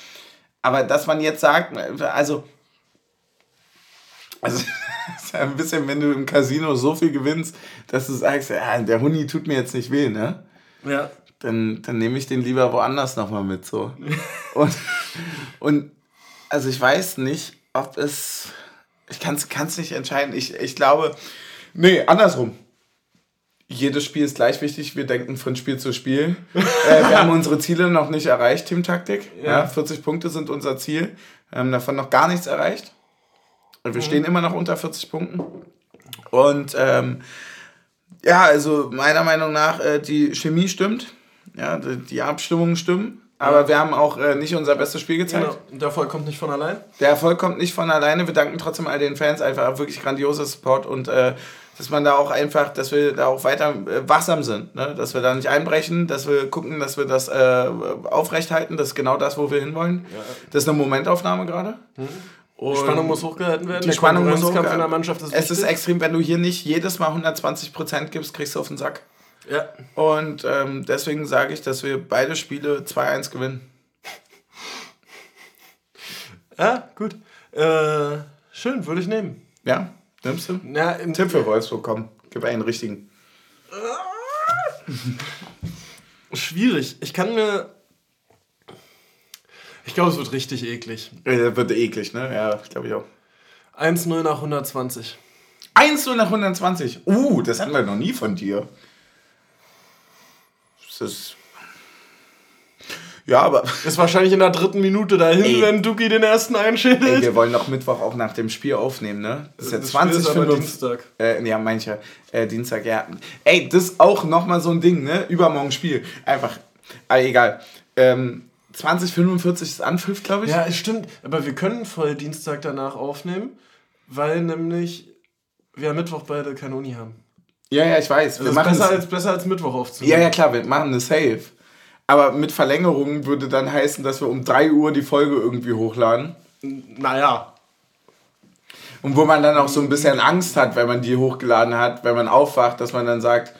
[0.61, 2.43] Aber dass man jetzt sagt, also,
[4.41, 4.57] also
[5.17, 7.55] ist ja ein bisschen, wenn du im Casino so viel gewinnst,
[7.87, 10.43] dass du sagst, ja, der Huni tut mir jetzt nicht weh, ne?
[10.85, 11.09] Ja
[11.39, 13.65] dann, dann nehme ich den lieber woanders nochmal mit.
[13.65, 13.93] So.
[14.53, 14.75] und,
[15.59, 15.91] und
[16.49, 18.49] also ich weiß nicht, ob es.
[19.09, 20.35] Ich kann es nicht entscheiden.
[20.35, 21.15] Ich, ich glaube.
[21.73, 22.57] Nee, andersrum.
[23.69, 24.95] Jedes Spiel ist gleich wichtig.
[24.95, 26.37] Wir denken von Spiel zu Spiel.
[26.53, 29.29] äh, wir haben unsere Ziele noch nicht erreicht, Teamtaktik.
[29.43, 29.59] Ja.
[29.59, 31.15] ja 40 Punkte sind unser Ziel.
[31.49, 32.93] Wir haben davon noch gar nichts erreicht.
[33.83, 34.01] Wir mhm.
[34.01, 35.41] stehen immer noch unter 40 Punkten.
[36.31, 37.21] Und ähm,
[38.23, 41.13] ja, also meiner Meinung nach, äh, die Chemie stimmt.
[41.57, 43.21] Ja, die Abstimmungen stimmen.
[43.39, 43.67] Aber ja.
[43.67, 45.45] wir haben auch äh, nicht unser bestes Spiel gezeigt.
[45.45, 45.79] Genau.
[45.79, 46.77] Der Erfolg kommt nicht von allein.
[46.99, 48.25] Der Erfolg kommt nicht von alleine.
[48.25, 51.33] Wir danken trotzdem all den Fans einfach wirklich grandioser Support und äh,
[51.77, 54.73] dass man da auch einfach, dass wir da auch weiter äh, wachsam sind.
[54.73, 54.95] Ne?
[54.95, 57.69] Dass wir da nicht einbrechen, dass wir gucken, dass wir das äh,
[58.05, 58.75] aufrechthalten.
[58.75, 60.05] Das ist genau das, wo wir hinwollen.
[60.11, 60.23] Ja.
[60.51, 61.75] Das ist eine Momentaufnahme gerade.
[61.95, 62.07] Mhm.
[62.59, 63.83] die Spannung muss hochgehalten werden.
[63.87, 65.01] Die Spannung muss hochgehalten werden.
[65.03, 65.51] Es wichtig.
[65.51, 69.01] ist extrem, wenn du hier nicht jedes Mal 120% gibst, kriegst du auf den Sack.
[69.49, 69.69] Ja.
[69.95, 73.61] Und ähm, deswegen sage ich, dass wir beide Spiele 2-1 gewinnen.
[76.59, 77.15] Ja, gut.
[77.51, 78.17] Äh,
[78.51, 79.45] schön, würde ich nehmen.
[79.63, 79.93] Ja,
[80.23, 80.59] nimmst du?
[80.73, 82.09] Ja, im Tipp für Wolfsburg, komm.
[82.31, 83.11] Gib einen richtigen.
[86.33, 86.97] Schwierig.
[87.01, 87.75] Ich kann mir.
[89.85, 91.11] Ich glaube, es wird richtig eklig.
[91.25, 92.33] Ja, wird eklig, ne?
[92.33, 93.05] Ja, glaube ich auch.
[93.79, 95.17] 1-0 nach 120.
[95.75, 97.05] 1-0 nach 120?
[97.05, 98.67] Uh, das hatten wir noch nie von dir.
[100.99, 101.35] Das ist.
[103.25, 103.63] Ja, aber.
[103.85, 107.17] Ist wahrscheinlich in der dritten Minute dahin, ey, wenn Duki den ersten einschädelt.
[107.17, 109.49] Ey, wir wollen doch Mittwoch auch nach dem Spiel aufnehmen, ne?
[109.57, 111.03] Das ist ja das 20 ist Dienstag.
[111.19, 111.99] Äh, ja, manche.
[112.31, 113.05] Äh, Dienstag, ja.
[113.43, 115.25] Ey, das ist auch nochmal so ein Ding, ne?
[115.27, 116.05] Übermorgen Spiel.
[116.25, 116.57] Einfach.
[117.09, 117.59] Aber egal.
[117.97, 120.51] Ähm, 2045 ist Anpfiff, glaube ich.
[120.51, 121.07] Ja, es stimmt.
[121.21, 123.57] Aber wir können voll Dienstag danach aufnehmen,
[124.07, 125.09] weil nämlich
[125.75, 127.15] wir am Mittwoch beide keine Uni haben.
[127.69, 128.43] Ja, ja, ich weiß.
[128.43, 130.11] Wir machen besser, als, besser als Mittwoch aufzunehmen.
[130.11, 131.41] Ja, ja, klar, wir machen eine Safe.
[132.07, 136.35] Aber mit Verlängerung würde dann heißen, dass wir um 3 Uhr die Folge irgendwie hochladen.
[136.61, 137.53] Naja.
[139.01, 142.03] Und wo man dann auch so ein bisschen Angst hat, wenn man die hochgeladen hat,
[142.03, 143.53] wenn man aufwacht, dass man dann sagt,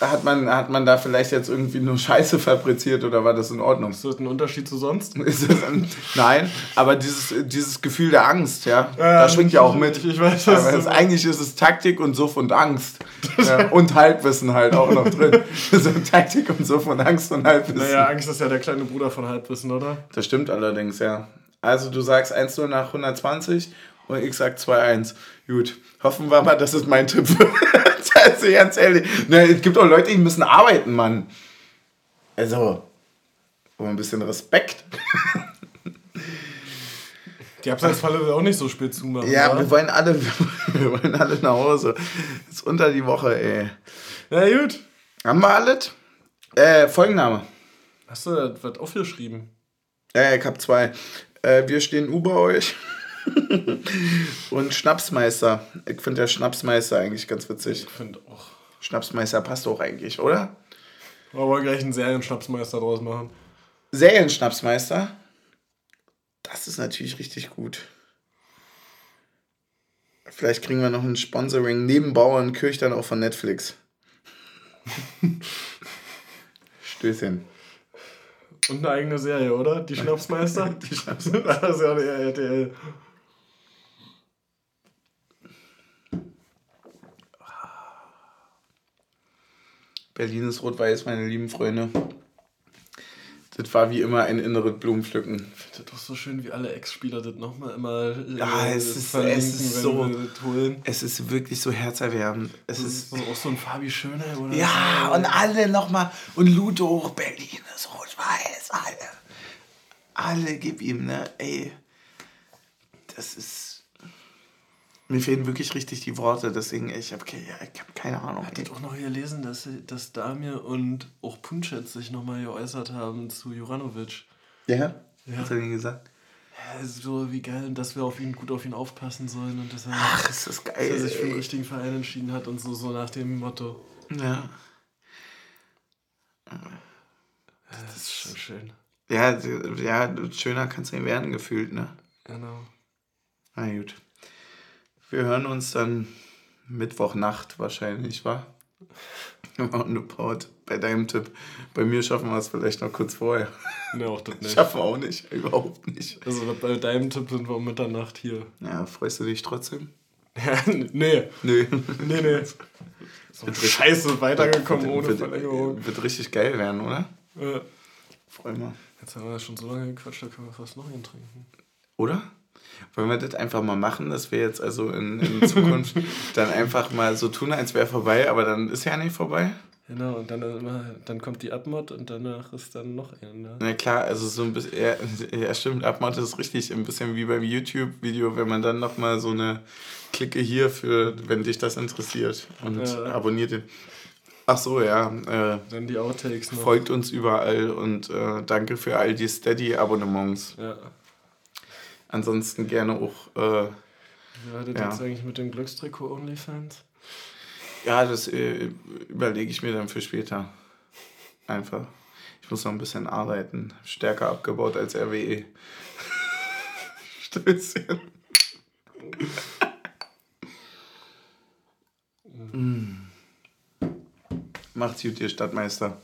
[0.00, 3.60] hat man, hat man da vielleicht jetzt irgendwie nur Scheiße fabriziert oder war das in
[3.60, 3.90] Ordnung?
[3.90, 5.16] Ist das ein Unterschied zu sonst?
[5.18, 10.04] Ein, nein, aber dieses, dieses Gefühl der Angst, ja, ja da schwingt ja auch mit.
[10.04, 12.98] Ich weiß, was aber es, eigentlich ist es Taktik und Suff und Angst.
[13.38, 15.42] ja, und Halbwissen halt auch noch drin.
[15.72, 17.78] so Taktik und Suff und Angst und Halbwissen.
[17.78, 19.98] Naja, Angst ist ja der kleine Bruder von Halbwissen, oder?
[20.14, 21.28] Das stimmt allerdings, ja.
[21.60, 23.72] Also du sagst 1-0 nach 120
[24.06, 25.14] und ich sag 2-1.
[25.48, 27.26] Gut, hoffen wir mal, das ist mein Tipp.
[27.28, 27.87] das
[28.26, 29.28] ist ganz ehrlich.
[29.28, 31.26] Ne, es gibt auch Leute, die müssen arbeiten, Mann.
[32.36, 32.82] Also,
[33.78, 34.84] ein bisschen Respekt.
[37.64, 39.30] Die Abseitsfalle will auch nicht so spät zumachen.
[39.30, 39.60] Ja, oder?
[39.60, 40.20] wir wollen alle,
[40.72, 41.94] wir wollen alle nach Hause.
[42.48, 43.70] Ist unter die Woche, ey.
[44.30, 44.80] Na gut.
[45.24, 45.92] Haben wir alles?
[46.54, 47.42] Äh, Folgenname.
[48.06, 49.50] Hast du das was aufgeschrieben?
[50.14, 50.92] Ja, ich hab zwei.
[51.42, 52.74] Äh, wir stehen über euch.
[54.50, 55.66] und Schnapsmeister.
[55.86, 57.84] Ich finde der Schnapsmeister eigentlich ganz witzig.
[57.84, 58.46] Ich finde auch.
[58.80, 60.56] Schnapsmeister passt auch eigentlich, oder?
[61.32, 63.30] Wir wollen gleich einen Serien-Schnapsmeister draus machen.
[63.92, 65.16] Serien-Schnapsmeister?
[66.42, 67.80] Das ist natürlich richtig gut.
[70.30, 73.74] Vielleicht kriegen wir noch ein Sponsoring neben Bauern Kirch dann auch von Netflix.
[76.82, 77.44] Stößchen.
[78.68, 79.80] Und eine eigene Serie, oder?
[79.80, 80.68] Die Schnapsmeister?
[80.90, 81.58] Die Schnapsmeister.
[81.60, 82.74] Das ist ja RTL.
[90.18, 91.90] Berlin ist rot-weiß, meine lieben Freunde.
[93.56, 95.36] Das war wie immer ein inneres Blumenpflücken.
[95.36, 98.96] Ich finde das doch so schön, wie alle Ex-Spieler das nochmal immer äh, ja, es
[98.96, 100.10] ist, es ist so,
[100.82, 102.50] Es ist wirklich so herzerwärmend.
[102.66, 104.54] Es ist, ist auch so ein Fabi Schöner, oder?
[104.54, 106.10] Ja, und alle nochmal.
[106.34, 109.08] Und Ludo, Berlin ist rot-weiß, alle.
[110.14, 111.30] Alle, gib ihm, ne?
[111.38, 111.70] Ey.
[113.14, 113.67] Das ist
[115.08, 118.46] mir fehlen wirklich richtig die Worte, deswegen ich habe ich hab keine Ahnung.
[118.52, 123.30] Ich hatte auch noch gelesen, dass, dass Damir und auch Punchet sich nochmal geäußert haben
[123.30, 124.26] zu Juranovic.
[124.66, 124.76] Ja?
[124.76, 124.94] ja.
[125.26, 126.10] Was hat er denn gesagt?
[126.58, 129.86] Ja, so wie geil, dass wir auf ihn gut auf ihn aufpassen sollen und dass
[129.86, 132.60] er, Ach, ist das geil, dass er sich für den richtigen Verein entschieden hat und
[132.60, 133.82] so, so nach dem Motto.
[134.10, 134.50] Ja.
[137.70, 138.72] Das ist schon schön.
[139.08, 141.96] Ja, ja schöner kann es nicht werden, gefühlt, ne?
[142.24, 142.66] Genau.
[143.54, 143.94] Na gut.
[145.10, 146.06] Wir hören uns dann
[146.68, 148.46] Mittwochnacht wahrscheinlich, wa?
[149.58, 150.46] Roundabout.
[150.66, 151.30] Bei deinem Tipp.
[151.72, 153.48] Bei mir schaffen wir es vielleicht noch kurz vorher.
[153.94, 154.52] Ne, auch das nicht.
[154.52, 155.32] Schaffen wir auch nicht.
[155.32, 156.24] Überhaupt nicht.
[156.26, 158.46] Also bei deinem Tipp sind wir um Mitternacht hier.
[158.60, 159.88] Ja, freust du dich trotzdem?
[160.36, 161.24] Ja, nee.
[161.42, 161.66] Nö.
[162.06, 162.42] Nee, nee.
[163.32, 165.86] So wird scheiße weitergekommen wird, ohne wird, Verlängerung.
[165.86, 167.08] Wird richtig geil werden, oder?
[167.40, 167.60] Ja.
[168.28, 168.74] Freu mal.
[169.00, 171.46] Jetzt haben wir schon so lange gequatscht, da können wir fast noch einen trinken.
[171.96, 172.22] Oder?
[172.94, 175.94] Wollen wir das einfach mal machen, dass wir jetzt also in, in Zukunft
[176.34, 179.50] dann einfach mal so tun, als wäre vorbei, aber dann ist ja nicht vorbei?
[179.88, 183.44] Genau, und dann, dann kommt die Abmod und danach ist dann noch ein.
[183.44, 183.56] Ja.
[183.58, 184.96] Na klar, also so ein bisschen, ja,
[185.38, 189.30] ja stimmt, Abmod ist richtig, ein bisschen wie beim YouTube-Video, wenn man dann nochmal so
[189.30, 189.60] eine
[190.12, 193.04] Klicke hier für, wenn dich das interessiert und ja.
[193.06, 193.62] abonniert den.
[194.44, 195.08] Ach so, ja.
[195.08, 196.60] Äh, dann die Outtakes noch.
[196.60, 200.56] Folgt uns überall und äh, danke für all die Steady-Abonnements.
[200.58, 200.76] Ja.
[202.08, 203.36] Ansonsten gerne auch.
[203.36, 203.70] Äh,
[204.64, 204.90] das ja.
[204.90, 206.84] jetzt eigentlich mit dem Glückstrikot OnlyFans?
[207.84, 208.70] Ja, das äh,
[209.08, 210.52] überlege ich mir dann für später.
[211.46, 211.86] Einfach.
[212.42, 213.74] Ich muss noch ein bisschen arbeiten.
[213.84, 215.44] Stärker abgebaut als RWE.
[217.20, 218.00] Stößchen.
[222.52, 223.08] mm.
[224.74, 226.00] Macht's gut, ihr Stadtmeister.